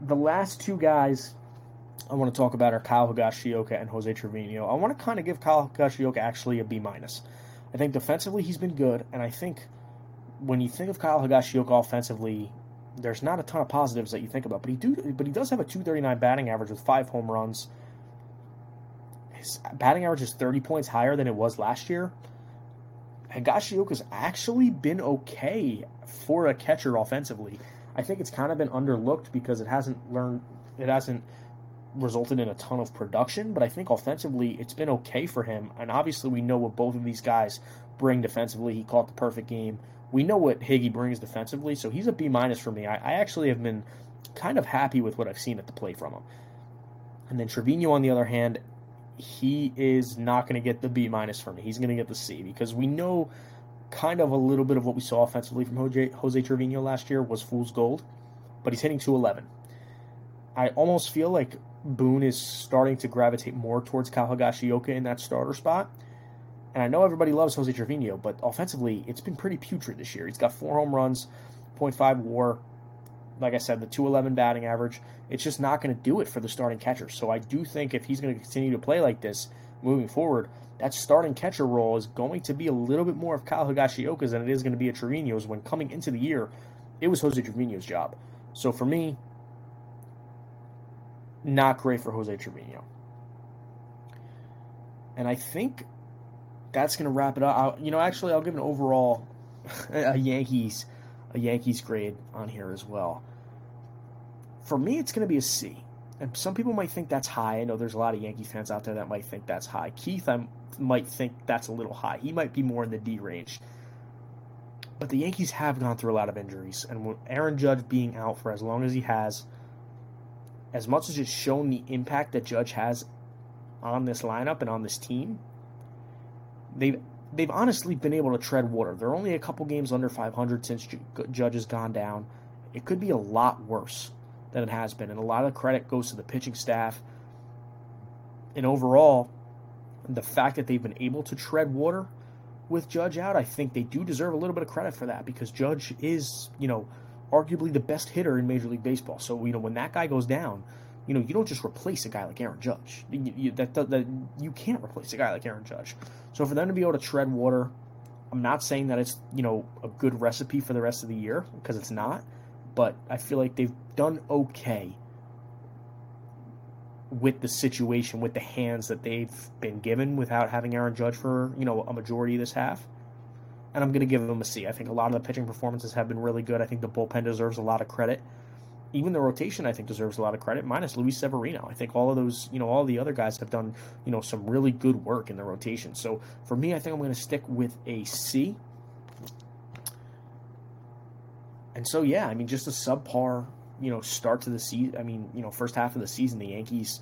The 0.00 0.14
last 0.14 0.60
two 0.60 0.76
guys 0.76 1.34
I 2.10 2.14
want 2.14 2.34
to 2.34 2.38
talk 2.38 2.54
about 2.54 2.74
are 2.74 2.80
Kyle 2.80 3.12
Higashioka 3.12 3.80
and 3.80 3.88
Jose 3.88 4.12
Trevino. 4.12 4.66
I 4.66 4.74
want 4.74 4.96
to 4.96 5.02
kind 5.02 5.18
of 5.18 5.24
give 5.24 5.40
Kyle 5.40 5.72
Higashioka 5.74 6.18
actually 6.18 6.58
a 6.58 6.64
B 6.64 6.78
minus. 6.78 7.22
I 7.72 7.78
think 7.78 7.92
defensively 7.92 8.42
he's 8.42 8.58
been 8.58 8.74
good, 8.74 9.04
and 9.12 9.22
I 9.22 9.30
think 9.30 9.66
when 10.40 10.60
you 10.60 10.68
think 10.68 10.90
of 10.90 10.98
Kyle 10.98 11.20
Higashioka 11.20 11.80
offensively, 11.80 12.52
there's 12.96 13.22
not 13.22 13.40
a 13.40 13.42
ton 13.42 13.62
of 13.62 13.68
positives 13.68 14.10
that 14.12 14.20
you 14.20 14.28
think 14.28 14.44
about. 14.44 14.62
But 14.62 14.70
he 14.70 14.76
do 14.76 14.94
but 15.16 15.26
he 15.26 15.32
does 15.32 15.50
have 15.50 15.60
a 15.60 15.64
239 15.64 16.18
batting 16.18 16.50
average 16.50 16.70
with 16.70 16.80
five 16.80 17.08
home 17.08 17.30
runs 17.30 17.68
batting 19.74 20.04
average 20.04 20.22
is 20.22 20.34
30 20.34 20.60
points 20.60 20.88
higher 20.88 21.16
than 21.16 21.26
it 21.26 21.34
was 21.34 21.58
last 21.58 21.90
year. 21.90 22.12
Higashioka's 23.32 24.02
actually 24.12 24.70
been 24.70 25.00
okay 25.00 25.84
for 26.06 26.46
a 26.46 26.54
catcher 26.54 26.96
offensively. 26.96 27.58
I 27.96 28.02
think 28.02 28.20
it's 28.20 28.30
kind 28.30 28.52
of 28.52 28.58
been 28.58 28.68
underlooked 28.68 29.32
because 29.32 29.60
it 29.60 29.66
hasn't 29.66 30.12
learned 30.12 30.42
it 30.78 30.88
hasn't 30.88 31.22
resulted 31.94 32.40
in 32.40 32.48
a 32.48 32.54
ton 32.54 32.80
of 32.80 32.92
production, 32.92 33.52
but 33.52 33.62
I 33.62 33.68
think 33.68 33.90
offensively 33.90 34.56
it's 34.60 34.74
been 34.74 34.88
okay 34.88 35.26
for 35.26 35.44
him. 35.44 35.70
And 35.78 35.90
obviously 35.90 36.30
we 36.30 36.40
know 36.40 36.58
what 36.58 36.74
both 36.74 36.96
of 36.96 37.04
these 37.04 37.20
guys 37.20 37.60
bring 37.98 38.20
defensively. 38.20 38.74
He 38.74 38.84
caught 38.84 39.06
the 39.06 39.14
perfect 39.14 39.48
game. 39.48 39.78
We 40.10 40.22
know 40.24 40.36
what 40.36 40.60
Higgy 40.60 40.92
brings 40.92 41.18
defensively, 41.18 41.74
so 41.74 41.90
he's 41.90 42.06
a 42.06 42.12
B 42.12 42.28
minus 42.28 42.58
for 42.58 42.72
me. 42.72 42.86
I, 42.86 42.96
I 42.96 43.12
actually 43.14 43.48
have 43.48 43.62
been 43.62 43.84
kind 44.34 44.58
of 44.58 44.66
happy 44.66 45.00
with 45.00 45.18
what 45.18 45.28
I've 45.28 45.38
seen 45.38 45.58
at 45.58 45.66
the 45.66 45.72
plate 45.72 45.98
from 45.98 46.12
him. 46.12 46.22
And 47.30 47.40
then 47.40 47.48
Trevino, 47.48 47.92
on 47.92 48.02
the 48.02 48.10
other 48.10 48.24
hand, 48.24 48.58
he 49.16 49.72
is 49.76 50.18
not 50.18 50.46
going 50.46 50.60
to 50.60 50.64
get 50.64 50.80
the 50.80 50.88
B 50.88 51.08
minus 51.08 51.40
from 51.40 51.56
me. 51.56 51.62
He's 51.62 51.78
going 51.78 51.90
to 51.90 51.94
get 51.94 52.08
the 52.08 52.14
C 52.14 52.42
because 52.42 52.74
we 52.74 52.86
know 52.86 53.30
kind 53.90 54.20
of 54.20 54.30
a 54.30 54.36
little 54.36 54.64
bit 54.64 54.76
of 54.76 54.84
what 54.84 54.94
we 54.94 55.00
saw 55.00 55.22
offensively 55.22 55.64
from 55.64 55.76
Jose, 55.76 56.10
Jose 56.10 56.42
Trevino 56.42 56.80
last 56.82 57.10
year 57.10 57.22
was 57.22 57.42
fool's 57.42 57.70
gold, 57.70 58.02
but 58.62 58.72
he's 58.72 58.82
hitting 58.82 58.98
211. 58.98 59.46
I 60.56 60.68
almost 60.68 61.10
feel 61.10 61.30
like 61.30 61.56
Boone 61.84 62.22
is 62.22 62.40
starting 62.40 62.96
to 62.98 63.08
gravitate 63.08 63.54
more 63.54 63.82
towards 63.82 64.10
Kyle 64.10 64.28
Higashioka 64.28 64.88
in 64.88 65.04
that 65.04 65.20
starter 65.20 65.52
spot. 65.54 65.90
And 66.74 66.82
I 66.82 66.88
know 66.88 67.04
everybody 67.04 67.30
loves 67.32 67.54
Jose 67.54 67.72
Trevino, 67.72 68.16
but 68.16 68.38
offensively, 68.42 69.04
it's 69.06 69.20
been 69.20 69.36
pretty 69.36 69.58
putrid 69.58 69.98
this 69.98 70.14
year. 70.14 70.26
He's 70.26 70.38
got 70.38 70.52
four 70.52 70.78
home 70.78 70.94
runs, 70.94 71.28
0.5 71.78 72.18
war, 72.18 72.58
like 73.40 73.54
I 73.54 73.58
said, 73.58 73.80
the 73.80 73.86
211 73.86 74.34
batting 74.34 74.66
average, 74.66 75.00
it's 75.28 75.42
just 75.42 75.60
not 75.60 75.80
going 75.80 75.94
to 75.94 76.00
do 76.00 76.20
it 76.20 76.28
for 76.28 76.40
the 76.40 76.48
starting 76.48 76.78
catcher. 76.78 77.08
So 77.08 77.30
I 77.30 77.38
do 77.38 77.64
think 77.64 77.94
if 77.94 78.04
he's 78.04 78.20
going 78.20 78.34
to 78.34 78.40
continue 78.40 78.72
to 78.72 78.78
play 78.78 79.00
like 79.00 79.20
this 79.20 79.48
moving 79.82 80.08
forward, 80.08 80.48
that 80.78 80.94
starting 80.94 81.34
catcher 81.34 81.66
role 81.66 81.96
is 81.96 82.06
going 82.06 82.42
to 82.42 82.54
be 82.54 82.66
a 82.66 82.72
little 82.72 83.04
bit 83.04 83.16
more 83.16 83.34
of 83.34 83.44
Kyle 83.44 83.66
Higashioka's 83.66 84.32
than 84.32 84.42
it 84.42 84.48
is 84.48 84.62
going 84.62 84.72
to 84.72 84.78
be 84.78 84.88
at 84.88 84.96
Trevino's 84.96 85.46
when 85.46 85.60
coming 85.62 85.90
into 85.90 86.10
the 86.10 86.18
year, 86.18 86.48
it 87.00 87.08
was 87.08 87.20
Jose 87.20 87.40
Trevino's 87.40 87.84
job. 87.84 88.16
So 88.52 88.72
for 88.72 88.84
me, 88.84 89.16
not 91.42 91.78
great 91.78 92.00
for 92.00 92.12
Jose 92.12 92.36
Trevino. 92.36 92.84
And 95.16 95.28
I 95.28 95.34
think 95.34 95.84
that's 96.72 96.96
going 96.96 97.04
to 97.04 97.10
wrap 97.10 97.36
it 97.36 97.42
up. 97.42 97.56
I'll, 97.56 97.78
you 97.80 97.90
know, 97.90 98.00
actually, 98.00 98.32
I'll 98.32 98.40
give 98.40 98.54
an 98.54 98.60
overall 98.60 99.26
a 99.92 100.16
Yankees 100.16 100.86
a 101.34 101.38
Yankees 101.38 101.80
grade 101.80 102.16
on 102.32 102.48
here 102.48 102.70
as 102.72 102.84
well. 102.84 103.22
For 104.62 104.78
me, 104.78 104.98
it's 104.98 105.12
going 105.12 105.26
to 105.26 105.28
be 105.28 105.36
a 105.36 105.42
C. 105.42 105.84
And 106.20 106.36
some 106.36 106.54
people 106.54 106.72
might 106.72 106.90
think 106.90 107.08
that's 107.08 107.28
high. 107.28 107.60
I 107.60 107.64
know 107.64 107.76
there's 107.76 107.94
a 107.94 107.98
lot 107.98 108.14
of 108.14 108.22
Yankee 108.22 108.44
fans 108.44 108.70
out 108.70 108.84
there 108.84 108.94
that 108.94 109.08
might 109.08 109.24
think 109.24 109.46
that's 109.46 109.66
high. 109.66 109.90
Keith, 109.90 110.28
I 110.28 110.46
might 110.78 111.06
think 111.06 111.32
that's 111.46 111.68
a 111.68 111.72
little 111.72 111.92
high. 111.92 112.18
He 112.22 112.32
might 112.32 112.52
be 112.52 112.62
more 112.62 112.84
in 112.84 112.90
the 112.90 112.98
D 112.98 113.18
range. 113.18 113.60
But 114.98 115.08
the 115.08 115.18
Yankees 115.18 115.50
have 115.50 115.80
gone 115.80 115.96
through 115.96 116.12
a 116.12 116.14
lot 116.14 116.28
of 116.28 116.38
injuries. 116.38 116.86
And 116.88 117.16
Aaron 117.26 117.58
Judge 117.58 117.88
being 117.88 118.16
out 118.16 118.38
for 118.38 118.52
as 118.52 118.62
long 118.62 118.84
as 118.84 118.92
he 118.92 119.00
has, 119.02 119.44
as 120.72 120.86
much 120.86 121.08
as 121.08 121.18
it's 121.18 121.30
shown 121.30 121.68
the 121.68 121.82
impact 121.88 122.32
that 122.32 122.44
Judge 122.44 122.72
has 122.72 123.04
on 123.82 124.04
this 124.04 124.22
lineup 124.22 124.60
and 124.60 124.70
on 124.70 124.82
this 124.82 124.96
team, 124.96 125.40
they've 126.76 127.00
they've 127.34 127.50
honestly 127.50 127.94
been 127.94 128.12
able 128.12 128.36
to 128.36 128.38
tread 128.38 128.70
water. 128.70 128.94
They're 128.94 129.14
only 129.14 129.34
a 129.34 129.38
couple 129.38 129.66
games 129.66 129.92
under 129.92 130.08
500 130.08 130.64
since 130.64 130.86
Judge 131.30 131.54
has 131.54 131.66
gone 131.66 131.92
down. 131.92 132.26
It 132.72 132.84
could 132.84 133.00
be 133.00 133.10
a 133.10 133.16
lot 133.16 133.62
worse 133.64 134.10
than 134.52 134.62
it 134.62 134.70
has 134.70 134.94
been, 134.94 135.10
and 135.10 135.18
a 135.18 135.22
lot 135.22 135.44
of 135.44 135.54
credit 135.54 135.88
goes 135.88 136.10
to 136.10 136.16
the 136.16 136.22
pitching 136.22 136.54
staff. 136.54 137.00
And 138.56 138.64
overall, 138.64 139.30
the 140.08 140.22
fact 140.22 140.56
that 140.56 140.66
they've 140.66 140.82
been 140.82 140.96
able 141.00 141.22
to 141.24 141.34
tread 141.34 141.74
water 141.74 142.06
with 142.68 142.88
Judge 142.88 143.18
out, 143.18 143.36
I 143.36 143.44
think 143.44 143.72
they 143.72 143.82
do 143.82 144.04
deserve 144.04 144.32
a 144.32 144.36
little 144.36 144.54
bit 144.54 144.62
of 144.62 144.68
credit 144.68 144.94
for 144.94 145.06
that 145.06 145.24
because 145.24 145.50
Judge 145.50 145.94
is, 146.00 146.50
you 146.58 146.68
know, 146.68 146.88
arguably 147.32 147.72
the 147.72 147.80
best 147.80 148.10
hitter 148.10 148.38
in 148.38 148.46
Major 148.46 148.68
League 148.68 148.82
Baseball. 148.82 149.18
So, 149.18 149.44
you 149.44 149.52
know, 149.52 149.58
when 149.58 149.74
that 149.74 149.92
guy 149.92 150.06
goes 150.06 150.26
down, 150.26 150.62
you 151.06 151.14
know, 151.14 151.20
you 151.20 151.34
don't 151.34 151.46
just 151.46 151.64
replace 151.64 152.06
a 152.06 152.08
guy 152.08 152.24
like 152.24 152.40
Aaron 152.40 152.60
Judge. 152.60 153.04
You, 153.10 153.34
you, 153.36 153.50
that, 153.52 153.74
that, 153.74 153.90
that, 153.90 154.06
you 154.40 154.52
can't 154.52 154.82
replace 154.82 155.12
a 155.12 155.16
guy 155.16 155.32
like 155.32 155.44
Aaron 155.44 155.64
Judge. 155.64 155.96
So 156.32 156.46
for 156.46 156.54
them 156.54 156.68
to 156.68 156.74
be 156.74 156.80
able 156.80 156.92
to 156.92 156.98
tread 156.98 157.30
water, 157.30 157.70
I'm 158.32 158.42
not 158.42 158.62
saying 158.62 158.88
that 158.88 158.98
it's 158.98 159.16
you 159.34 159.42
know 159.42 159.68
a 159.82 159.88
good 159.88 160.20
recipe 160.20 160.60
for 160.60 160.72
the 160.72 160.80
rest 160.80 161.02
of 161.02 161.08
the 161.08 161.14
year 161.14 161.44
because 161.54 161.76
it's 161.76 161.90
not, 161.90 162.24
but 162.74 162.96
I 163.08 163.16
feel 163.16 163.38
like 163.38 163.54
they've 163.54 163.72
done 163.94 164.20
okay 164.28 164.96
with 167.10 167.40
the 167.40 167.48
situation, 167.48 168.20
with 168.20 168.34
the 168.34 168.40
hands 168.40 168.88
that 168.88 169.04
they've 169.04 169.30
been 169.60 169.78
given 169.78 170.16
without 170.16 170.50
having 170.50 170.74
Aaron 170.74 170.96
Judge 170.96 171.14
for 171.14 171.52
you 171.58 171.64
know 171.64 171.82
a 171.82 171.92
majority 171.92 172.34
of 172.34 172.40
this 172.40 172.52
half. 172.52 172.84
and 173.72 173.84
I'm 173.84 173.92
going 173.92 174.00
to 174.00 174.06
give 174.06 174.26
them 174.26 174.40
a 174.40 174.44
C. 174.44 174.66
I 174.66 174.72
think 174.72 174.88
a 174.88 174.92
lot 174.92 175.06
of 175.06 175.12
the 175.12 175.20
pitching 175.20 175.46
performances 175.46 175.92
have 175.94 176.08
been 176.08 176.18
really 176.18 176.42
good. 176.42 176.60
I 176.60 176.66
think 176.66 176.80
the 176.80 176.88
bullpen 176.88 177.24
deserves 177.24 177.58
a 177.58 177.62
lot 177.62 177.80
of 177.80 177.88
credit. 177.88 178.20
Even 178.94 179.12
the 179.12 179.20
rotation, 179.20 179.66
I 179.66 179.72
think, 179.72 179.88
deserves 179.88 180.18
a 180.18 180.22
lot 180.22 180.34
of 180.34 180.40
credit, 180.40 180.64
minus 180.64 180.96
Luis 180.96 181.18
Severino. 181.18 181.66
I 181.68 181.74
think 181.74 181.96
all 181.96 182.10
of 182.10 182.16
those, 182.16 182.48
you 182.52 182.60
know, 182.60 182.68
all 182.68 182.84
the 182.84 183.00
other 183.00 183.12
guys 183.12 183.36
have 183.38 183.50
done, 183.50 183.74
you 184.04 184.12
know, 184.12 184.20
some 184.20 184.48
really 184.48 184.70
good 184.70 185.04
work 185.04 185.30
in 185.30 185.36
the 185.36 185.42
rotation. 185.42 185.96
So 185.96 186.20
for 186.44 186.56
me, 186.56 186.74
I 186.74 186.78
think 186.78 186.94
I'm 186.94 187.00
going 187.00 187.12
to 187.12 187.20
stick 187.20 187.42
with 187.48 187.76
a 187.86 188.04
C. 188.04 188.54
And 191.74 191.86
so, 191.86 192.02
yeah, 192.02 192.28
I 192.28 192.34
mean, 192.34 192.46
just 192.46 192.68
a 192.68 192.70
subpar, 192.70 193.46
you 193.80 193.90
know, 193.90 194.00
start 194.00 194.42
to 194.42 194.50
the 194.50 194.60
season. 194.60 194.96
I 194.96 195.02
mean, 195.02 195.28
you 195.34 195.42
know, 195.42 195.50
first 195.50 195.74
half 195.74 195.96
of 195.96 196.00
the 196.00 196.06
season, 196.06 196.38
the 196.38 196.46
Yankees, 196.46 197.00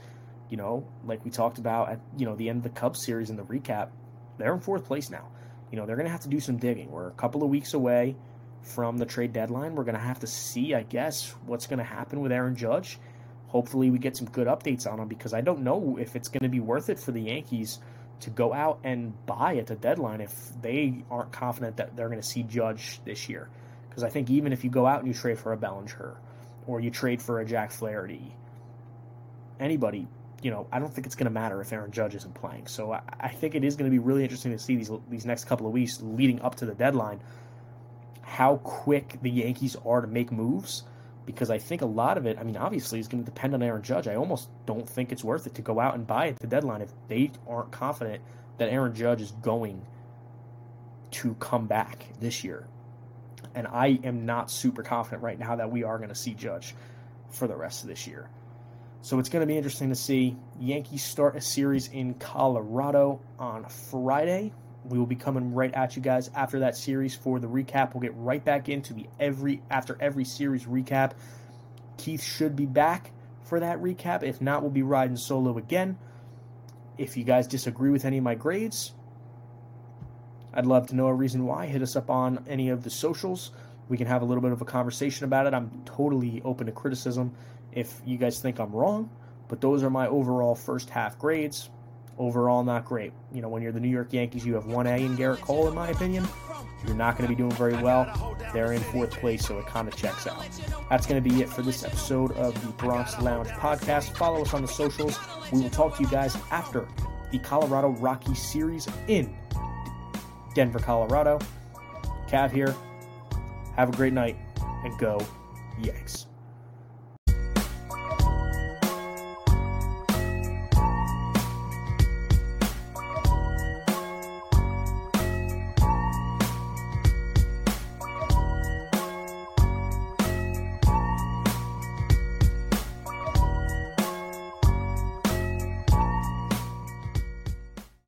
you 0.48 0.56
know, 0.56 0.88
like 1.04 1.22
we 1.26 1.30
talked 1.30 1.58
about 1.58 1.90
at, 1.90 2.00
you 2.16 2.24
know, 2.24 2.34
the 2.36 2.48
end 2.48 2.56
of 2.56 2.62
the 2.62 2.80
Cubs 2.80 3.04
series 3.04 3.28
in 3.28 3.36
the 3.36 3.44
recap, 3.44 3.90
they're 4.38 4.54
in 4.54 4.60
fourth 4.60 4.86
place 4.86 5.10
now. 5.10 5.28
You 5.70 5.76
know, 5.76 5.84
they're 5.84 5.96
going 5.96 6.06
to 6.06 6.12
have 6.12 6.22
to 6.22 6.28
do 6.28 6.40
some 6.40 6.56
digging. 6.56 6.90
We're 6.90 7.08
a 7.08 7.12
couple 7.12 7.42
of 7.42 7.50
weeks 7.50 7.74
away 7.74 8.16
from 8.62 8.96
the 8.96 9.06
trade 9.06 9.32
deadline. 9.32 9.74
We're 9.74 9.84
going 9.84 9.96
to 9.96 10.00
have 10.00 10.20
to 10.20 10.26
see, 10.26 10.74
I 10.74 10.82
guess, 10.82 11.34
what's 11.46 11.66
going 11.66 11.78
to 11.78 11.84
happen 11.84 12.20
with 12.20 12.32
Aaron 12.32 12.56
Judge. 12.56 12.98
Hopefully, 13.48 13.90
we 13.90 13.98
get 13.98 14.16
some 14.16 14.28
good 14.28 14.46
updates 14.46 14.90
on 14.90 14.98
him 14.98 15.08
because 15.08 15.34
I 15.34 15.42
don't 15.42 15.60
know 15.60 15.98
if 16.00 16.16
it's 16.16 16.28
going 16.28 16.42
to 16.42 16.48
be 16.48 16.60
worth 16.60 16.88
it 16.88 16.98
for 16.98 17.12
the 17.12 17.20
Yankees 17.20 17.80
to 18.20 18.30
go 18.30 18.52
out 18.52 18.78
and 18.84 19.12
buy 19.26 19.56
at 19.56 19.66
the 19.66 19.74
deadline 19.74 20.20
if 20.20 20.50
they 20.62 21.04
aren't 21.10 21.32
confident 21.32 21.76
that 21.76 21.96
they're 21.96 22.08
going 22.08 22.20
to 22.20 22.26
see 22.26 22.44
Judge 22.44 23.00
this 23.04 23.28
year. 23.28 23.50
Because 23.88 24.04
I 24.04 24.08
think 24.08 24.30
even 24.30 24.52
if 24.52 24.64
you 24.64 24.70
go 24.70 24.86
out 24.86 25.00
and 25.00 25.08
you 25.08 25.12
trade 25.12 25.38
for 25.38 25.52
a 25.52 25.56
Bellinger 25.56 26.16
or 26.66 26.80
you 26.80 26.90
trade 26.90 27.20
for 27.20 27.40
a 27.40 27.44
Jack 27.44 27.72
Flaherty, 27.72 28.34
anybody, 29.60 30.06
you 30.40 30.50
know, 30.50 30.66
I 30.72 30.78
don't 30.78 30.92
think 30.92 31.06
it's 31.06 31.16
going 31.16 31.26
to 31.26 31.30
matter 31.30 31.60
if 31.60 31.72
Aaron 31.72 31.90
Judge 31.90 32.14
isn't 32.14 32.34
playing. 32.34 32.68
So 32.68 32.92
I, 32.92 33.02
I 33.20 33.28
think 33.28 33.54
it 33.54 33.64
is 33.64 33.76
going 33.76 33.90
to 33.90 33.94
be 33.94 33.98
really 33.98 34.22
interesting 34.22 34.52
to 34.52 34.58
see 34.58 34.76
these 34.76 34.90
these 35.10 35.26
next 35.26 35.44
couple 35.44 35.66
of 35.66 35.72
weeks 35.72 36.00
leading 36.00 36.40
up 36.40 36.54
to 36.56 36.66
the 36.66 36.74
deadline 36.74 37.20
how 38.32 38.56
quick 38.56 39.18
the 39.20 39.30
Yankees 39.30 39.76
are 39.84 40.00
to 40.00 40.06
make 40.06 40.32
moves 40.32 40.84
because 41.26 41.50
I 41.50 41.58
think 41.58 41.82
a 41.82 41.86
lot 41.86 42.16
of 42.16 42.24
it, 42.24 42.38
I 42.38 42.44
mean, 42.44 42.56
obviously, 42.56 42.98
is 42.98 43.06
going 43.06 43.22
to 43.22 43.30
depend 43.30 43.52
on 43.52 43.62
Aaron 43.62 43.82
Judge. 43.82 44.08
I 44.08 44.14
almost 44.14 44.48
don't 44.64 44.88
think 44.88 45.12
it's 45.12 45.22
worth 45.22 45.46
it 45.46 45.54
to 45.56 45.62
go 45.62 45.78
out 45.78 45.94
and 45.94 46.06
buy 46.06 46.28
at 46.28 46.38
the 46.38 46.46
deadline 46.46 46.80
if 46.80 46.90
they 47.08 47.30
aren't 47.46 47.70
confident 47.72 48.22
that 48.56 48.70
Aaron 48.70 48.94
Judge 48.94 49.20
is 49.20 49.32
going 49.32 49.84
to 51.10 51.34
come 51.34 51.66
back 51.66 52.06
this 52.20 52.42
year. 52.42 52.66
And 53.54 53.66
I 53.66 54.00
am 54.02 54.24
not 54.24 54.50
super 54.50 54.82
confident 54.82 55.22
right 55.22 55.38
now 55.38 55.54
that 55.56 55.70
we 55.70 55.84
are 55.84 55.98
going 55.98 56.08
to 56.08 56.14
see 56.14 56.32
Judge 56.32 56.74
for 57.28 57.46
the 57.46 57.54
rest 57.54 57.82
of 57.82 57.88
this 57.90 58.06
year. 58.06 58.30
So 59.02 59.18
it's 59.18 59.28
going 59.28 59.42
to 59.42 59.46
be 59.46 59.58
interesting 59.58 59.90
to 59.90 59.94
see. 59.94 60.38
Yankees 60.58 61.04
start 61.04 61.36
a 61.36 61.40
series 61.42 61.88
in 61.88 62.14
Colorado 62.14 63.20
on 63.38 63.66
Friday. 63.66 64.52
We 64.84 64.98
will 64.98 65.06
be 65.06 65.16
coming 65.16 65.54
right 65.54 65.72
at 65.74 65.96
you 65.96 66.02
guys 66.02 66.30
after 66.34 66.60
that 66.60 66.76
series 66.76 67.14
for 67.14 67.38
the 67.38 67.46
recap. 67.46 67.94
We'll 67.94 68.02
get 68.02 68.14
right 68.16 68.44
back 68.44 68.68
into 68.68 68.94
the 68.94 69.06
every 69.20 69.62
after 69.70 69.96
every 70.00 70.24
series 70.24 70.64
recap. 70.64 71.12
Keith 71.98 72.22
should 72.22 72.56
be 72.56 72.66
back 72.66 73.12
for 73.44 73.60
that 73.60 73.80
recap. 73.80 74.22
If 74.22 74.40
not, 74.40 74.62
we'll 74.62 74.70
be 74.70 74.82
riding 74.82 75.16
solo 75.16 75.56
again. 75.56 75.98
If 76.98 77.16
you 77.16 77.24
guys 77.24 77.46
disagree 77.46 77.90
with 77.90 78.04
any 78.04 78.18
of 78.18 78.24
my 78.24 78.34
grades, 78.34 78.92
I'd 80.52 80.66
love 80.66 80.88
to 80.88 80.96
know 80.96 81.06
a 81.06 81.14
reason 81.14 81.46
why. 81.46 81.66
Hit 81.66 81.82
us 81.82 81.96
up 81.96 82.10
on 82.10 82.44
any 82.48 82.68
of 82.68 82.82
the 82.82 82.90
socials. 82.90 83.52
We 83.88 83.96
can 83.96 84.06
have 84.06 84.22
a 84.22 84.24
little 84.24 84.42
bit 84.42 84.52
of 84.52 84.62
a 84.62 84.64
conversation 84.64 85.24
about 85.24 85.46
it. 85.46 85.54
I'm 85.54 85.82
totally 85.84 86.42
open 86.44 86.66
to 86.66 86.72
criticism 86.72 87.34
if 87.72 88.00
you 88.04 88.18
guys 88.18 88.40
think 88.40 88.58
I'm 88.58 88.72
wrong, 88.72 89.10
but 89.48 89.60
those 89.60 89.82
are 89.82 89.90
my 89.90 90.06
overall 90.08 90.54
first 90.54 90.90
half 90.90 91.18
grades. 91.18 91.70
Overall, 92.18 92.62
not 92.62 92.84
great. 92.84 93.12
You 93.32 93.42
know, 93.42 93.48
when 93.48 93.62
you're 93.62 93.72
the 93.72 93.80
New 93.80 93.88
York 93.88 94.12
Yankees, 94.12 94.44
you 94.44 94.54
have 94.54 94.64
1A 94.64 95.00
in 95.00 95.16
Gerrit 95.16 95.40
Cole, 95.40 95.68
in 95.68 95.74
my 95.74 95.88
opinion. 95.88 96.26
You're 96.86 96.96
not 96.96 97.16
going 97.16 97.28
to 97.28 97.34
be 97.34 97.36
doing 97.36 97.52
very 97.52 97.80
well. 97.80 98.36
They're 98.52 98.72
in 98.72 98.80
fourth 98.80 99.12
place, 99.12 99.46
so 99.46 99.58
it 99.58 99.66
kind 99.66 99.88
of 99.88 99.96
checks 99.96 100.26
out. 100.26 100.44
That's 100.90 101.06
going 101.06 101.22
to 101.22 101.28
be 101.28 101.42
it 101.42 101.48
for 101.48 101.62
this 101.62 101.84
episode 101.84 102.32
of 102.32 102.60
the 102.60 102.72
Bronx 102.72 103.18
Lounge 103.20 103.48
podcast. 103.48 104.16
Follow 104.16 104.42
us 104.42 104.52
on 104.52 104.62
the 104.62 104.68
socials. 104.68 105.18
We 105.52 105.62
will 105.62 105.70
talk 105.70 105.96
to 105.96 106.02
you 106.02 106.08
guys 106.08 106.36
after 106.50 106.86
the 107.30 107.38
Colorado 107.38 107.90
Rockies 107.90 108.42
series 108.42 108.88
in 109.08 109.34
Denver, 110.54 110.78
Colorado. 110.78 111.38
Cav 112.28 112.50
here. 112.50 112.74
Have 113.76 113.88
a 113.88 113.92
great 113.92 114.12
night 114.12 114.36
and 114.84 114.98
go 114.98 115.18
Yanks. 115.82 116.26